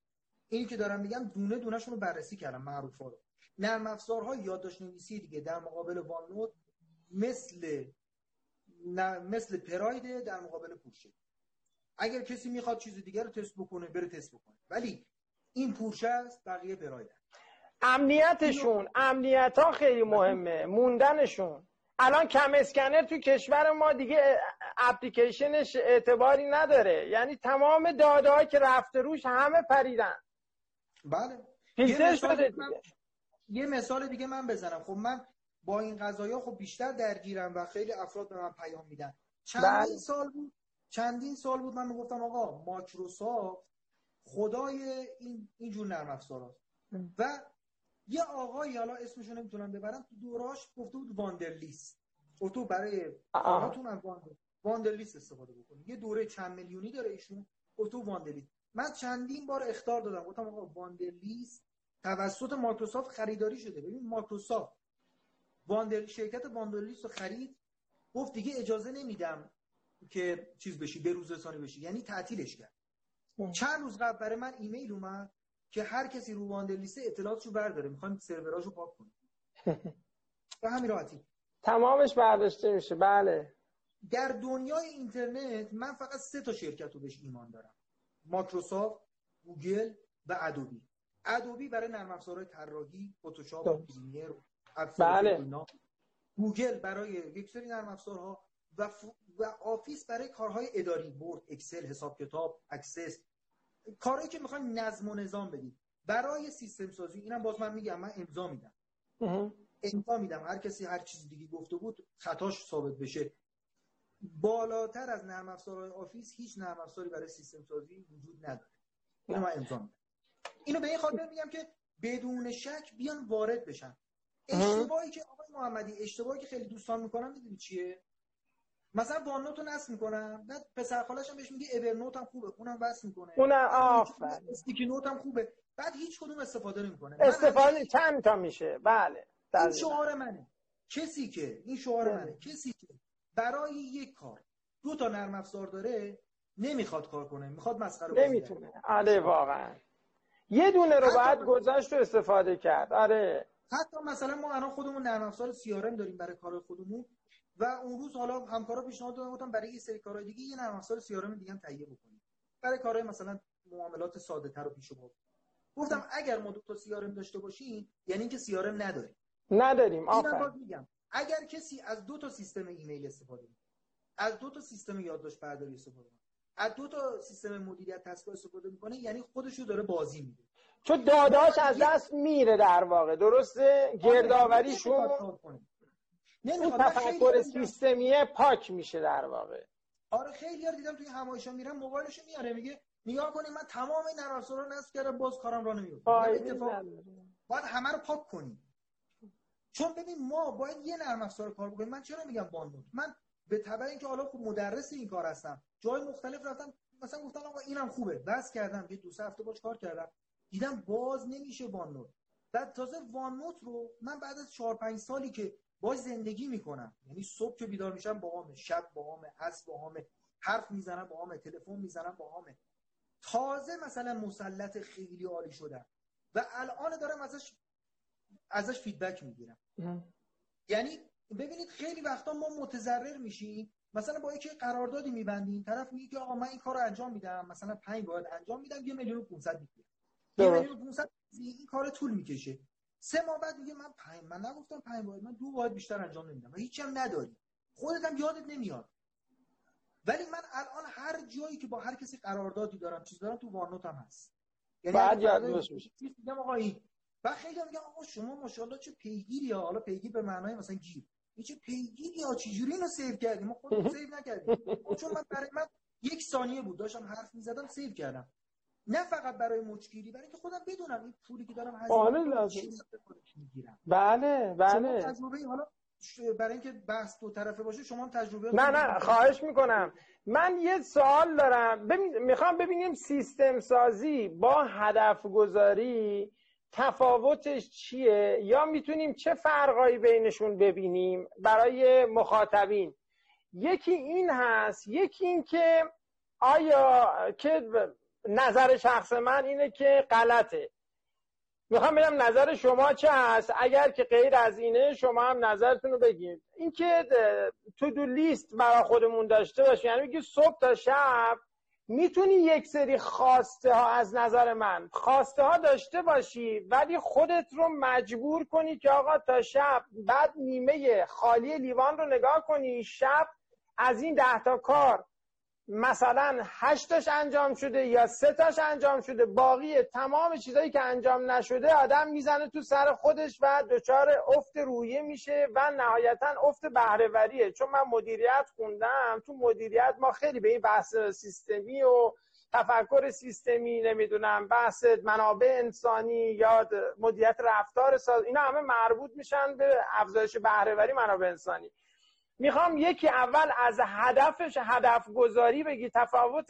اینی 0.47 0.65
که 0.65 0.77
دارم 0.77 0.99
میگم 0.99 1.31
دونه 1.33 1.59
دونهشون 1.59 1.93
رو 1.93 1.99
بررسی 1.99 2.37
کردم 2.37 2.61
معروفا 2.61 3.07
رو. 3.07 3.17
نرم 3.57 3.87
افزارهای 3.87 4.39
یادداشت 4.39 4.81
نویسی 4.81 5.19
دیگه 5.19 5.39
در 5.39 5.59
مقابل 5.59 5.97
وان 5.97 6.51
مثل 7.11 7.85
مثل 9.29 9.57
پراید 9.57 10.23
در 10.23 10.39
مقابل 10.39 10.75
پورشه. 10.75 11.09
اگر 11.97 12.21
کسی 12.21 12.49
می‌خواد 12.49 12.77
چیز 12.79 13.03
دیگر 13.03 13.23
رو 13.23 13.29
تست 13.29 13.53
بکنه 13.57 13.87
بره 13.87 14.09
تست 14.09 14.35
بکنه. 14.35 14.57
ولی 14.69 15.07
این 15.53 15.73
پورشه 15.73 16.07
است 16.07 16.43
بقیه 16.45 16.75
پراید 16.75 17.11
امنیتشون 17.81 18.89
امنیت 18.95 19.59
ها 19.59 19.71
خیلی 19.71 20.03
مهمه. 20.03 20.65
موندنشون. 20.65 21.67
الان 21.99 22.27
کم 22.27 22.53
اسکنر 22.53 23.01
تو 23.01 23.17
کشور 23.17 23.71
ما 23.71 23.93
دیگه 23.93 24.39
اپلیکیشنش 24.77 25.75
اعتباری 25.75 26.45
نداره. 26.45 27.09
یعنی 27.09 27.35
تمام 27.35 27.91
داده 27.91 28.45
که 28.45 28.59
رفته 28.59 29.01
روش 29.01 29.25
همه 29.25 29.61
پریدن. 29.61 30.15
بله. 31.05 31.47
یه 31.77 32.15
شده 32.15 32.53
یه 33.49 33.65
مثال 33.65 34.07
دیگه 34.07 34.27
من 34.27 34.47
بزنم. 34.47 34.83
خب 34.83 34.93
من 34.93 35.25
با 35.65 35.79
این 35.79 35.97
قضايا 35.97 36.39
خب 36.39 36.57
بیشتر 36.57 36.91
درگیرم 36.91 37.53
و 37.55 37.65
خیلی 37.65 37.91
افراد 37.91 38.29
به 38.29 38.35
من 38.41 38.51
پیام 38.51 38.87
میدن. 38.87 39.13
چندین 39.43 39.69
بله. 39.69 39.97
سال 39.97 40.29
بود 40.31 40.53
چندین 40.89 41.35
سال 41.35 41.59
بود 41.59 41.73
من 41.73 41.87
می‌گفتم 41.87 42.23
آقا 42.23 42.63
مایکروسافت 42.63 43.65
خدای 44.27 45.07
این 45.19 45.49
اینجور 45.57 45.87
نرم 45.87 46.09
افزاراست 46.09 46.61
و 47.17 47.39
یه 48.07 48.23
آقایی 48.23 48.77
حالا 48.77 48.95
اسمشو 48.95 49.33
نمی‌تونم 49.33 49.71
ببرم 49.71 50.05
تو 50.09 50.15
دوراش 50.15 50.69
گفته 50.75 50.97
بود 50.97 51.17
Wunderlist 51.19 51.99
تو 52.53 52.65
برای 52.65 53.11
کاراتون 53.33 53.87
از 53.87 53.99
Wunderlist 54.63 55.15
استفاده 55.15 55.53
بکنید 55.53 55.89
یه 55.89 55.95
دوره 55.95 56.25
چند 56.25 56.51
میلیونی 56.51 56.91
داره 56.91 57.09
ایشون. 57.09 57.45
تو 57.91 58.03
Wunderlist 58.03 58.47
من 58.73 58.91
چندین 58.91 59.45
بار 59.45 59.63
اخطار 59.63 60.01
دادم. 60.01 60.23
گفتم 60.23 60.47
آقا 60.47 60.65
Wunderlist 60.65 61.65
توسط 62.03 62.53
مایکروسافت 62.53 63.09
خریداری 63.09 63.57
شده. 63.59 63.81
ببین 63.81 64.07
مایکروسافت 64.09 64.74
Wunder 65.67 66.05
شرکت 66.05 66.45
Wunderlist 66.45 67.03
رو 67.03 67.09
خرید 67.09 67.57
گفت 68.13 68.33
دیگه 68.33 68.53
اجازه 68.57 68.91
نمیدم 68.91 69.51
که 70.09 70.53
چیز 70.59 70.79
بشی 70.79 70.99
به 70.99 71.13
روز 71.13 71.31
رسانی 71.31 71.57
بشی. 71.57 71.81
یعنی 71.81 72.01
تعطیلش 72.01 72.55
کرد. 72.57 72.73
چند 73.53 73.81
روز 73.81 73.97
قبل 73.97 74.17
برای 74.17 74.35
من 74.35 74.53
ایمیل 74.53 74.91
اومد 74.91 75.33
که 75.71 75.83
هر 75.83 76.07
کسی 76.07 76.33
رو 76.33 76.47
Wunderlist 76.47 76.97
اطلاعاتشو 76.97 77.51
برداره. 77.51 77.89
می‌خوان 77.89 78.17
سروراشو 78.17 78.71
پاک 78.71 78.89
کنه 78.97 79.11
به 80.61 80.69
همین 80.69 80.89
راحتی. 80.89 81.25
تمامش 81.63 82.13
برداشته 82.13 82.71
میشه. 82.71 82.95
بله. 82.95 83.55
در 84.11 84.27
دنیای 84.27 84.87
اینترنت 84.87 85.73
من 85.73 85.93
فقط 85.93 86.19
سه 86.19 86.41
تا 86.41 86.53
شرکت 86.53 86.95
رو 86.95 86.99
بهش 86.99 87.19
ایمان 87.21 87.51
دارم. 87.51 87.73
مایکروسافت 88.25 89.01
گوگل 89.43 89.93
و 90.25 90.37
Adobe. 90.41 90.87
Adobe 91.25 91.69
برای 91.69 91.89
نرم 91.89 92.11
افزارهای 92.11 92.45
طراحی 92.45 93.15
فتوشاپ 93.19 93.67
و 93.67 93.77
Premiere. 93.77 94.33
بله. 94.99 95.65
گوگل 96.37 96.79
برای 96.79 97.11
یک 97.11 97.49
سری 97.49 97.65
نرم 97.67 97.87
افزارها 97.87 98.45
و, 98.77 98.89
و 99.37 99.43
آفیس 99.43 100.05
برای 100.05 100.27
کارهای 100.29 100.69
اداری 100.73 101.09
Word 101.09 101.43
Excel 101.49 101.85
حساب 101.85 102.17
کتاب 102.19 102.63
Access 102.69 103.19
کارهایی 103.99 104.29
که 104.29 104.39
می‌خوان 104.39 104.71
نظم 104.79 105.09
و 105.09 105.15
نظام 105.15 105.51
بدید 105.51 105.79
برای 106.05 106.51
سیستم 106.51 106.89
سازی 106.91 107.19
اینم 107.19 107.43
باز 107.43 107.59
من 107.59 107.73
میگم 107.73 107.99
من 107.99 108.11
امضا 108.15 108.47
میدم. 108.47 108.73
امضا 109.83 110.17
میدم. 110.17 110.43
هر 110.43 110.57
کسی 110.57 110.85
هر 110.85 110.99
چیز 110.99 111.29
دیگه 111.29 111.47
گفته 111.47 111.75
بود 111.75 112.07
خطاش 112.17 112.65
ثابت 112.65 112.97
بشه. 112.97 113.33
بالاتر 114.21 115.09
از 115.09 115.25
نرم 115.25 115.49
افزارهای 115.49 115.91
آفیس 115.91 116.35
هیچ 116.35 116.57
نرم 116.57 116.79
افزاری 116.79 117.09
برای 117.09 117.27
سیستم 117.27 117.63
سازی 117.63 117.99
وجود 117.99 118.45
نداره. 118.45 118.71
اینو 119.25 119.41
من 119.41 119.51
امضا 119.55 119.79
میدم. 119.79 119.93
اینو 120.65 120.79
به 120.79 120.87
این 120.87 120.97
خاطر 120.97 121.29
میگم 121.29 121.49
که 121.49 121.67
بدون 122.01 122.51
شک 122.51 122.93
بیان 122.97 123.27
وارد 123.27 123.65
بشن. 123.65 123.97
اشتباهی 124.49 125.09
که 125.09 125.23
آقای 125.31 125.47
محمدی 125.53 126.03
اشتباهی 126.03 126.39
که 126.39 126.47
خیلی 126.47 126.65
دوستان 126.65 127.01
می‌کنن 127.01 127.33
می‌دونی 127.33 127.57
چیه؟ 127.57 128.01
مثلا 128.93 129.23
وان 129.25 129.45
رو 129.45 129.63
نصب 129.63 129.89
می‌کنم 129.89 130.47
بعد 130.47 130.65
پسر 130.75 131.03
خالش 131.03 131.29
هم 131.29 131.37
بهش 131.37 131.51
میگه 131.51 131.67
اورنوت 131.73 132.17
هم 132.17 132.25
خوبه 132.25 132.47
اونم 132.57 132.77
وصل 132.81 133.07
می‌کنه. 133.07 133.33
اونم 133.37 133.69
آفر 133.71 134.39
استیکی 134.49 134.85
نوت 134.85 135.07
هم 135.07 135.17
خوبه 135.17 135.53
بعد 135.75 135.95
هیچ 135.95 136.19
کدوم 136.19 136.39
استفاده 136.39 136.81
نمی‌کنه. 136.83 137.17
استفاده 137.19 137.85
چند 137.85 138.23
تا 138.23 138.35
میشه؟ 138.35 138.77
بله. 138.83 139.27
این 139.53 139.71
شعار 139.71 140.13
منه. 140.13 140.47
کسی 140.89 141.29
که 141.29 141.61
این 141.65 141.77
شعار 141.77 142.05
بله. 142.05 142.15
منه. 142.15 142.37
کسی 142.37 142.71
که 142.71 142.87
برای 143.35 143.73
یک 143.73 144.13
کار 144.13 144.43
دو 144.83 144.95
تا 144.95 145.07
نرم 145.07 145.35
افزار 145.35 145.67
داره 145.67 146.19
نمی‌خواد 146.57 147.09
کار 147.09 147.27
کنه. 147.27 147.49
می‌خواد 147.49 147.83
مسخره 147.83 148.13
نمی‌تونه. 148.13 148.73
آره 148.83 149.19
واقعا. 149.19 149.75
یه 150.49 150.71
دونه 150.71 150.99
رو 150.99 151.07
باید 151.15 151.39
گذاشت 151.39 151.93
و 151.93 151.95
استفاده 151.95 152.57
کرد. 152.57 152.93
آره. 152.93 153.47
حتی 153.71 153.97
مثلا 154.05 154.35
ما 154.35 154.53
الان 154.53 154.69
خودمون 154.69 155.01
نرم 155.01 155.23
افزار 155.23 155.51
سیارم 155.51 155.95
داریم 155.95 156.17
برای 156.17 156.35
کار 156.35 156.59
خودمون 156.59 157.05
و 157.57 157.63
اون 157.65 158.01
روز 158.01 158.15
حالا 158.15 158.45
همکارا 158.45 158.81
پیشنهاد 158.81 159.15
دادن 159.15 159.31
گفتم 159.31 159.51
برای 159.51 159.71
یه 159.73 159.79
سری 159.79 159.99
کارهای 159.99 160.25
دیگه 160.25 160.43
یه 160.43 160.57
نرم 160.57 160.75
افزار 160.75 160.99
سیارم 160.99 161.35
دیگه 161.35 161.51
هم 161.51 161.57
تهیه 161.57 161.85
بکنیم. 161.85 162.21
برای 162.61 162.77
کارهای 162.77 163.03
مثلا 163.03 163.39
معاملات 163.71 164.17
ساده 164.17 164.49
تر 164.49 164.67
و 164.67 164.69
پیش 164.69 164.93
برد 164.93 165.11
گفتم 165.75 166.07
اگر 166.11 166.37
ما 166.37 166.51
دو 166.51 166.61
تا 166.61 166.75
سیارم 166.75 167.13
داشته 167.13 167.39
باشیم 167.39 167.91
یعنی 168.07 168.21
اینکه 168.21 168.37
سیارم 168.37 168.81
نداریم. 168.81 169.15
نداریم 169.51 170.09
آفرین. 170.09 170.59
میگم 170.59 170.87
اگر 171.11 171.45
کسی 171.45 171.81
از 171.81 172.05
دو 172.05 172.17
تا 172.17 172.29
سیستم 172.29 172.67
ایمیل 172.67 173.05
استفاده 173.05 173.43
کنه 173.43 173.55
از 174.17 174.39
دو 174.39 174.49
تا 174.49 174.61
سیستم 174.61 174.99
یادداشت 174.99 175.39
برداری 175.39 175.73
استفاده 175.73 176.09
کنه 176.09 176.19
از 176.57 176.75
دو 176.75 176.87
تا 176.87 177.21
سیستم 177.21 177.57
مدیریت 177.57 178.03
تسکا 178.03 178.31
استفاده 178.31 178.69
می‌کنه 178.69 178.97
یعنی 178.97 179.21
خودش 179.21 179.59
رو 179.59 179.65
داره 179.65 179.83
بازی 179.83 180.21
میده. 180.21 180.43
چون 180.85 181.03
داداش 181.03 181.57
از 181.57 181.77
دست 181.81 182.13
میره 182.13 182.57
در 182.57 182.83
واقع. 182.83 183.15
درسته؟ 183.15 183.87
آره، 183.87 183.97
گردآوریشون 183.97 185.09
اون 186.45 186.77
تفکر 186.77 187.41
سیستمیه 187.41 188.25
پاک 188.25 188.71
میشه 188.71 188.99
در 188.99 189.25
واقع. 189.25 189.63
آره 190.11 190.31
خیلی 190.31 190.63
یار 190.63 190.73
دیدم 190.73 190.95
توی 190.95 191.05
همایشا 191.05 191.51
میرم 191.51 191.77
موبایلشو 191.77 192.21
میاره 192.25 192.53
میگه 192.53 192.81
نگاه 193.05 193.33
کنی 193.33 193.49
من 193.49 193.61
تمام 193.69 194.05
این 194.07 194.19
نرم 194.19 194.43
رو 194.49 194.67
نصب 194.67 194.93
کردم 194.93 195.17
باز 195.17 195.37
کارم 195.37 195.65
را 195.65 195.73
نمیفته 195.73 196.11
اتفاق 196.11 196.83
باید 197.47 197.63
همه 197.65 197.91
رو 197.91 197.97
پاک 197.97 198.27
کنی. 198.27 198.59
چون 199.71 199.93
ببین 199.93 200.27
ما 200.27 200.51
باید 200.51 200.77
یه 200.85 200.97
نرم 200.97 201.21
افزار 201.21 201.53
کار 201.53 201.69
بکنیم. 201.69 201.89
من 201.89 202.01
چرا 202.01 202.23
میگم 202.23 202.43
باندود 202.43 202.85
من 202.93 203.15
به 203.47 203.57
تبع 203.57 203.85
اینکه 203.85 204.07
حالا 204.07 204.25
خوب 204.25 204.41
مدرس 204.47 204.93
این 204.93 205.07
کار 205.07 205.25
هستم 205.25 205.61
جای 205.79 206.01
مختلف 206.01 206.45
رفتم 206.45 206.73
مثلا 207.01 207.21
گفتم 207.21 207.39
آقا 207.39 207.59
اینم 207.59 207.89
خوبه. 207.89 208.19
بس 208.19 208.51
کردم 208.51 208.87
یه 208.89 208.97
دو 208.97 209.11
سه 209.11 209.23
هفته 209.23 209.43
باش 209.43 209.61
کار 209.61 209.77
کردم. 209.77 210.07
دیدم 210.49 210.81
باز 210.81 211.27
نمیشه 211.27 211.67
وان 211.67 212.13
بعد 212.51 212.73
تازه 212.73 212.97
وان 213.11 213.41
رو 213.61 213.91
من 214.01 214.19
بعد 214.19 214.37
از 214.37 214.53
4 214.53 214.75
5 214.75 214.99
سالی 214.99 215.31
که 215.31 215.57
باش 215.79 215.97
زندگی 215.97 216.47
می‌کنم 216.47 216.95
یعنی 217.07 217.23
صبح 217.23 217.55
که 217.55 217.67
بیدار 217.67 217.93
میشم 217.93 218.19
با 218.19 218.43
همه 218.43 218.55
شب 218.55 218.91
با 218.93 219.17
همه 219.17 219.33
عصر 219.39 219.63
با 219.67 219.89
همه 219.89 220.07
حرف 220.39 220.71
می‌زنم 220.71 221.05
با 221.05 221.25
همه 221.25 221.37
تلفن 221.37 221.75
می‌زنم 221.75 222.15
با 222.15 222.41
همه 222.41 222.57
تازه 223.21 223.77
مثلا 223.85 224.13
مسلط 224.13 224.77
خیلی 224.77 225.25
عالی 225.25 225.51
شدم 225.51 225.85
و 226.35 226.45
الان 226.51 226.99
دارم 226.99 227.21
ازش 227.21 227.55
ازش 228.49 228.79
فیدبک 228.79 229.23
می‌گیرم. 229.23 229.57
یعنی 230.69 230.99
ببینید 231.39 231.69
خیلی 231.69 232.01
وقتا 232.01 232.33
ما 232.33 232.49
متضرر 232.59 233.17
میشیم. 233.17 233.73
مثلا 233.93 234.19
با 234.19 234.33
یکی 234.33 234.49
قراردادی 234.49 235.11
میبندیم 235.11 235.63
طرف 235.63 235.93
میگه 235.93 236.07
که 236.07 236.19
آقا 236.19 236.35
من 236.35 236.47
این 236.47 236.59
کارو 236.59 236.79
انجام 236.79 237.13
میدم 237.13 237.45
مثلا 237.47 237.75
5 237.75 238.05
باید 238.05 238.25
انجام 238.31 238.61
میدم 238.61 238.85
یه 238.85 238.93
میلیون 238.93 239.17
و 239.17 239.23
500 239.23 239.61
می‌گیرم. 239.61 239.87
یه 240.37 240.49
میلیون 240.49 240.79
500 240.79 241.09
این 241.31 241.65
کار 241.65 241.89
طول 241.89 242.11
می‌کشه. 242.11 242.59
سه 242.99 243.25
ماه 243.25 243.39
بعد 243.39 243.59
میگه 243.59 243.73
من 243.73 243.93
پنج 243.97 244.23
من 244.23 244.45
نگفتم 244.45 244.79
پنج 244.79 245.05
باید 245.05 245.23
من 245.23 245.31
دو 245.33 245.51
باید 245.51 245.73
بیشتر 245.73 246.01
انجام 246.01 246.29
نمیدم. 246.29 246.51
و 246.51 246.55
هیچی 246.55 246.81
هم 246.81 246.97
نداری 246.97 247.37
خودت 247.73 248.05
هم 248.05 248.17
یادت 248.17 248.43
نمیاد. 248.47 248.89
ولی 250.05 250.25
من 250.25 250.41
الان 250.51 250.85
هر 250.87 251.25
جایی 251.25 251.57
که 251.57 251.67
با 251.67 251.79
هر 251.79 251.95
کسی 251.95 252.17
قراردادی 252.17 252.77
دارم 252.77 253.03
چیز 253.03 253.19
دارم 253.19 253.35
تو 253.35 253.49
وانوت 253.49 253.85
هم 253.85 253.95
هست. 253.95 254.33
یعنی 254.83 254.97
بعد 254.97 255.19
فردا 255.19 255.57
میشه. 255.57 255.91
میگم 256.01 256.39
آقا 256.39 256.53
این 256.53 256.81
و 257.23 257.35
خیلی 257.35 257.59
هم 257.59 257.67
میگن 257.67 257.79
آقا 257.79 258.03
شما 258.03 258.35
ماشاءالله 258.35 258.77
چه 258.77 258.91
پیگیری 258.91 259.51
ها. 259.51 259.61
حالا 259.61 259.79
پیگیر 259.79 260.11
به 260.11 260.21
معنای 260.21 260.55
مثلا 260.55 260.75
گیر. 260.75 261.07
این 261.35 261.43
چه 261.43 261.55
پیگیری 261.55 262.21
ها 262.21 262.35
چجوری 262.35 262.73
اینو 262.73 262.87
سیو 262.87 263.15
کردیم 263.15 263.47
ما 263.47 263.53
خودمون 263.53 263.89
سیو 263.95 264.15
نکردیم. 264.15 264.55
خب 264.83 264.95
چون 264.95 265.11
من 265.13 265.23
برای 265.29 265.49
من 265.53 265.65
یک 266.01 266.23
ثانیه 266.23 266.61
بود. 266.61 266.79
داشتم 266.79 267.03
حرف 267.03 267.35
می‌زدم 267.35 267.67
save 267.67 267.93
کردم. 267.93 268.31
نه 268.87 269.03
فقط 269.03 269.37
برای 269.37 269.61
مچگیری 269.61 270.11
برای 270.11 270.23
اینکه 270.23 270.37
خودم 270.37 270.59
بدونم 270.67 271.01
این 271.03 271.13
پولی 271.27 271.45
که 271.45 271.53
دارم 271.53 271.75
هزینه 271.75 271.99
آره، 271.99 272.19
می‌کنم، 272.19 272.33
لازم. 272.33 272.59
می‌گیرم. 273.37 273.79
بله 273.87 274.53
بله. 274.53 275.01
تجربه 275.01 275.37
حالا 275.47 275.67
برای 276.39 276.53
اینکه 276.53 276.71
بحث 276.71 277.19
دو 277.19 277.29
طرفه 277.29 277.63
باشه 277.63 277.83
شما 277.83 278.03
هم 278.03 278.09
تجربه 278.09 278.51
نه 278.53 278.69
نه 278.69 278.99
خواهش 278.99 279.43
می‌کنم. 279.43 279.93
من 280.25 280.59
یه 280.61 280.81
سوال 280.81 281.35
دارم. 281.35 281.87
ببین 281.87 282.17
می‌خوام 282.17 282.57
ببینیم 282.57 282.93
سیستم 282.93 283.59
سازی 283.59 284.27
با 284.29 284.63
هدف 284.63 285.21
گذاری 285.25 286.31
تفاوتش 286.71 287.69
چیه؟ 287.69 288.39
یا 288.43 288.65
می‌تونیم 288.65 289.13
چه 289.13 289.33
فرقایی 289.33 289.97
بینشون 289.97 290.57
ببینیم 290.57 291.27
برای 291.39 292.05
مخاطبین؟ 292.05 292.95
یکی 293.53 293.91
این 293.91 294.29
هست 294.29 294.87
یکی 294.87 295.25
این 295.25 295.43
که 295.43 295.83
آیا 296.39 297.31
که 297.37 297.61
نظر 298.29 298.77
شخص 298.77 299.13
من 299.13 299.45
اینه 299.45 299.69
که 299.69 300.07
غلطه. 300.09 300.69
می‌خوام 301.69 301.95
ببینم 301.95 302.21
نظر 302.21 302.55
شما 302.55 302.93
چه 302.93 303.09
هست 303.11 303.53
اگر 303.59 303.91
که 303.91 304.03
غیر 304.03 304.35
از 304.35 304.57
اینه 304.59 304.93
شما 304.93 305.23
هم 305.23 305.45
نظرتون 305.45 305.91
رو 305.91 305.99
بگید. 305.99 306.43
اینکه 306.55 307.07
تو 307.77 307.91
دو 307.91 308.05
لیست 308.05 308.55
برای 308.55 308.83
خودمون 308.83 309.27
داشته 309.27 309.63
باشیم 309.63 309.91
یعنی 309.91 310.01
میگی 310.01 310.21
صبح 310.21 310.59
تا 310.61 310.75
شب 310.75 311.37
می‌تونی 311.87 312.33
یک 312.33 312.67
سری 312.67 312.97
خواسته 312.97 313.73
ها 313.73 313.89
از 313.89 314.15
نظر 314.15 314.53
من 314.53 314.89
خواسته 314.93 315.43
ها 315.43 315.57
داشته 315.57 316.01
باشی 316.01 316.59
ولی 316.59 316.99
خودت 316.99 317.45
رو 317.53 317.69
مجبور 317.79 318.45
کنی 318.45 318.77
که 318.77 318.89
آقا 318.89 319.17
تا 319.17 319.41
شب 319.41 319.85
بعد 319.91 320.33
نیمه 320.35 321.05
خالی 321.05 321.57
لیوان 321.57 321.97
رو 321.97 322.05
نگاه 322.05 322.45
کنی 322.47 322.83
شب 322.83 323.27
از 323.77 324.01
این 324.01 324.15
ده 324.15 324.43
تا 324.43 324.57
کار 324.57 325.05
مثلا 325.67 326.39
هشتاش 326.43 327.07
انجام 327.07 327.53
شده 327.53 327.85
یا 327.85 328.07
سه 328.07 328.33
تاش 328.33 328.59
انجام 328.59 329.01
شده 329.01 329.25
باقی 329.25 329.81
تمام 329.81 330.37
چیزایی 330.37 330.69
که 330.69 330.81
انجام 330.81 331.31
نشده 331.31 331.73
آدم 331.73 332.07
می‌زنه 332.07 332.49
تو 332.49 332.61
سر 332.61 332.93
خودش 332.93 333.37
و 333.41 333.63
دچار 333.69 334.23
افت 334.37 334.57
روحیه 334.57 335.01
میشه 335.01 335.47
و 335.55 335.71
نهایتا 335.71 336.27
افت 336.43 336.65
بهرهوریه. 336.65 337.51
چون 337.51 337.69
من 337.69 337.83
مدیریت 337.91 338.49
خوندم 338.55 339.23
تو 339.25 339.33
مدیریت 339.33 339.95
ما 339.99 340.11
خیلی 340.11 340.39
به 340.39 340.49
این 340.49 340.61
بحث 340.61 340.95
سیستمی 340.95 341.83
و 341.83 342.11
تفکر 342.53 343.09
سیستمی 343.09 343.81
نمی‌دونم 343.81 344.47
بحث 344.47 344.85
منابع 345.03 345.59
انسانی 345.63 346.31
یا 346.31 346.69
مدیریت 346.97 347.37
رفتار 347.39 347.97
ساز 347.97 348.23
اینا 348.23 348.41
همه 348.41 348.61
مربوط 348.61 349.11
میشن 349.15 349.57
به 349.57 349.77
افزایش 349.93 350.37
بهرهوری 350.37 350.93
منابع 350.93 351.27
انسانی. 351.27 351.71
می‌خوام 352.39 352.77
یکی 352.77 353.07
اول 353.07 353.51
از 353.57 353.79
هدفش 353.83 354.57
هدف 354.61 355.09
گذاری 355.09 355.63
بگی 355.63 355.89
تفاوت 355.89 356.47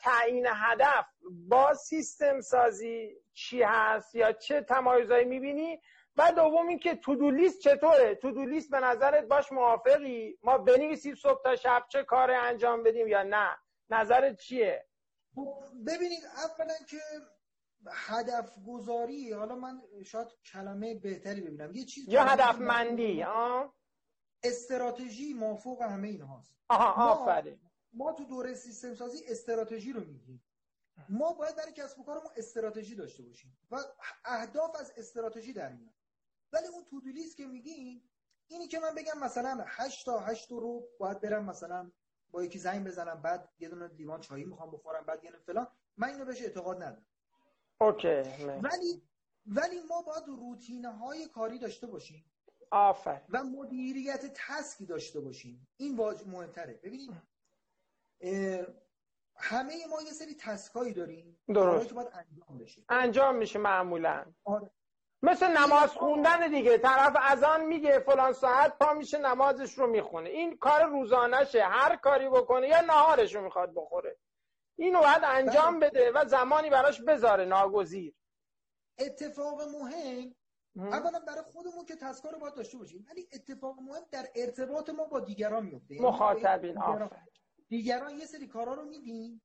تعیین 0.00 0.46
هدف 0.50 1.06
با 1.48 1.74
سیستم 1.74 2.40
سازی 2.40 3.16
چی 3.32 3.62
هست 3.62 4.14
یا 4.14 4.32
چه 4.32 4.60
تمایزایی 4.60 5.24
می‌بینی 5.24 5.80
و 6.16 6.32
دوم 6.32 6.68
این 6.68 6.78
که 6.78 6.94
تودو 6.94 7.30
لیست 7.30 7.60
چطوره؟ 7.60 8.14
تودو 8.14 8.44
لیست 8.44 8.70
به 8.70 8.80
نظرت 8.80 9.24
باش 9.24 9.52
موافقی؟ 9.52 10.38
ما 10.42 10.58
بنویسیم 10.58 11.14
صبح 11.14 11.42
تا 11.42 11.56
شب 11.56 11.84
چه 11.88 12.02
کار 12.02 12.30
انجام 12.30 12.82
بدیم 12.82 13.08
یا 13.08 13.22
نه؟ 13.22 13.48
نظرت 13.90 14.36
چیه؟ 14.40 14.86
ببینید 15.86 16.24
اولا 16.24 16.74
که 16.88 16.98
هدف 17.92 18.50
گذاری 18.66 19.32
حالا 19.32 19.54
من 19.54 19.80
شاید 20.04 20.28
کلمه 20.52 20.94
بهتری 20.94 21.40
ببینم. 21.40 21.74
یه 21.74 21.84
چیز 21.84 22.08
یا 22.08 22.24
هدف 22.24 22.58
مندی 22.58 23.22
آه؟ 23.22 23.74
استراتژی 24.42 25.34
مافوق 25.34 25.82
همه 25.82 26.08
اینهاست. 26.08 26.56
آها 26.68 27.10
آفرین. 27.10 27.60
ما 27.92 28.12
تو 28.12 28.24
دوره 28.24 28.54
سیستم 28.54 28.94
سازی 28.94 29.24
استراتژی 29.28 29.92
رو 29.92 30.00
میگیم. 30.00 30.42
ما 31.08 31.32
باید 31.32 31.56
برای 31.56 31.72
کسب 31.72 31.98
و 31.98 32.04
کارمون 32.04 32.30
استراتژی 32.36 32.94
داشته 32.94 33.22
باشیم 33.22 33.58
و 33.70 33.76
اهداف 34.24 34.76
از 34.80 34.92
استراتژی 34.96 35.52
در 35.52 35.72
میاد. 35.72 35.94
ولی 36.52 36.66
اون 36.66 36.84
تو 36.84 37.00
لیست 37.00 37.36
که 37.36 37.46
میگیم 37.46 38.10
اینی 38.48 38.68
که 38.68 38.78
من 38.78 38.94
بگم 38.94 39.18
مثلا 39.18 39.64
8 39.66 40.06
تا 40.06 40.20
8 40.20 40.50
رو 40.50 40.88
باید 40.98 41.20
برم 41.20 41.44
مثلا 41.44 41.92
با 42.30 42.44
یکی 42.44 42.58
زنگ 42.58 42.86
بزنم 42.86 43.22
بعد 43.22 43.52
یه 43.58 43.68
دونه 43.68 43.88
لیوان 43.88 44.20
چایی 44.20 44.44
می‌خوام 44.44 44.70
بخورم 44.70 45.04
بعد 45.06 45.24
یه 45.24 45.30
فلان 45.30 45.68
من 45.96 46.08
اینو 46.08 46.24
بهش 46.24 46.42
اعتقاد 46.42 46.76
ندارم. 46.76 47.06
اوکی 47.80 48.22
ولی 48.62 49.02
ولی 49.46 49.80
ما 49.88 50.02
باید 50.02 50.24
روتینه 50.26 50.88
های 50.88 51.28
کاری 51.28 51.58
داشته 51.58 51.86
باشیم. 51.86 52.24
آفر 52.70 53.22
و 53.28 53.44
مدیریت 53.44 54.32
تسکی 54.34 54.86
داشته 54.86 55.20
باشیم. 55.20 55.68
این 55.76 55.96
واج 55.96 56.26
مهمتره. 56.26 56.74
ببینید 56.74 57.10
همه 59.38 59.86
ما 59.90 60.02
یه 60.02 60.12
سری 60.12 60.34
تسکایی 60.34 60.92
داریم. 60.92 61.40
درست. 61.48 61.88
که 61.88 61.94
باید 61.94 62.08
انجام 62.12 62.58
بشه. 62.58 62.82
انجام 62.88 63.36
میشه 63.36 63.58
معمولا. 63.58 64.24
آره. 64.44 64.70
مثل 65.22 65.46
نماز 65.46 65.90
خوندن 65.90 66.50
دیگه. 66.50 66.78
طرف 66.78 67.16
اذان 67.20 67.64
میگه 67.64 67.98
فلان 67.98 68.32
ساعت 68.32 68.78
پا 68.78 68.94
میشه 68.94 69.18
نمازش 69.18 69.78
رو 69.78 69.86
می‌خونه. 69.86 70.30
این 70.30 70.56
کار 70.56 70.84
روزانهشه. 70.84 71.62
هر 71.62 71.96
کاری 71.96 72.28
بکنه 72.28 72.68
یا 72.68 72.80
نهارش 72.80 73.34
رو 73.34 73.40
می‌خواد 73.40 73.74
بخوره. 73.74 74.18
اینو 74.78 75.00
باید 75.00 75.22
انجام 75.24 75.80
بده 75.80 76.12
و 76.12 76.24
زمانی 76.24 76.70
براش 76.70 77.00
بذاره 77.02 77.44
ناگزیر. 77.44 78.14
اتفاق 78.98 79.62
مهم 79.62 80.34
اولا 80.76 81.18
برای 81.18 81.42
خودمون 81.42 81.84
که 81.84 81.96
تسکا 81.96 82.30
رو 82.30 82.38
باید 82.38 82.54
داشته 82.54 82.78
باشیم 82.78 83.06
ولی 83.08 83.28
اتفاق 83.32 83.78
مهم 83.80 84.02
در 84.10 84.28
ارتباط 84.34 84.90
ما 84.90 85.04
با 85.04 85.20
دیگران 85.20 85.66
میفته. 85.66 86.02
مخاطبین 86.02 86.72
دیگران, 86.72 87.10
دیگران 87.68 88.18
یه 88.18 88.26
سری 88.26 88.46
کارا 88.46 88.74
رو 88.74 88.84
میدیم 88.84 89.42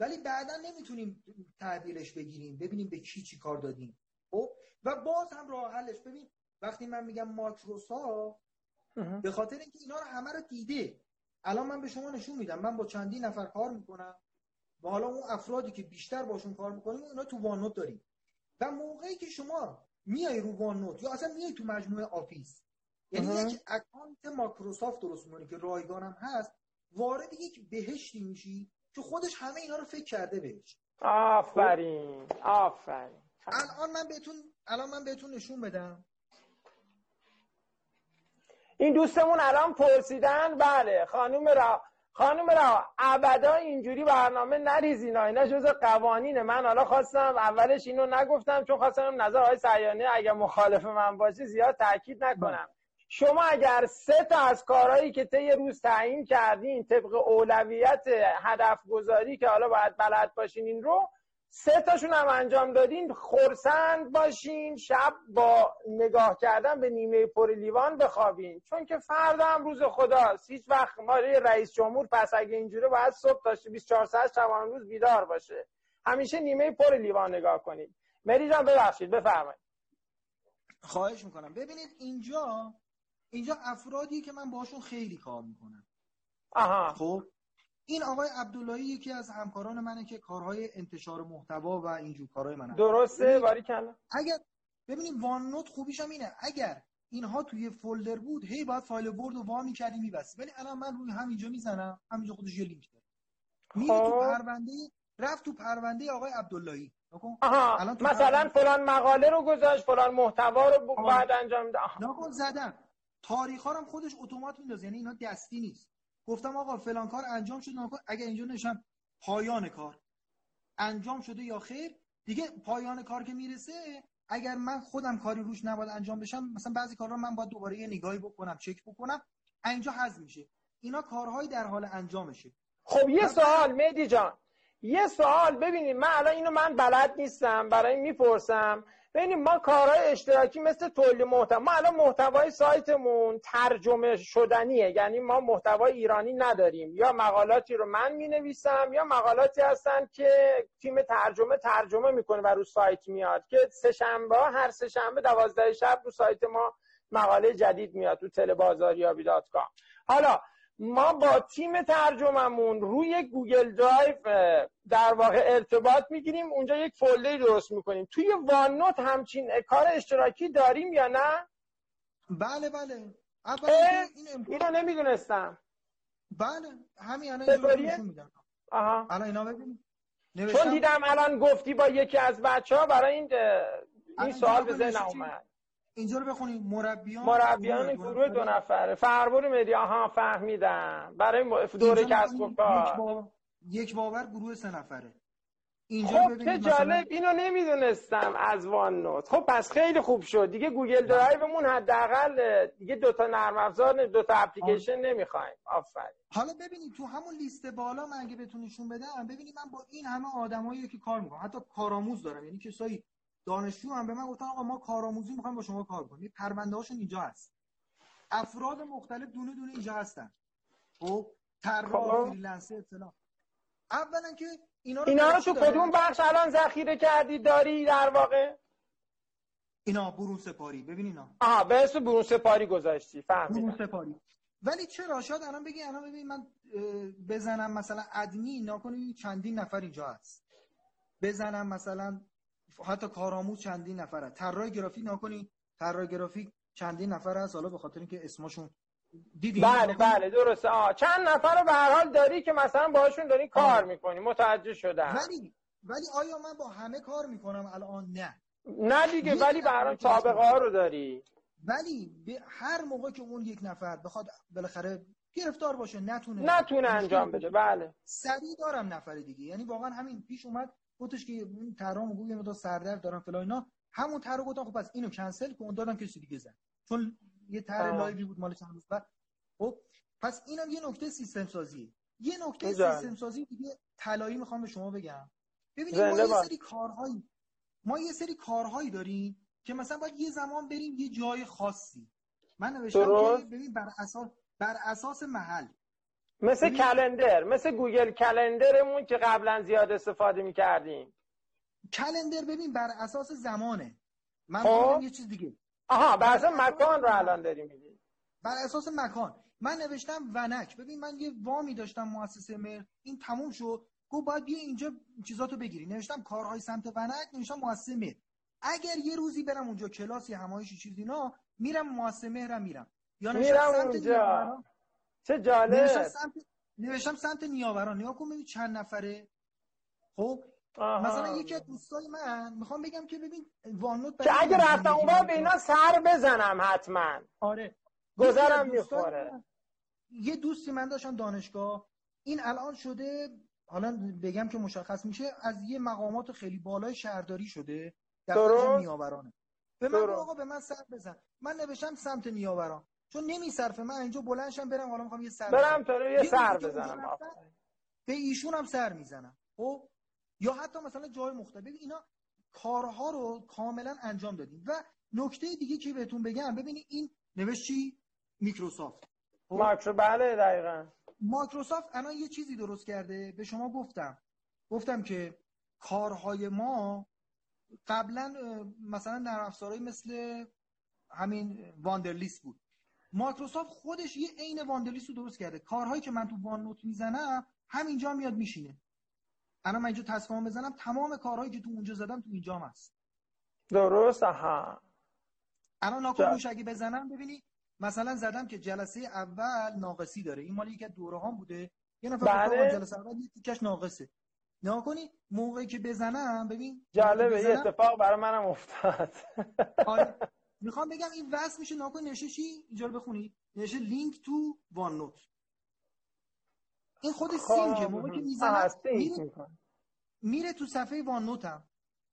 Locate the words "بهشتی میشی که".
27.70-29.00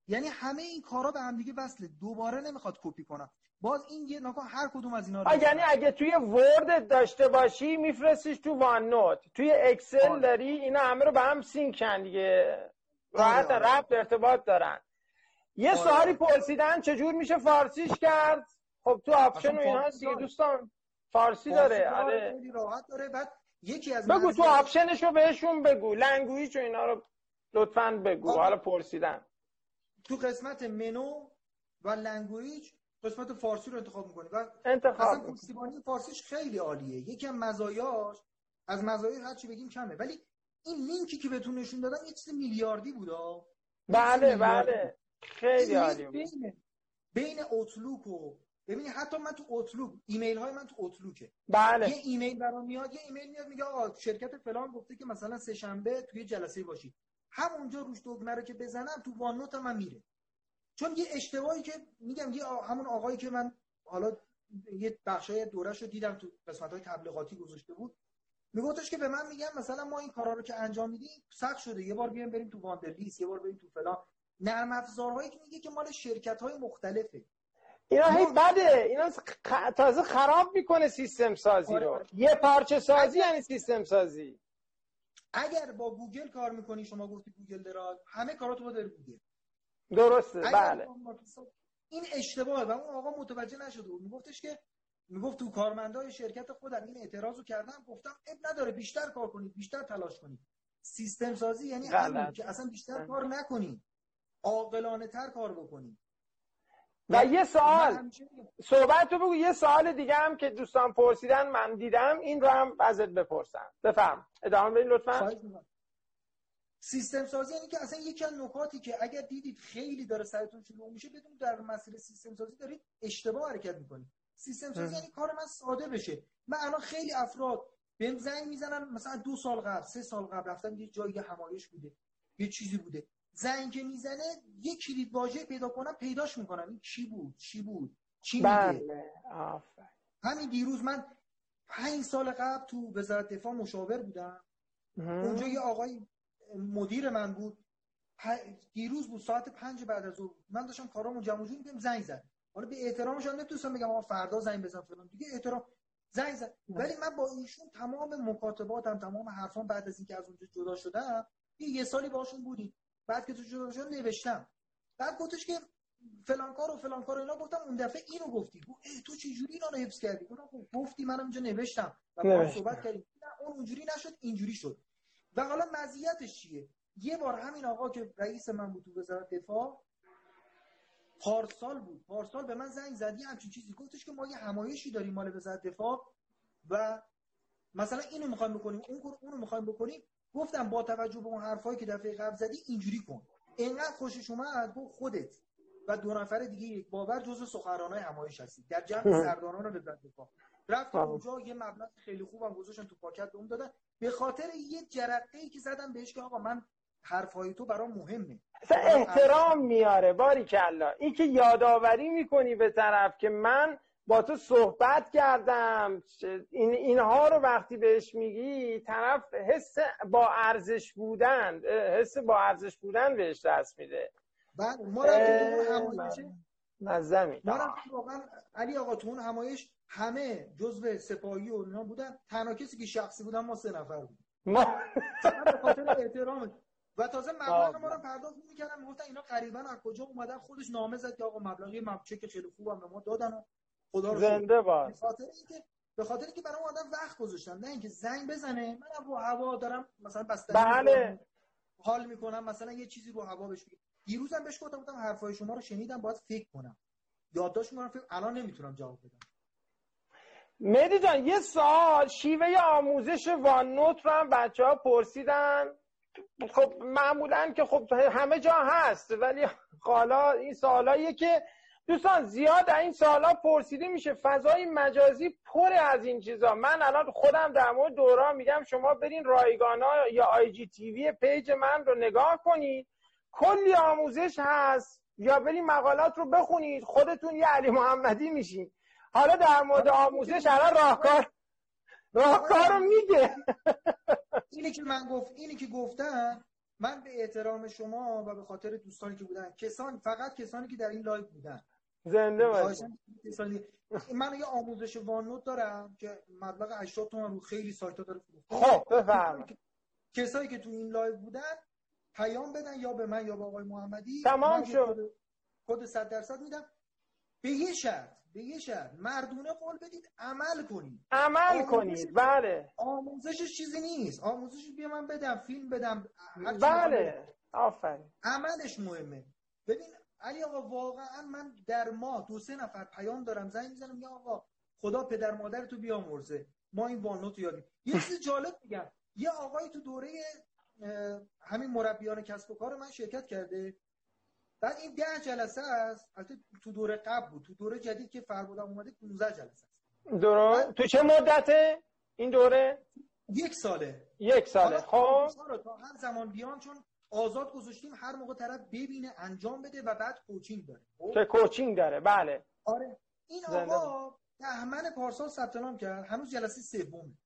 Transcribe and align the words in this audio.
یعنی 0.07 0.27
همه 0.27 0.61
این 0.61 0.81
کارا 0.81 1.11
به 1.11 1.19
هم 1.19 1.37
دیگه 1.37 1.53
وصله. 1.57 1.87
دوباره 1.87 2.41
نمی‌خواد 2.41 2.79
کپی 2.83 3.03
کنم. 3.03 3.29
باز 3.61 3.85
این 3.89 4.05
یه 4.07 4.19
ناکن 4.19 4.47
هر 4.47 4.67
کدوم 4.67 4.93
از 4.93 5.07
اینا 5.07 5.23
رو 5.23 5.41
یعنی 5.41 5.61
اگه 5.67 5.91
توی 5.91 6.15
Word 6.15 6.87
داشته 6.87 7.27
باشی 7.27 7.77
میفرستیش 7.77 8.37
تو 8.37 8.53
OneNote. 8.53 9.19
توی 9.33 9.51
Excel 9.51 10.07
آره. 10.07 10.21
داری 10.21 10.49
اینا 10.49 10.79
همه 10.79 11.05
رو 11.05 11.11
به 11.11 11.19
هم 11.19 11.41
سینکن 11.41 12.03
دیگه. 12.03 12.71
راحت 13.11 13.51
آره. 13.51 13.67
ربط 13.67 13.91
ارتباط 13.91 14.45
دارن. 14.45 14.79
یه 15.57 15.69
آره. 15.71 15.79
سوالی 15.79 16.13
پرسیدن 16.13 16.81
چجور 16.81 17.13
میشه 17.13 17.37
فارسیش 17.37 17.91
کرد؟ 17.91 18.47
خب 18.83 19.01
تو 19.05 19.13
option 19.13 19.57
و 19.57 19.59
اینا 19.59 19.89
دیگه 19.89 20.15
دوستان. 20.15 20.71
فارسی 21.11 21.51
داره 21.51 21.89
آره. 21.89 22.41
راحت 22.53 22.87
داره. 22.87 23.09
بعد 23.09 23.33
یکی 23.61 23.93
از 23.93 24.07
بگو 24.07 24.31
تو 24.31 24.43
option 24.43 24.88
ش 24.88 25.03
رو 25.03 25.11
بهشون 25.11 25.63
بگو 25.63 25.95
language 25.95 26.57
و 26.57 26.59
اینا 26.59 26.85
رو 26.85 27.05
لطفا 27.53 27.91
بگو. 28.05 28.31
حالا 28.31 28.57
پرسیدن 28.57 29.25
تو 30.03 30.15
قسمت 30.15 30.63
منو 30.63 31.29
و 31.81 31.89
language 31.89 32.71
قسمت 33.03 33.33
فارسی 33.33 33.71
رو 33.71 33.77
انتخاب 33.77 34.07
می‌کنی. 34.07 34.29
و 34.31 34.45
انتخاب 34.65 35.07
اصلا 35.07 35.19
پشتیبانی 35.19 35.79
فارسیش 35.79 36.23
خیلی 36.23 36.57
عالیه. 36.57 36.97
یکی 36.97 37.27
از 37.27 37.33
مزایاش. 37.33 38.17
از 38.67 38.83
مزایای 38.83 39.21
هر 39.21 39.35
چی 39.35 39.47
بگیم 39.47 39.69
کمه. 39.69 39.95
ولی 39.95 40.21
این 40.65 40.75
لینکی 40.75 41.17
که 41.17 41.29
بهتون 41.29 41.55
نشون 41.55 41.81
دادم 41.81 42.05
یه 42.05 42.13
چیز 42.13 42.33
میلیاردی 42.33 42.91
بود 42.91 43.09
بله 43.89 44.35
بله. 44.35 44.97
خیلی 45.23 45.75
عالی 45.75 46.05
بین 46.05 46.53
بین 47.13 47.39
Outlook 47.39 48.07
و 48.07 48.37
ببینید 48.67 48.91
حتی 48.91 49.17
من 49.17 49.31
تو 49.31 49.45
Outlook 49.47 49.93
ایمیل 50.05 50.37
های 50.37 50.53
من 50.53 50.67
تو 50.67 50.75
Outlook 50.77 51.24
ه 51.24 51.31
بله. 51.49 51.89
یه 51.89 51.95
ایمیل 52.03 52.39
برام 52.39 52.65
میاد 52.65 52.93
یه 52.93 53.01
ایمیل 53.05 53.29
میاد 53.29 53.47
میگه 53.47 53.63
آقا 53.63 53.99
شرکت 53.99 54.37
فلان 54.37 54.71
گفته 54.71 54.95
که 54.95 55.05
مثلا 55.05 55.37
سه 55.37 55.53
شنبه 55.53 56.01
توی 56.01 56.25
جلسه 56.25 56.63
باشی 56.63 56.93
همونجا 57.31 57.81
روش 57.81 58.01
دکمه 58.05 58.31
رو 58.31 58.41
که 58.41 58.53
بزنم 58.53 59.01
تو 59.05 59.11
وان 59.17 59.37
نوت 59.37 59.55
من 59.55 59.77
میره. 59.77 60.03
چون 60.75 60.97
یه 60.97 61.05
اشتباهی 61.11 61.61
که 61.61 61.73
میگم 61.99 62.31
یه 62.33 62.45
همون 62.45 62.85
آقایی 62.85 63.17
که 63.17 63.29
من 63.29 63.51
حالا 63.83 64.17
یه 64.71 64.99
بخشای 65.05 65.45
دورش 65.45 65.81
رو 65.81 65.87
دیدم 65.87 66.15
تو 66.15 66.31
قسمت 66.47 66.71
های 66.71 66.81
تبلیغاتی 66.81 67.35
گذاشته 67.35 67.73
بود 67.73 67.95
میگفتش 68.53 68.89
که 68.89 68.97
به 68.97 69.07
من 69.07 69.29
میگن 69.29 69.47
مثلا 69.55 69.85
ما 69.85 69.99
این 69.99 70.09
کارا 70.09 70.33
رو 70.33 70.41
که 70.41 70.55
انجام 70.55 70.89
میدیم 70.89 71.23
سخت 71.29 71.57
شده. 71.57 71.83
یه 71.83 71.93
بار 71.93 72.09
بیایم 72.09 72.29
بریم 72.29 72.49
تو 72.49 72.59
واندرلیس 72.59 73.19
یه 73.19 73.27
بار 73.27 73.39
بریم 73.39 73.57
تو 73.57 73.67
فلان. 73.67 73.97
نرم 74.39 74.71
افزارهایی 74.71 75.29
که 75.29 75.39
میگه 75.39 75.59
که 75.59 75.69
مال 75.69 75.91
شرکت 75.91 76.41
های 76.41 76.57
مختلفه. 76.57 77.25
اینا 77.89 78.07
هی 78.07 78.25
بده. 78.25 78.83
اینا 78.83 79.09
تازه 79.77 80.03
خراب 80.03 80.51
می‌کنه 80.55 80.87
سیستم 80.87 81.35
سازی 81.35 81.75
رو. 81.75 81.89
آره. 81.89 82.05
یه 82.13 82.35
پارچه 82.35 82.79
سازی 82.79 83.19
یعنی 83.19 83.41
سیستم 83.41 83.83
سازی. 83.83 84.39
اگر 85.33 85.71
با 85.71 85.95
گوگل 85.95 86.27
کار 86.27 86.51
می‌کنی 86.51 86.85
شما 86.85 87.07
گفتی 87.07 87.31
گوگل 87.31 87.63
دراز 87.63 87.97
همه 88.07 88.33
کاراتو 88.33 88.63
با 88.63 88.71
در 88.71 88.87
گوگل. 88.87 89.17
درسته 89.89 90.41
بله. 90.41 90.87
این 91.89 92.05
اشتباهه 92.13 92.63
و 92.63 92.71
اون 92.71 92.95
آقا 92.95 93.21
متوجه 93.21 93.57
نشده 93.57 93.81
بود. 93.81 94.01
میگفتش 94.01 94.41
که 94.41 94.59
می‌گفت 95.09 95.39
تو 95.39 95.51
کارمندای 95.51 96.11
شرکت 96.11 96.51
خودم 96.51 96.83
این 96.83 96.97
اعتراضو 96.97 97.43
کردم 97.43 97.83
گفتم 97.87 98.15
اب 98.27 98.37
نداره 98.51 98.71
بیشتر 98.71 99.09
کار 99.09 99.27
کنید 99.27 99.53
بیشتر 99.53 99.83
تلاش 99.83 100.19
کنید. 100.19 100.39
سیستم 100.81 101.35
سازی 101.35 101.67
یعنی 101.67 101.87
همین 101.87 102.31
که 102.31 102.49
اصلا 102.49 102.65
بیشتر 102.65 103.05
کار 103.05 103.25
نکنید. 103.25 103.83
عاقلانه 104.43 105.07
تر 105.07 105.29
کار 105.29 105.53
بکنید 105.53 105.97
و 107.09 107.25
یه 107.25 107.43
سوال. 107.43 108.11
صحبت 108.63 109.09
تو 109.09 109.17
بگو. 109.17 109.35
یه 109.35 109.53
سوال 109.53 109.93
دیگه 109.93 110.13
هم 110.13 110.37
که 110.37 110.49
دوستان 110.49 110.93
پرسیدن 110.93 111.49
من 111.49 111.75
دیدم. 111.75 112.19
این 112.19 112.41
رو 112.41 112.47
هم 112.47 112.75
ازت 112.79 113.09
بپرسم. 113.09 113.73
بفهم. 113.83 114.27
ادامه 114.43 114.69
بدین 114.79 114.87
لطفا. 114.87 115.31
سیستم 116.79 117.25
سازی 117.25 117.53
یعنی 117.53 117.67
که 117.67 117.81
اصلا 117.81 117.99
یکی 117.99 118.25
از 118.25 118.33
نکاتی 118.33 118.79
که 118.79 118.95
اگر 119.01 119.21
دیدید 119.21 119.59
خیلی 119.59 120.05
داره 120.05 120.23
سرتون 120.23 120.61
شلوغ 120.61 120.91
میشه 120.91 121.09
بدون 121.09 121.37
در 121.39 121.61
مسیر 121.61 121.97
سیستم 121.97 122.35
سازی 122.35 122.55
دارید 122.55 122.81
اشتباه 123.01 123.49
حرکت 123.49 123.75
می‌کنید. 123.75 124.07
سیستم 124.35 124.73
سازی 124.73 124.95
یعنی 124.95 125.07
کار 125.07 125.31
من 125.31 125.45
ساده 125.45 125.87
بشه. 125.87 126.23
من 126.47 126.57
الان 126.61 126.81
خیلی 126.81 127.13
افراد 127.13 127.65
بهم 127.97 128.17
زنگ 128.17 128.47
می‌زنن 128.47 128.89
مثلا 128.89 129.15
دو 129.15 129.35
سال 129.35 129.61
قبل 129.61 129.85
سه 129.85 130.01
سال 130.01 130.25
قبل 130.25 130.49
رفتم 130.49 130.75
یه 130.75 130.87
جایی 130.87 131.19
همایش 131.19 131.67
بوده 131.67 131.91
یه 132.37 132.49
چیزی 132.49 132.77
بوده. 132.77 133.07
زنگ 133.37 133.71
که 133.71 133.83
می‌زنه 133.83 134.43
یه 134.61 134.75
کلید 134.75 135.13
واژه 135.13 135.45
پیدا 135.45 135.69
کنم 135.69 135.93
پیداش 135.93 136.37
می‌کنم. 136.37 136.69
این 136.69 136.79
چی 136.79 137.05
بود؟ 137.09 137.35
چی 137.37 137.61
بود؟ 137.61 137.97
چی 138.21 138.41
بله. 138.41 139.13
همین 140.23 140.49
دیروز 140.49 140.83
من 140.83 141.05
پنج 141.67 142.03
سال 142.03 142.31
قبل 142.31 142.65
تو 142.65 142.91
وزارت 142.95 143.27
دفاع 143.33 143.53
مشاور 143.53 143.97
بودم. 143.97 144.41
اونجا 144.97 145.47
یه 145.47 145.59
آقای 145.59 146.07
مدیر 146.55 147.09
من 147.09 147.33
بود. 147.33 147.65
دیروز 148.73 149.07
بود 149.07 149.21
ساعت 149.21 149.49
پنج 149.49 149.83
بعد 149.83 150.05
از 150.05 150.15
ظهر. 150.15 150.33
من 150.49 150.65
داشتم 150.65 150.87
کارامو 150.87 151.21
جمع 151.21 151.45
جور 151.45 151.57
می‌کردم 151.57 151.79
زنگ 151.79 152.03
زد. 152.03 152.23
حالا 152.53 152.67
به 152.67 152.87
احترامش 152.87 153.25
نمی‌تونستم 153.25 153.73
بگم 153.73 153.89
آقا 153.89 154.01
فردا 154.01 154.39
زنگ 154.39 154.63
بزن 154.63 154.81
فلان. 154.81 155.07
دیگه 155.07 155.27
احترام. 155.33 155.63
زنگ 156.11 156.35
زد. 156.35 156.55
ولی 156.69 156.93
من 157.01 157.15
با 157.15 157.27
ایشون 157.31 157.69
تمام 157.69 158.29
مکاتباتم 158.29 158.99
تمام 158.99 159.29
حرفام 159.29 159.67
بعد 159.67 159.87
از 159.87 159.99
اینکه 159.99 160.17
از 160.17 160.25
اونجا 160.27 160.47
جدا 160.47 160.75
شدم 160.75 161.27
یه 161.59 161.83
سالی 161.83 162.09
باشون 162.09 162.43
بودیم. 162.43 162.73
بعد 163.07 163.25
که 163.25 163.33
تو 163.33 163.43
جدا 163.43 163.71
شد 163.71 163.93
نوشتم. 163.93 164.47
بعد 164.97 165.17
گفتش 165.17 165.45
که 165.45 165.59
فلان 166.25 166.53
کار 166.53 166.71
و 166.71 166.77
فلان 166.77 167.03
کار 167.03 167.17
اینا 167.17 167.37
گفتم 167.37 167.57
اون 167.65 167.75
دفعه 167.75 168.03
اینو 168.07 168.25
گفتی. 168.25 168.61
ای 168.81 169.01
تو 169.01 169.15
چه 169.15 169.29
جوری 169.29 169.53
اینا 169.53 169.67
رو 169.69 169.77
حفظ 169.77 169.99
کردی؟ 169.99 170.25
گفتم 170.25 170.47
خب 170.47 170.67
گفتی 170.73 171.05
منم 171.05 171.19
اینجا 171.19 171.41
نوشتم. 171.41 171.97
و 172.17 172.23
با 172.23 172.51
صحبت 172.51 172.83
کردیم. 172.83 173.05
نه 173.21 173.41
اون 173.41 173.53
اونجوری 173.53 173.85
نشد 173.95 174.17
اینجوری 174.19 174.53
شد. 174.53 174.77
و 175.35 175.43
حالا 175.43 175.65
مزیتش 175.73 176.41
چیه؟ 176.41 176.69
یه 176.97 177.17
بار 177.17 177.39
همین 177.39 177.65
آقا 177.65 177.89
که 177.89 178.13
رئیس 178.17 178.49
من 178.49 178.73
بود 178.73 178.83
تو 178.83 178.99
وزارت 178.99 179.29
دفاع 179.29 179.83
پارسال 181.19 181.79
بود. 181.79 182.05
پارسال 182.05 182.45
به 182.45 182.55
من 182.55 182.69
زنگ 182.69 182.95
زدی 182.95 183.23
همچین 183.23 183.51
چیزی. 183.51 183.73
گفتش 183.73 184.05
که 184.05 184.11
ما 184.11 184.27
یه 184.27 184.37
همایشی 184.37 184.91
داریم 184.91 185.13
مال 185.13 185.35
وزارت 185.35 185.61
دفاع 185.61 186.13
و 186.69 187.01
مثلا 187.73 187.99
اینو 187.99 188.27
می‌خوایم 188.27 188.53
بکنیم 188.53 188.81
اون 188.87 189.17
اونو 189.21 189.37
می‌خوایم 189.37 189.65
بکنیم. 189.65 190.03
گفتم 190.37 190.69
با 190.69 190.83
توجه 190.83 191.19
به 191.19 191.27
اون 191.27 191.41
حرفایی 191.41 191.77
که 191.79 191.85
دفعه 191.85 192.15
قبل 192.15 192.35
زدی 192.35 192.57
اینجوری 192.67 192.99
کن. 192.99 193.21
اینقدر 193.55 193.91
خوشش 193.91 194.29
اومد 194.29 194.73
گفت 194.73 194.95
خودت 194.95 195.35
و 195.87 195.97
دو 195.97 196.13
نفر 196.13 196.39
دیگه 196.39 196.67
یک 196.67 196.89
باور 196.89 197.19
جزء 197.19 197.45
سخنرانای 197.45 197.99
همایش 197.99 198.41
هستی. 198.41 198.65
در 198.69 198.81
جمع 198.81 199.11
سرداران 199.23 199.75
وزارت 199.75 200.01
دفاع 200.01 200.29
رفت 200.69 200.95
اونجا 200.95 201.39
یه 201.39 201.53
مبلغ 201.53 201.89
خیلی 201.95 202.23
خوبم 202.23 202.53
گذاشتن 202.53 202.83
تو 202.83 202.95
پاکت 202.95 203.31
به 203.31 203.37
اون 203.37 203.47
دادن. 203.47 203.69
به 203.99 204.09
خاطر 204.09 204.49
یه 204.71 204.81
جرقه 204.89 205.37
ای 205.37 205.49
که 205.49 205.59
زدم 205.59 205.93
بهش 205.93 206.13
که 206.13 206.21
آقا 206.21 206.37
من 206.37 206.61
حرفای 207.01 207.53
تو 207.53 207.65
برام 207.65 207.91
مهمه. 207.91 208.39
احترام 208.69 209.65
میاره 209.65 210.13
باری 210.13 210.43
کلا 210.43 210.93
این 210.99 211.13
که 211.13 211.23
یادآوری 211.23 212.09
می‌کنی 212.09 212.55
به 212.55 212.69
طرف 212.69 213.17
که 213.17 213.29
من 213.29 213.79
با 214.07 214.21
تو 214.21 214.37
صحبت 214.37 215.09
کردم. 215.09 216.03
این 216.49 216.73
اینها 216.73 217.27
رو 217.27 217.35
وقتی 217.35 217.77
بهش 217.77 218.15
میگی 218.15 218.79
طرف 218.79 219.33
حس 219.33 219.75
با 220.09 220.29
ارزش 220.29 220.93
بودن 220.93 221.61
حس 221.65 222.17
با 222.17 222.39
ارزش 222.39 222.77
بودن 222.77 223.15
بهش 223.15 223.45
دست 223.45 223.79
میده. 223.79 224.11
بعد 224.55 224.81
ما 224.81 225.05
نظمی 226.81 227.41
ما 227.43 227.75
واقعا 227.91 228.21
علی 228.55 228.77
آقا 228.77 228.95
تو 228.95 229.07
اون 229.07 229.19
همایش 229.19 229.71
همه 229.87 230.47
جزء 230.59 230.97
سپاهی 230.97 231.49
و 231.49 231.55
اینا 231.55 231.83
بودن. 231.83 232.17
تنها 232.29 232.53
کسی 232.53 232.77
که 232.77 232.85
شخصی 232.85 233.23
بودن 233.23 233.39
ما 233.39 233.55
سه 233.55 233.71
نفر 233.71 233.99
بودیم. 233.99 234.25
ما 234.45 234.65
به 235.45 235.51
خاطر 235.61 235.89
احترام. 235.89 236.59
و 236.97 237.07
تازه 237.07 237.31
مبلغ 237.31 237.75
ما 237.75 237.87
رو 237.87 237.99
پرداخت 237.99 238.35
می‌کردن. 238.47 238.79
می‌گفتن 238.79 239.03
اینا 239.07 239.21
قریبا 239.21 239.59
از 239.59 239.81
کجا 239.83 240.03
اومدن. 240.03 240.37
خودش 240.37 240.71
نامه 240.71 240.97
زد 240.97 241.15
که 241.15 241.23
آقا 241.23 241.39
مبلغی 241.39 241.85
که 242.17 242.27
خیلی 242.27 242.47
خوبم 242.55 242.79
به 242.79 242.87
ما 242.87 242.99
دادن 242.99 243.43
خدا 243.91 244.13
رو 244.13 244.19
زنده 244.19 244.61
باد 244.61 244.87
به 244.87 244.93
خاطر 244.95 245.23
اینکه 245.23 245.63
به 245.95 246.03
خاطر 246.03 246.25
اینکه 246.25 246.41
برای 246.41 246.63
آدم 246.69 246.91
وقت 246.91 247.17
گذاشتن 247.17 247.57
نه 247.57 247.67
اینکه 247.67 247.89
زنگ 247.89 248.29
بزنه. 248.29 248.77
من 248.81 249.05
رو 249.05 249.15
هوا 249.15 249.55
دارم 249.55 249.87
مثلا 249.99 250.23
بستنی 250.23 250.63
بله. 250.63 251.19
حال 251.83 252.05
می‌کنم 252.05 252.43
مثلا 252.43 252.71
یه 252.71 252.85
چیزی 252.85 253.11
رو 253.11 253.21
هوا 253.23 253.47
بهش 253.47 253.65
دیروزم 254.05 254.43
بهش 254.43 254.63
گفتم 254.63 254.77
گفتم 254.77 254.95
حرفای 254.95 255.33
شما 255.33 255.53
رو 255.53 255.61
شنیدم 255.61 256.01
باید 256.01 256.17
فکر 256.27 256.47
کنم. 256.53 256.77
یادداشت 257.33 257.73
می‌کنم 257.73 257.89
فکر 257.89 258.03
الان 258.09 258.37
نمی‌تونم 258.37 258.75
جواب 258.75 258.99
بدم. 258.99 259.27
مهدی 260.59 260.99
جان 260.99 261.27
یه 261.27 261.39
سوال. 261.39 262.07
شیوه 262.07 262.57
آموزش 262.57 263.27
OneNote 263.27 264.05
رو 264.05 264.11
هم 264.11 264.29
بچه 264.29 264.65
ها 264.65 264.75
پرسیدن. 264.75 265.65
خب 266.51 266.73
معمولا 266.79 267.53
که 267.55 267.65
خب 267.65 267.93
همه 267.93 268.39
جا 268.39 268.53
هست 268.53 269.11
ولی 269.11 269.47
حالا 269.81 270.31
این 270.31 270.53
سوالاییه 270.53 271.13
که 271.13 271.43
دوستان 271.87 272.25
زیاد 272.25 272.65
در 272.65 272.79
این 272.79 272.91
سالا 272.91 273.33
پرسیده 273.33 273.87
میشه. 273.87 274.13
فضای 274.13 274.65
مجازی 274.65 275.29
پر 275.45 275.73
از 275.73 276.05
این 276.05 276.19
چیزا. 276.19 276.55
من 276.55 276.81
الان 276.81 277.11
خودم 277.11 277.53
در 277.53 277.71
مورد 277.71 277.93
دوران 277.93 278.35
میگم 278.35 278.63
شما 278.67 278.93
برین 278.93 279.23
رایگانا 279.23 280.07
یا 280.11 280.25
IGTV 280.25 281.11
page 281.11 281.51
من 281.51 281.85
رو 281.85 281.95
نگاه 281.95 282.41
کنید. 282.43 282.87
کلی 283.31 283.73
آموزش 283.73 284.39
هست. 284.39 285.01
یا 285.17 285.39
برین 285.39 285.65
مقالات 285.65 286.17
رو 286.17 286.25
بخونید. 286.25 286.83
خودتون 286.83 287.35
یه 287.35 287.45
علی 287.45 287.69
محمدی 287.69 288.29
میشین. 288.29 288.71
حالا 289.13 289.35
در 289.35 289.61
مورد 289.61 289.87
آموزش 289.87 290.47
الان 290.47 290.73
راهکار 290.73 291.31
راهکار 292.13 292.67
رو 292.69 292.79
میگه. 292.79 293.35
اینی 294.49 294.71
که 294.71 294.83
من 294.83 295.07
گفت 295.11 295.31
اینی 295.35 295.55
که 295.55 295.67
گفتم 295.67 296.45
من 296.79 297.01
به 297.03 297.21
احترام 297.21 297.67
شما 297.67 298.23
و 298.27 298.35
به 298.35 298.43
خاطر 298.43 298.77
دوستانی 298.77 299.15
که 299.15 299.23
بودن 299.23 299.53
کسان 299.57 299.97
فقط 299.97 300.35
کسانی 300.35 300.67
که 300.67 300.75
در 300.75 300.89
این 300.89 301.01
live 301.01 301.25
بودن. 301.25 301.61
زنده 302.07 302.45
من 304.13 304.39
یه 304.39 304.45
آموزش 304.45 304.97
OneNote 304.97 305.43
دارم 305.43 305.95
که 305.99 306.23
مبلغ 306.41 306.71
80 306.81 307.09
تومن 307.09 307.31
رو 307.31 307.39
خیلی 307.39 307.71
سایت 307.71 307.97
ها 307.97 308.03
داره 308.03 308.21
خب 308.49 308.83
بفهم 308.91 309.45
کسایی 310.13 310.47
که 310.47 310.57
تو 310.57 310.69
این 310.69 310.89
live 310.89 311.17
بودن 311.17 311.41
پیام 312.15 312.53
بدن 312.53 312.79
یا 312.79 312.93
به 312.93 313.05
من 313.05 313.27
یا 313.27 313.35
به 313.35 313.43
آقای 313.43 313.63
محمدی. 313.63 314.21
تمام 314.23 314.63
شد. 314.63 315.13
کد 315.67 315.85
100 315.85 316.09
درصد 316.09 316.41
میدم. 316.41 316.65
به 317.41 317.49
یه 317.49 317.73
شرط 317.73 318.09
به 318.33 318.43
یه 318.43 318.59
شرط. 318.59 318.93
مردونه 318.93 319.53
قول 319.53 319.77
بدید 319.77 320.09
عمل 320.17 320.65
کنید 320.69 321.05
عمل 321.11 321.65
کنید 321.65 322.13
بله. 322.13 322.71
آموزشش 322.77 323.57
چیزی 323.57 323.81
نیست. 323.81 324.23
آموزشش 324.23 324.75
بیا 324.77 324.87
من 324.87 325.07
بدم 325.07 325.43
فیلم 325.47 325.69
بدم 325.69 326.07
بله. 326.61 327.27
آفرین. 327.53 328.11
عملش 328.23 328.79
مهمه. 328.79 329.25
ببین 329.67 329.87
علی 330.21 330.43
آقا 330.43 330.61
واقعا 330.61 331.21
من 331.21 331.55
در 331.67 331.89
ما 331.89 332.25
دو 332.29 332.39
سه 332.39 332.55
نفر 332.55 332.83
پیام 332.83 333.23
دارم 333.23 333.49
زنگ 333.49 333.69
می‌زنم 333.69 333.99
یا 333.99 334.09
آقا 334.09 334.45
خدا 334.81 335.03
پدر 335.03 335.31
مادر 335.31 335.65
تو 335.65 335.77
بیامرزه. 335.77 336.47
ما 336.73 336.87
این 336.87 337.01
وانوت 337.01 337.39
یادیم 337.39 337.65
یه 337.85 337.93
چیز 337.93 338.19
جالب 338.21 338.59
میگم. 338.63 338.91
یه 339.15 339.29
آقای 339.29 339.69
تو 339.69 339.79
دوره 339.79 340.09
همین 341.41 341.71
مربیان 341.71 342.21
کسب 342.21 342.51
و 342.51 342.55
کار 342.55 342.75
من 342.75 342.91
شرکت 342.91 343.27
کرده. 343.27 343.77
بعد 344.61 344.77
این 344.77 344.95
ده 344.95 345.19
جلسه 345.25 345.61
است. 345.61 346.09
البته 346.15 346.35
تو 346.63 346.71
دوره 346.71 346.95
قبل 346.95 347.29
بود. 347.29 347.43
تو 347.43 347.53
دوره 347.53 347.79
جدید 347.79 348.09
که 348.09 348.21
فربودم 348.21 348.63
اومده 348.63 348.91
15 348.91 349.31
جلسه 349.31 349.65
است. 349.65 349.67
درست 350.21 350.71
تو 350.71 350.83
چه 350.83 351.01
مدته 351.01 351.83
این 352.15 352.29
دوره؟ 352.29 352.85
یک 353.29 353.53
ساله. 353.53 354.07
یک 354.19 354.47
ساله. 354.47 354.77
خب. 354.77 355.27
تا 355.63 355.75
هر 355.75 355.97
زمان 355.97 356.31
بیان 356.31 356.59
چون 356.59 356.83
آزاد 357.11 357.51
گذاشتیم 357.51 357.91
هر 357.95 358.15
موقع 358.15 358.33
طرف 358.33 358.61
ببینه 358.61 359.13
انجام 359.17 359.61
بده 359.61 359.81
و 359.81 359.95
بعد 359.95 360.19
کوچینگ 360.27 360.65
داره. 360.65 360.85
خب؟ 360.97 361.11
چه 361.13 361.25
کوچینگ 361.25 361.77
داره. 361.77 361.99
بله. 361.99 362.45
آره. 362.65 362.99
این 363.29 363.45
آقا 363.45 364.15
بهمن 364.39 364.89
پارسال 364.95 365.29
ثبت 365.29 365.55
نام 365.55 365.77
کرد. 365.77 366.05
هنوز 366.05 366.31
جلسه 366.31 366.61
سومه. 366.61 367.17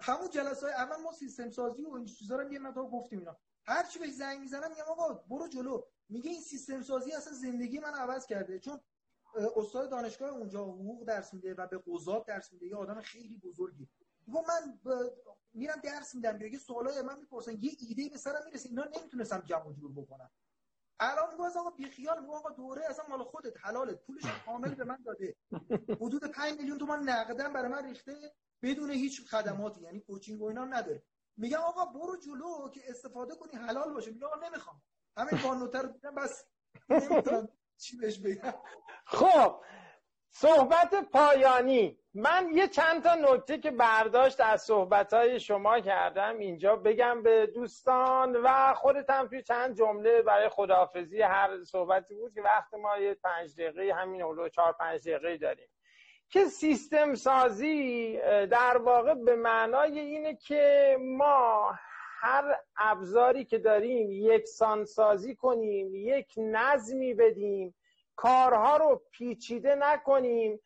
همون 0.00 0.30
جلسه 0.30 0.66
های 0.66 0.74
اول 0.74 0.96
ما 0.96 1.12
سیستم 1.12 1.50
سازی 1.50 1.84
و 1.84 1.94
این 1.94 2.04
چیزا 2.04 2.36
رو 2.36 2.52
یه 2.52 2.58
مقدار 2.58 2.86
گفتیم 2.86 3.18
اینا. 3.18 3.36
هر 3.66 3.82
چی 3.82 3.98
بهش 3.98 4.10
زنگ 4.10 4.40
می‌زنم 4.40 4.70
میگم 4.70 4.84
آقا 4.88 5.14
برو 5.14 5.48
جلو. 5.48 5.82
میگه 6.08 6.30
این 6.30 6.40
سیستم 6.40 6.82
سازی 6.82 7.12
اصلا 7.12 7.32
زندگی 7.32 7.78
من 7.78 7.94
عوض 7.94 8.26
کرده. 8.26 8.58
چون 8.58 8.80
استاد 9.56 9.90
دانشگاه 9.90 10.30
اونجا 10.30 10.64
حقوق 10.64 11.04
درس 11.04 11.34
میده 11.34 11.54
و 11.54 11.66
به 11.66 11.82
قضات 11.86 12.26
درس 12.26 12.52
میده. 12.52 12.66
یه 12.66 12.76
آدم 12.76 13.00
خیلی 13.00 13.38
بزرگی 13.38 13.88
گفت 14.34 14.48
من 14.48 14.80
میرم 15.54 15.80
درس 15.80 16.14
میدم 16.14 16.42
یه 16.42 16.58
سوالای 16.58 17.02
من 17.02 17.18
می‌پرسن 17.18 17.52
یه 17.60 17.70
ایده 17.78 18.08
به 18.08 18.18
سرم 18.18 18.44
می‌رسه 18.44 18.68
اینا 18.68 18.84
نمی‌تونستم 18.84 19.40
جمع 19.40 19.72
جور 19.72 19.92
بکنم. 19.92 20.30
الان 21.00 21.30
میگم 21.30 21.44
آقا 21.44 21.70
بی 21.70 21.90
خیال 21.90 22.18
آقا 22.18 22.50
دوره 22.50 22.86
اصلا 22.90 23.04
مال 23.08 23.24
خودت 23.24 23.54
حلالت 23.60 24.02
پولش 24.02 24.22
کامل 24.46 24.74
به 24.74 24.84
من 24.84 24.98
داده. 25.04 25.36
حدود 26.00 26.24
5 26.24 26.58
میلیون 26.58 26.78
تومان 26.78 27.08
نقدن 27.08 27.52
برای 27.52 27.68
من 27.68 27.84
ریخته 27.84 28.32
بدون 28.62 28.90
هیچ 28.90 29.28
خدماتی 29.28 29.80
یعنی 29.80 30.00
کوچینگ 30.00 30.42
و 30.42 30.44
اینا 30.44 30.64
نداره. 30.64 31.02
میگم 31.36 31.58
آقا 31.58 31.84
برو 31.84 32.16
جلو 32.16 32.70
که 32.70 32.80
استفاده 32.90 33.34
کنی 33.34 33.52
حلال 33.52 33.92
باشه. 33.92 34.10
میگم 34.10 34.26
آقا 34.26 34.46
نمی‌خوام. 34.46 34.82
همین 35.16 35.42
بانوتر 35.42 35.82
رو 35.82 36.12
بس 36.12 36.44
نمی‌تونم 36.88 37.48
چی 37.76 37.96
بهش 37.96 38.18
بگم. 38.18 38.54
خب 39.06 39.60
صحبت 40.30 40.94
پایانی. 41.12 41.98
من 42.14 42.48
یه 42.52 42.68
چند 42.68 43.02
تا 43.02 43.14
نکته 43.14 43.58
که 43.58 43.70
برداشت 43.70 44.40
از 44.40 44.62
صحبت 44.62 45.38
شما 45.38 45.80
کردم 45.80 46.38
اینجا 46.38 46.76
بگم 46.76 47.22
به 47.22 47.46
دوستان 47.46 48.36
و 48.36 48.74
خودت 48.74 49.10
هم 49.10 49.28
توی 49.28 49.42
چند 49.42 49.76
جمله 49.76 50.22
برای 50.22 50.48
خداحافظی 50.48 51.22
هر 51.22 51.64
صحبتی 51.64 52.14
بود 52.14 52.34
که 52.34 52.42
وقت 52.42 52.74
ما 52.74 52.98
یه 52.98 53.14
پنج 53.14 53.54
دقیقه 53.54 53.94
همین 53.94 54.22
اولو 54.22 54.48
چهار 54.48 54.72
پنج 54.72 55.08
دقیقه 55.08 55.36
داریم. 55.36 55.68
که 56.28 56.44
سیستم 56.44 57.14
سازی 57.14 58.16
در 58.50 58.78
واقع 58.78 59.14
به 59.14 59.36
معنای 59.36 60.00
اینه 60.00 60.34
که 60.34 60.96
ما 61.00 61.74
هر 62.20 62.60
ابزاری 62.76 63.44
که 63.44 63.58
داریم 63.58 64.10
یکسان 64.10 64.84
سازی 64.84 65.34
کنیم 65.34 65.94
یک 65.94 66.34
نظمی 66.36 67.14
بدیم 67.14 67.74
کارها 68.16 68.76
رو 68.76 69.02
پیچیده 69.10 69.74
نکنیم. 69.74 70.60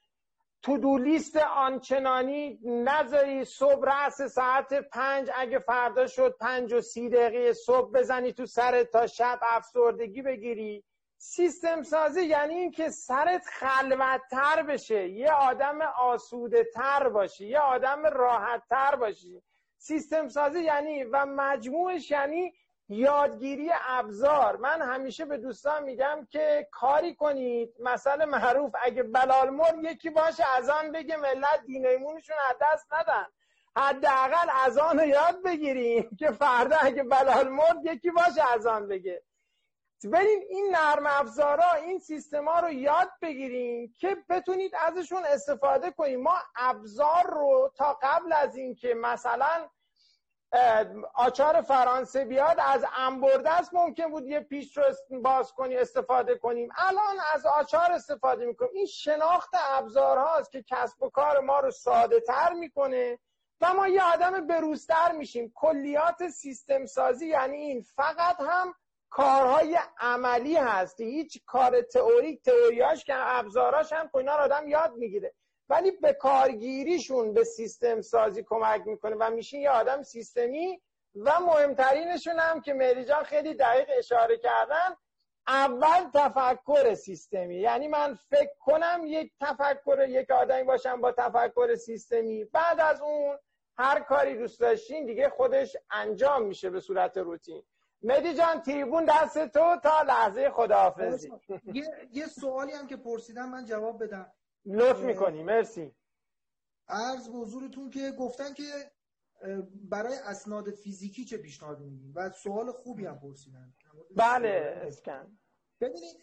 تو 0.62 0.78
دو 0.78 0.98
لیست 0.98 1.36
آنچنانی 1.36 2.58
نذاری 2.64 3.44
صبح 3.44 3.84
رأس 3.86 4.22
ساعت 4.22 4.72
پنج 4.74 5.30
اگه 5.34 5.58
فردا 5.58 6.06
شد 6.06 6.36
پنج 6.40 6.72
و 6.72 6.80
سی 6.80 7.08
دقیقه 7.08 7.52
صبح 7.52 7.92
بزنی 7.92 8.32
تو 8.32 8.46
سرت 8.46 8.90
تا 8.90 9.06
شب 9.06 9.38
افسردگی 9.42 10.22
بگیری. 10.22 10.84
سیستم 11.16 11.82
سازی 11.82 12.22
یعنی 12.22 12.54
اینکه 12.54 12.90
سرت 12.90 13.46
خلوتتر 13.46 14.62
بشه 14.62 15.08
یه 15.08 15.32
آدم 15.32 15.82
آسوده 15.82 16.64
تر 16.74 17.08
باشی 17.08 17.46
یه 17.46 17.58
آدم 17.60 18.06
راحت 18.06 18.62
تر 18.70 18.96
باشی. 18.96 19.42
سیستم 19.78 20.28
سازی 20.28 20.60
یعنی 20.60 21.04
و 21.04 21.26
مجموعش 21.26 22.10
یعنی 22.10 22.52
یادگیری 22.90 23.70
ابزار. 23.88 24.56
من 24.56 24.82
همیشه 24.82 25.24
به 25.24 25.36
دوستان 25.36 25.82
میگم 25.82 26.26
که 26.30 26.68
کاری 26.72 27.14
کنید. 27.14 27.74
مثلا 27.80 28.26
معروف 28.26 28.72
اگه 28.82 29.02
بلال 29.02 29.50
مر 29.50 29.74
یکی 29.82 30.10
باشه 30.10 30.44
از 30.56 30.68
آن 30.68 30.92
بگه 30.92 31.16
ملت 31.16 31.64
دین 31.66 31.86
ایمونشون 31.86 32.36
از 32.50 32.56
دست 32.60 32.92
ندن. 32.92 33.26
حداقل 33.76 34.48
از 34.64 34.78
آن 34.78 34.98
رو 34.98 35.06
یاد 35.06 35.42
بگیریم 35.42 36.16
که 36.18 36.30
فردا 36.30 36.76
اگه 36.80 37.02
بلال 37.02 37.48
مرد 37.48 37.84
یکی 37.84 38.10
باشه 38.10 38.52
از 38.52 38.66
آن 38.66 38.88
بگه. 38.88 39.22
بریم 40.04 40.40
این 40.48 40.76
نرم 40.76 41.06
افزارا 41.06 41.72
این 41.72 41.98
سیستما 41.98 42.60
رو 42.60 42.70
یاد 42.70 43.10
بگیریم 43.22 43.94
که 43.98 44.16
بتونید 44.28 44.72
ازشون 44.86 45.22
استفاده 45.24 45.90
کنیم. 45.90 46.22
ما 46.22 46.36
ابزار 46.56 47.26
رو 47.26 47.72
تا 47.76 47.98
قبل 48.02 48.32
از 48.32 48.56
اینکه 48.56 48.94
مثلا 48.94 49.68
آچار 51.14 51.60
فرانسه 51.60 52.24
بیاد 52.24 52.56
از 52.60 52.84
انبرده 52.96 53.50
ممکن 53.72 54.10
بود 54.10 54.26
یه 54.26 54.40
پیش 54.40 54.76
رو 54.76 54.84
باز 55.22 55.52
کنی 55.52 55.76
استفاده 55.76 56.38
کنیم. 56.38 56.68
الان 56.76 57.16
از 57.34 57.46
آچار 57.46 57.92
استفاده 57.92 58.46
می‌کنیم. 58.46 58.70
این 58.74 58.86
شناخت 58.86 59.50
ابزارهاست 59.54 60.50
که 60.50 60.62
کسب 60.62 61.02
و 61.02 61.10
کار 61.10 61.40
ما 61.40 61.60
رو 61.60 61.70
ساده 61.70 62.20
تر 62.20 62.52
می‌کنه 62.52 63.18
و 63.60 63.74
ما 63.74 63.88
یه 63.88 64.02
آدم 64.02 64.46
بروزتر 64.46 65.12
میشیم. 65.12 65.52
کلیات 65.54 66.28
سیستم 66.28 66.86
سازی 66.86 67.26
یعنی 67.26 67.56
این. 67.56 67.82
فقط 67.82 68.40
هم 68.40 68.74
کارهای 69.10 69.78
عملی 69.98 70.56
هست. 70.56 71.00
هیچ 71.00 71.44
کار 71.46 71.80
تئوریک 71.82 72.42
تئوریاش 72.42 73.04
که 73.04 73.14
ابزاراش 73.16 73.92
هم 73.92 74.10
اینا 74.14 74.32
آدم 74.32 74.68
یاد 74.68 74.92
می‌گیره. 74.96 75.34
ولی 75.70 75.90
به 75.90 76.12
کارگیریشون 76.12 77.34
به 77.34 77.44
سیستم 77.44 78.00
سازی 78.00 78.42
کمک 78.42 78.86
می‌کنه 78.86 79.16
و 79.20 79.30
میشین 79.30 79.60
یه 79.60 79.70
آدم 79.70 80.02
سیستمی. 80.02 80.80
و 81.14 81.40
مهمترینشون 81.40 82.38
هم 82.38 82.60
که 82.60 82.74
مری 82.74 83.04
جان 83.04 83.24
خیلی 83.24 83.54
دقیق 83.54 83.88
اشاره 83.98 84.36
کردن 84.36 84.96
اول 85.46 86.10
تفکر 86.14 86.94
سیستمی. 86.94 87.56
یعنی 87.56 87.88
من 87.88 88.14
فکر 88.14 88.54
کنم 88.60 89.00
یک 89.04 89.32
تفکر 89.40 90.06
یک 90.08 90.30
آدمی 90.30 90.62
باشم 90.62 91.00
با 91.00 91.12
تفکر 91.12 91.74
سیستمی. 91.74 92.44
بعد 92.44 92.80
از 92.80 93.00
اون 93.00 93.38
هر 93.78 94.00
کاری 94.00 94.38
دوست 94.38 94.60
داشتین 94.60 95.06
دیگه 95.06 95.28
خودش 95.28 95.76
انجام 95.90 96.42
میشه 96.42 96.70
به 96.70 96.80
صورت 96.80 97.16
روتین. 97.16 97.62
مهدی 98.02 98.34
جان 98.34 98.62
تیبون 98.62 99.04
دست 99.04 99.48
تو 99.48 99.76
تا 99.82 100.02
لحظه 100.02 100.50
خداحافظی. 100.50 101.32
یه،, 101.64 101.84
یه 102.12 102.26
سوالی 102.26 102.72
هم 102.72 102.86
که 102.86 102.96
پرسیدم 102.96 103.48
من 103.48 103.64
جواب 103.64 104.04
بدم. 104.04 104.32
لطف 104.66 105.00
می‌کنی 105.00 105.42
مرسی. 105.42 105.94
عرض 106.88 107.28
به 107.28 107.34
حضورتون 107.34 107.90
که 107.90 108.10
گفتن 108.18 108.54
که 108.54 108.92
برای 109.74 110.14
اسناد 110.16 110.70
فیزیکی 110.70 111.24
چه 111.24 111.36
پیشنهادی 111.36 111.84
میدین؟ 111.84 112.12
و 112.14 112.30
سوال 112.30 112.72
خوبی 112.72 113.06
هم 113.06 113.18
پرسیدن. 113.18 113.74
بله 114.16 114.82
اسکن. 114.86 115.38
ببینید 115.80 116.16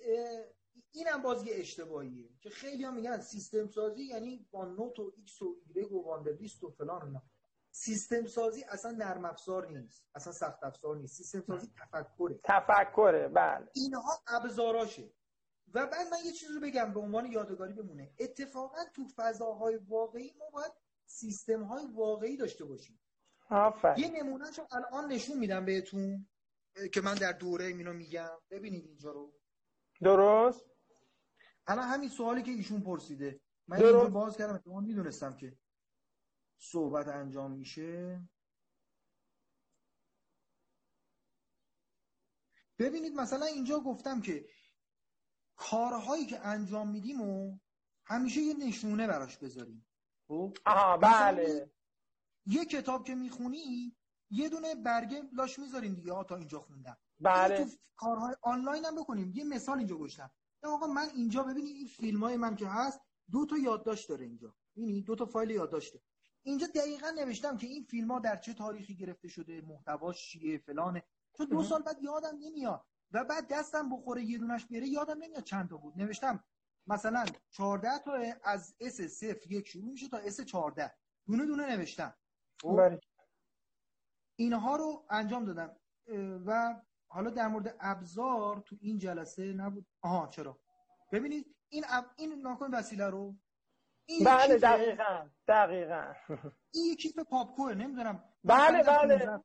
اینم 0.91 1.21
باز 1.21 1.43
یه 1.43 1.55
اشتباهیه 1.55 2.29
که 2.41 2.49
خیلی 2.49 2.83
هم 2.83 2.95
میگن 2.95 3.19
سیستم 3.19 3.67
سازی 3.67 4.03
یعنی 4.03 4.47
وان 4.51 4.65
نوت 4.65 4.99
و 4.99 5.13
ایکس 5.17 5.41
و 5.41 5.55
ایگرگ 5.65 5.91
و 5.91 6.03
Wunderlist 6.03 6.63
و 6.63 6.69
فلان 6.69 7.05
اینا. 7.05 7.21
سیستم 7.71 8.25
سازی 8.25 8.63
اصلا 8.63 8.91
نرم 8.91 9.25
افزار 9.25 9.67
نیست. 9.67 10.05
اصلا 10.15 10.33
سخت 10.33 10.63
افزار 10.63 10.97
نیست. 10.97 11.15
سیستم 11.17 11.43
سازی 11.47 11.67
تفکره. 11.67 12.39
تفکره 12.43 13.27
بله. 13.27 13.67
اینها 13.75 14.23
ابزاراشه. 14.27 15.13
و 15.73 15.87
بعد 15.87 16.07
من 16.07 16.17
یه 16.25 16.31
چیز 16.31 16.51
رو 16.51 16.61
بگم 16.61 16.93
به 16.93 16.99
عنوان 16.99 17.25
یادگاری 17.25 17.73
بمونه. 17.73 18.13
اتفاقا 18.19 18.85
تو 18.95 19.07
فضاهای 19.15 19.77
واقعی 19.77 20.33
ما 20.39 20.49
باید 20.49 20.71
سیستم 21.05 21.63
های 21.63 21.85
واقعی 21.85 22.37
داشته 22.37 22.65
باشیم. 22.65 22.99
آفر. 23.49 23.99
یه 23.99 24.23
نمونه 24.23 24.45
رو 24.51 24.67
الان 24.71 25.11
نشون 25.11 25.37
میدم 25.37 25.65
بهتون 25.65 26.27
که 26.93 27.01
من 27.01 27.15
در 27.15 27.31
دوره 27.31 27.65
اینو 27.65 27.93
میگم. 27.93 28.37
ببینید 28.49 28.85
اینجا 28.85 29.11
رو. 29.11 29.33
درست؟ 30.01 30.65
الان 31.67 31.87
همین 31.87 32.09
سوالی 32.09 32.43
که 32.43 32.51
ایشون 32.51 32.81
پرسیده. 32.81 33.41
من 33.67 33.77
درست. 33.77 33.95
اینجا 33.95 34.09
باز 34.09 34.37
کردم. 34.37 34.53
اتفاقا 34.53 34.81
می‌دونستم 34.81 35.37
که 35.37 35.57
صحبت 36.57 37.07
انجام 37.07 37.51
میشه. 37.51 38.21
ببینید 42.79 43.13
مثلا 43.13 43.45
اینجا 43.45 43.79
گفتم 43.79 44.21
که 44.21 44.49
کارهایی 45.57 46.25
که 46.25 46.45
انجام 46.45 46.89
میدیم 46.89 47.21
و 47.21 47.57
همیشه 48.05 48.41
یه 48.41 48.53
نشونه 48.53 49.07
براش 49.07 49.37
بذاریم. 49.37 49.87
خب؟ 50.27 50.57
آها 50.65 50.97
بله. 50.97 51.71
یه 52.45 52.65
کتاب 52.65 53.05
که 53.05 53.15
می‌خونی 53.15 53.95
یه 54.29 54.49
دونه 54.49 54.75
برگه 54.75 55.23
لاش 55.33 55.59
می‌ذاریم 55.59 55.93
دیگه. 55.93 56.23
تا 56.23 56.35
اینجا 56.35 56.59
خوندم. 56.59 56.97
بله. 57.19 57.65
تو 57.65 57.71
کارهای 57.95 58.35
آنلاین 58.41 58.85
هم 58.85 58.95
بکنیم. 58.95 59.31
یه 59.35 59.43
مثال 59.43 59.77
اینجا 59.77 59.97
گذاشتم. 59.97 60.31
آقا 60.63 60.87
من 60.87 61.09
اینجا 61.15 61.43
ببینید 61.43 61.75
این 61.75 61.87
فیلم 61.87 62.23
های 62.23 62.37
من 62.37 62.55
که 62.55 62.67
هست 62.67 63.01
دو 63.31 63.45
تا 63.45 63.57
یادداشت 63.57 64.09
داره 64.09 64.25
اینجا. 64.25 64.55
ببینید 64.75 65.05
دو 65.05 65.15
تا 65.15 65.25
فایل 65.25 65.49
یادداشته 65.49 66.01
اینجا 66.43 66.67
دقیقا 66.67 67.09
نوشتم 67.09 67.57
که 67.57 67.67
این 67.67 67.83
فیلم 67.83 68.11
ها 68.11 68.19
در 68.19 68.35
چه 68.35 68.53
تاریخی 68.53 68.95
گرفته 68.95 69.27
شده 69.27 69.61
محتواش 69.61 70.29
چیه 70.29 70.57
فلانه. 70.57 71.03
چون 71.37 71.47
دو 71.47 71.63
سال 71.63 71.81
بعد 71.81 72.01
یادم 72.01 72.37
نمیاد. 72.39 72.85
و 73.11 73.23
بعد 73.23 73.47
دستم 73.47 73.89
بخوره 73.89 74.23
یه 74.23 74.37
دونش 74.37 74.65
بره 74.65 74.87
یادم 74.87 75.17
نمیاد 75.23 75.43
چند 75.43 75.69
تا 75.69 75.77
بود. 75.77 75.97
نوشتم 75.97 76.43
مثلا 76.87 77.25
14 77.49 77.99
تا 77.99 78.11
از 78.43 78.75
S 78.79 79.01
0 79.01 79.51
یک 79.51 79.67
شروع 79.67 79.91
میشه 79.91 80.09
تا 80.09 80.17
S 80.17 80.41
14 80.41 80.95
دونه 81.27 81.45
دونه 81.45 81.75
نوشتم. 81.75 82.15
خب؟ 82.61 82.77
بله. 82.77 83.01
اینها 84.35 84.75
رو 84.75 85.05
انجام 85.09 85.45
دادم. 85.45 85.75
و 86.45 86.81
حالا 87.07 87.29
در 87.29 87.47
مورد 87.47 87.75
ابزار 87.79 88.59
تو 88.59 88.75
این 88.79 88.97
جلسه 88.97 89.53
نبود. 89.53 89.85
آها 90.01 90.27
چرا؟ 90.27 90.59
ببینید 91.11 91.55
این 91.69 91.85
اب... 91.89 92.05
این 92.17 92.41
ناکن 92.41 92.73
وسیله 92.73 93.09
رو 93.09 93.35
این 94.05 94.23
بله 94.23 94.57
دقیقا 94.57 95.29
دقیقا. 95.47 96.13
این 96.73 96.85
یه 96.85 96.95
کیف 96.95 97.19
پاپکور 97.19 97.73
نمی‌دونم. 97.73 98.23
بله، 98.43 98.83
بله. 98.83 99.43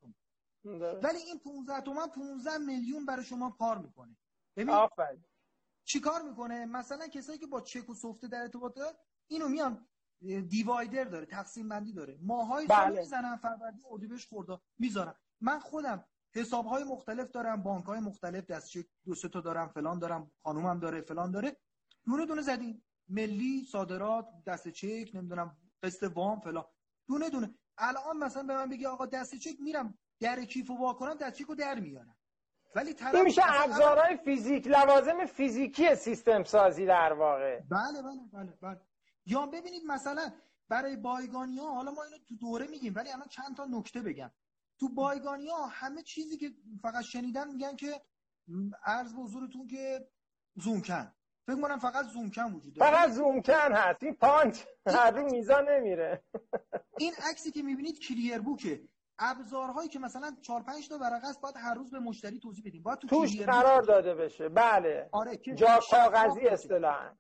15 0.65 0.91
تومن. 0.91 1.05
ولی 1.05 1.19
این 1.19 1.39
15 1.39 1.81
تومن 1.81 2.07
15 2.07 2.59
میلیون 2.59 3.07
برای 3.07 3.25
شما 3.25 3.51
کار 3.51 3.79
می‌کنه. 3.79 4.17
ببین 4.57 4.71
آفرین. 4.71 5.25
چیکار 5.85 6.23
می‌کنه؟ 6.23 6.67
مثلا 6.67 7.09
کسایی 7.09 7.39
که 7.39 7.47
با 7.47 7.61
چک 7.61 7.91
و 7.91 7.95
سفته 7.95 8.29
در 8.29 8.41
ارتباط 8.43 8.79
اینو 9.27 9.49
میان 9.49 9.87
دیوایدر 10.49 11.05
داره 11.05 11.27
تقسیم 11.27 11.69
بندی 11.69 11.93
داره. 11.93 12.19
ماهای 12.23 12.67
سال 12.67 12.91
بله. 12.91 13.01
می‌زنن 13.01 13.37
فروردین 13.37 13.83
اردیبهشت 13.91 14.29
خرداد 14.29 14.63
می‌ذارن. 14.79 15.15
من 15.41 15.59
خودم 15.59 16.05
حساب 16.35 16.67
های 16.67 16.85
مختلف 16.85 17.31
دارم 17.31 17.63
بانک 17.63 17.85
های 17.85 18.01
مختلف 18.01 18.47
دست 18.47 18.69
چک 18.69 18.87
دو 19.05 19.15
سه 19.15 19.29
تا 19.29 19.41
دارم 19.41 19.69
فلان 19.69 19.99
دارم 19.99 20.31
خانومم 20.43 20.81
داره 20.81 21.01
فلان 21.01 21.31
داره. 21.31 21.57
دونه 22.05 22.27
دونه 22.27 22.43
زدیم 22.43 22.85
ملی 23.09 23.65
صادرات 23.65 24.29
دست 24.47 24.69
چک 24.69 25.11
نمی‌دونم 25.15 25.57
قسط 25.83 26.13
وام 26.15 26.41
فلان. 26.41 26.65
دونه 27.09 27.31
دونه. 27.31 27.55
الان 27.79 28.17
مثلا 28.17 28.43
به 28.43 28.55
من 28.55 28.69
بگی 28.69 28.87
آقا 28.87 29.07
دست 29.07 29.35
چک 29.35 29.61
میرم 29.61 29.99
در 30.23 30.45
کیف 30.45 30.71
و 30.71 30.77
وا 30.77 30.93
کنم 30.93 31.15
دست 31.15 31.37
چک 31.37 31.47
رو 31.47 31.55
در 31.55 31.81
میارم 31.81 32.17
ولی 32.75 32.95
طرف 32.95 33.15
این 33.15 33.25
میشه 33.25 33.43
ابزارهای 33.45 34.17
فیزیک 34.17 34.67
لوازم 34.67 35.27
فیزیکی 35.27 35.95
سیستم 35.95 36.45
سازی 36.45 36.87
در 36.87 37.13
واقع. 37.13 37.61
بله 37.61 38.03
بله 38.03 38.21
بله 38.33 38.59
بله. 38.63 38.81
یا 39.27 39.47
ببینید 39.47 39.83
مثلا 39.87 40.33
برای 40.69 40.97
بایگانی 40.97 41.59
ها 41.59 41.75
حالا 41.75 41.91
ما 41.91 42.03
اینو 42.05 42.17
تو 42.29 42.37
دوره 42.37 42.67
میگیم 42.67 42.95
ولی 42.95 43.11
الان 43.11 43.29
چند 43.29 43.57
تا 43.57 43.65
نکته 43.65 44.03
بگم. 44.03 44.31
تو 44.81 44.89
بایگانی 44.89 45.49
ها 45.49 45.67
همه 45.67 46.03
چیزی 46.03 46.37
که 46.37 46.51
فقط 46.83 47.05
شنیدن 47.05 47.49
میگن 47.49 47.77
که 47.77 48.03
عرض 48.85 49.15
به 49.15 49.23
حضورتون 49.23 49.67
که 49.67 50.09
زومکن. 50.55 51.13
فکر 51.47 51.61
کنم 51.61 51.79
فقط 51.79 52.07
زومکن 52.07 52.53
وجود 52.53 52.75
داره. 52.75 52.91
فقط 52.91 53.11
زومکن 53.11 53.73
هست. 53.73 54.03
این 54.03 54.15
پانچ 54.15 54.63
هر 54.87 55.23
میزان 55.23 55.69
نمیره. 55.69 56.25
این 56.99 57.13
عکسی 57.31 57.51
که 57.51 57.63
می‌بینید 57.63 57.99
کلیر 57.99 58.39
بوکه. 58.39 58.89
ابزارهایی 59.25 59.89
که 59.89 59.99
مثلا 59.99 60.37
4 60.43 60.63
5 60.63 60.89
تا 60.89 60.99
ورقه 60.99 61.29
است 61.29 61.41
باید 61.41 61.57
هر 61.57 61.75
روز 61.75 61.91
به 61.91 61.99
مشتری 61.99 62.39
توضیح 62.39 62.65
بدیم. 62.67 62.83
باید 62.83 62.99
تو 62.99 63.09
توش 63.09 63.41
قرار 63.41 63.83
داده 63.83 64.15
بشه. 64.15 64.49
بله. 64.49 65.09
آره 65.13 65.37
جا 65.37 65.81
کاغذی. 65.91 66.49
اصطلاحا. 66.49 67.17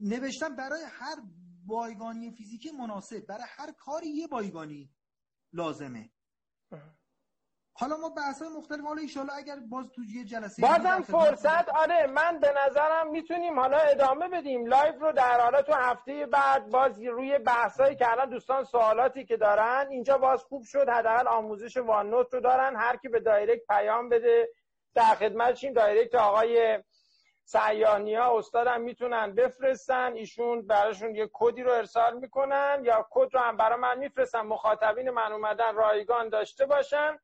نوشتم 0.00 0.56
برای 0.56 0.82
هر 0.88 1.16
بایگانی 1.66 2.30
فیزیکی 2.30 2.70
مناسب. 2.70 3.26
برای 3.26 3.44
هر 3.48 3.72
کاری 3.72 4.08
یه 4.08 4.26
بایگانی 4.28 4.90
لازمه. 5.52 6.10
حالا 7.78 7.96
ما 7.96 8.08
بحث 8.08 8.42
های 8.42 8.50
مختلف 8.58 8.84
حالا 8.84 9.00
ایشالا 9.00 9.32
اگر 9.32 9.56
باز 9.70 9.86
تو 9.90 10.02
یه 10.02 10.24
جلسه 10.24 10.62
بازم 10.62 11.02
فرصت 11.02 11.68
آره 11.68 12.06
من 12.06 12.38
به 12.40 12.54
نظرم 12.66 13.10
می‌تونیم 13.10 13.60
حالا 13.60 13.78
ادامه 13.78 14.28
بدیم. 14.28 14.66
live 14.66 14.94
رو 15.00 15.12
در 15.12 15.40
حالا 15.40 15.62
تو 15.62 15.72
هفته 15.72 16.26
بعد 16.26 16.70
باز 16.70 17.02
روی 17.02 17.38
بحثایی 17.38 17.96
که 17.96 18.10
الان 18.10 18.30
دوستان 18.30 18.64
سوالاتی 18.64 19.24
که 19.24 19.36
دارن 19.36 19.86
اینجا 19.90 20.18
باز 20.18 20.42
خوب 20.44 20.62
شد. 20.64 20.88
حداقل 20.88 21.28
آموزش 21.28 21.76
OneNote 21.76 22.34
رو 22.34 22.40
دارن. 22.40 22.76
هر 22.76 22.96
کی 22.96 23.08
به 23.08 23.20
direct 23.20 23.66
پیام 23.68 24.08
بده 24.08 24.48
در 24.94 25.14
خدمتشیم 25.14 25.72
direct 25.72 26.14
آقای 26.14 26.82
سیاح‌نیا 27.44 28.38
استادم 28.38 28.80
می‌تونن 28.80 29.34
بفرستن. 29.34 30.12
ایشون 30.12 30.66
براشون 30.66 31.14
یه 31.14 31.30
کدی 31.32 31.62
رو 31.62 31.72
ارسال 31.72 32.18
می‌کنن 32.18 32.80
یا 32.84 33.06
کد 33.10 33.34
رو 33.34 33.40
هم 33.40 33.56
برای 33.56 33.78
من 33.78 33.98
میفرستن. 33.98 34.40
مخاطبین 34.40 35.10
من 35.10 35.32
اومدن 35.32 35.74
رایگان 35.74 36.28
داشته 36.28 36.66
باشن. 36.66 37.18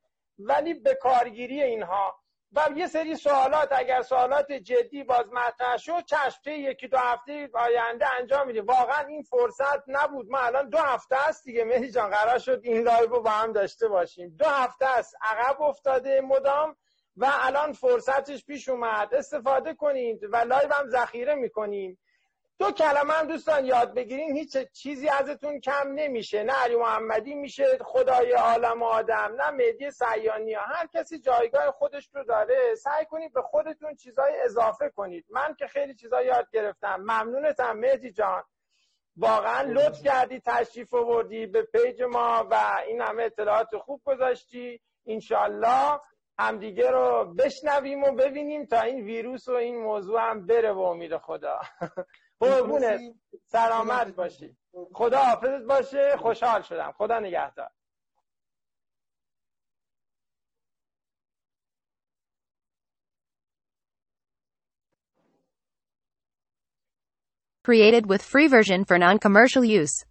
ولی 0.44 0.74
به 0.74 0.94
کارگیری 0.94 1.62
اینها. 1.62 2.22
و 2.54 2.68
یه 2.76 2.86
سری 2.86 3.16
سوالات 3.16 3.68
اگر 3.72 4.02
سوالات 4.02 4.52
جدی 4.52 5.04
باز 5.04 5.26
مطرح 5.32 5.76
شد 5.76 6.04
چشم 6.04 6.50
یکی 6.50 6.88
دو 6.88 6.98
هفته 6.98 7.50
آینده 7.54 8.14
انجام 8.14 8.46
میدیم 8.46 8.66
واقعا 8.66 9.06
این 9.06 9.22
فرصت 9.22 9.82
نبود. 9.86 10.30
ما 10.30 10.38
الان 10.38 10.68
دو 10.68 10.78
هفته 10.78 11.28
است 11.28 11.44
دیگه. 11.44 11.64
مهدی 11.64 11.90
جان 11.90 12.10
قرار 12.10 12.38
شد 12.38 12.60
این 12.62 12.82
live 12.82 13.10
رو 13.10 13.22
با 13.22 13.30
هم 13.30 13.52
داشته 13.52 13.88
باشیم. 13.88 14.36
دو 14.38 14.44
هفته 14.44 14.86
است. 14.86 15.14
عقب 15.22 15.62
افتاده 15.62 16.20
مدام 16.20 16.76
و 17.16 17.30
الان 17.32 17.72
فرصتش 17.72 18.44
پیش 18.44 18.68
اومد. 18.68 19.14
استفاده 19.14 19.74
کنید 19.74 20.24
و 20.32 20.36
live 20.36 20.72
هم 20.72 20.88
ذخیره 20.88 21.34
می‌کنیم. 21.34 21.98
دو 22.62 22.70
کلمه 22.70 23.12
هم 23.12 23.26
دوستان 23.26 23.64
یاد 23.64 23.94
بگیرین 23.94 24.36
هیچ 24.36 24.56
چیزی 24.72 25.08
ازتون 25.08 25.60
کم 25.60 25.92
نمیشه. 25.94 26.42
نه 26.42 26.52
علی 26.52 26.76
محمدی 26.76 27.34
میشه 27.34 27.78
خدای 27.80 28.32
عالم 28.32 28.82
و 28.82 28.84
آدم 28.84 29.34
نه 29.38 29.50
مهدی 29.50 29.90
سیاح‌نیا. 29.90 30.62
هر 30.62 30.86
کسی 30.86 31.18
جایگاه 31.18 31.70
خودش 31.70 32.10
رو 32.14 32.24
داره 32.24 32.74
سعی 32.74 33.04
کنید 33.04 33.32
به 33.32 33.42
خودتون 33.42 33.94
چیزای 33.94 34.40
اضافه 34.44 34.88
کنید. 34.88 35.24
من 35.30 35.54
که 35.54 35.66
خیلی 35.66 35.94
چیزا 35.94 36.22
یاد 36.22 36.48
گرفتم. 36.52 36.96
ممنونتم 36.96 37.72
مهدی 37.72 38.12
جان. 38.12 38.42
واقعا 39.16 39.62
لطف 39.62 40.02
کردی 40.02 40.40
تشریف 40.40 40.94
آوردی 40.94 41.46
به 41.46 41.62
page 41.62 42.02
ما 42.02 42.48
و 42.50 42.80
این 42.86 43.00
همه 43.00 43.22
اطلاعات 43.22 43.76
خوب 43.76 44.02
گذاشتی. 44.04 44.80
انشالله 45.06 46.00
همدیگه 46.38 46.90
رو 46.90 47.34
بشنویم 47.38 48.02
و 48.04 48.12
ببینیم 48.12 48.66
تا 48.66 48.80
این 48.80 49.04
ویروس 49.04 49.48
و 49.48 49.52
این 49.52 49.76
موضوع 49.82 50.20
هم 50.20 50.46
بره 50.46 50.72
به 50.72 50.80
امید 50.80 51.16
خدا. 51.16 51.60
قربونت 52.42 53.00
سلامت 53.44 54.14
باشی. 54.14 54.56
خدا 54.92 55.18
حافظت 55.18 55.62
باشه. 55.62 56.16
خوشحال 56.16 56.62
شدم. 56.62 56.92
خدا 56.98 57.20
نگهدار. 57.20 57.70
Created 67.64 68.06
with 68.06 68.22
free 68.22 68.48
version 68.48 68.84
for 68.84 68.98
non-commercial 68.98 69.64
use. 69.64 70.04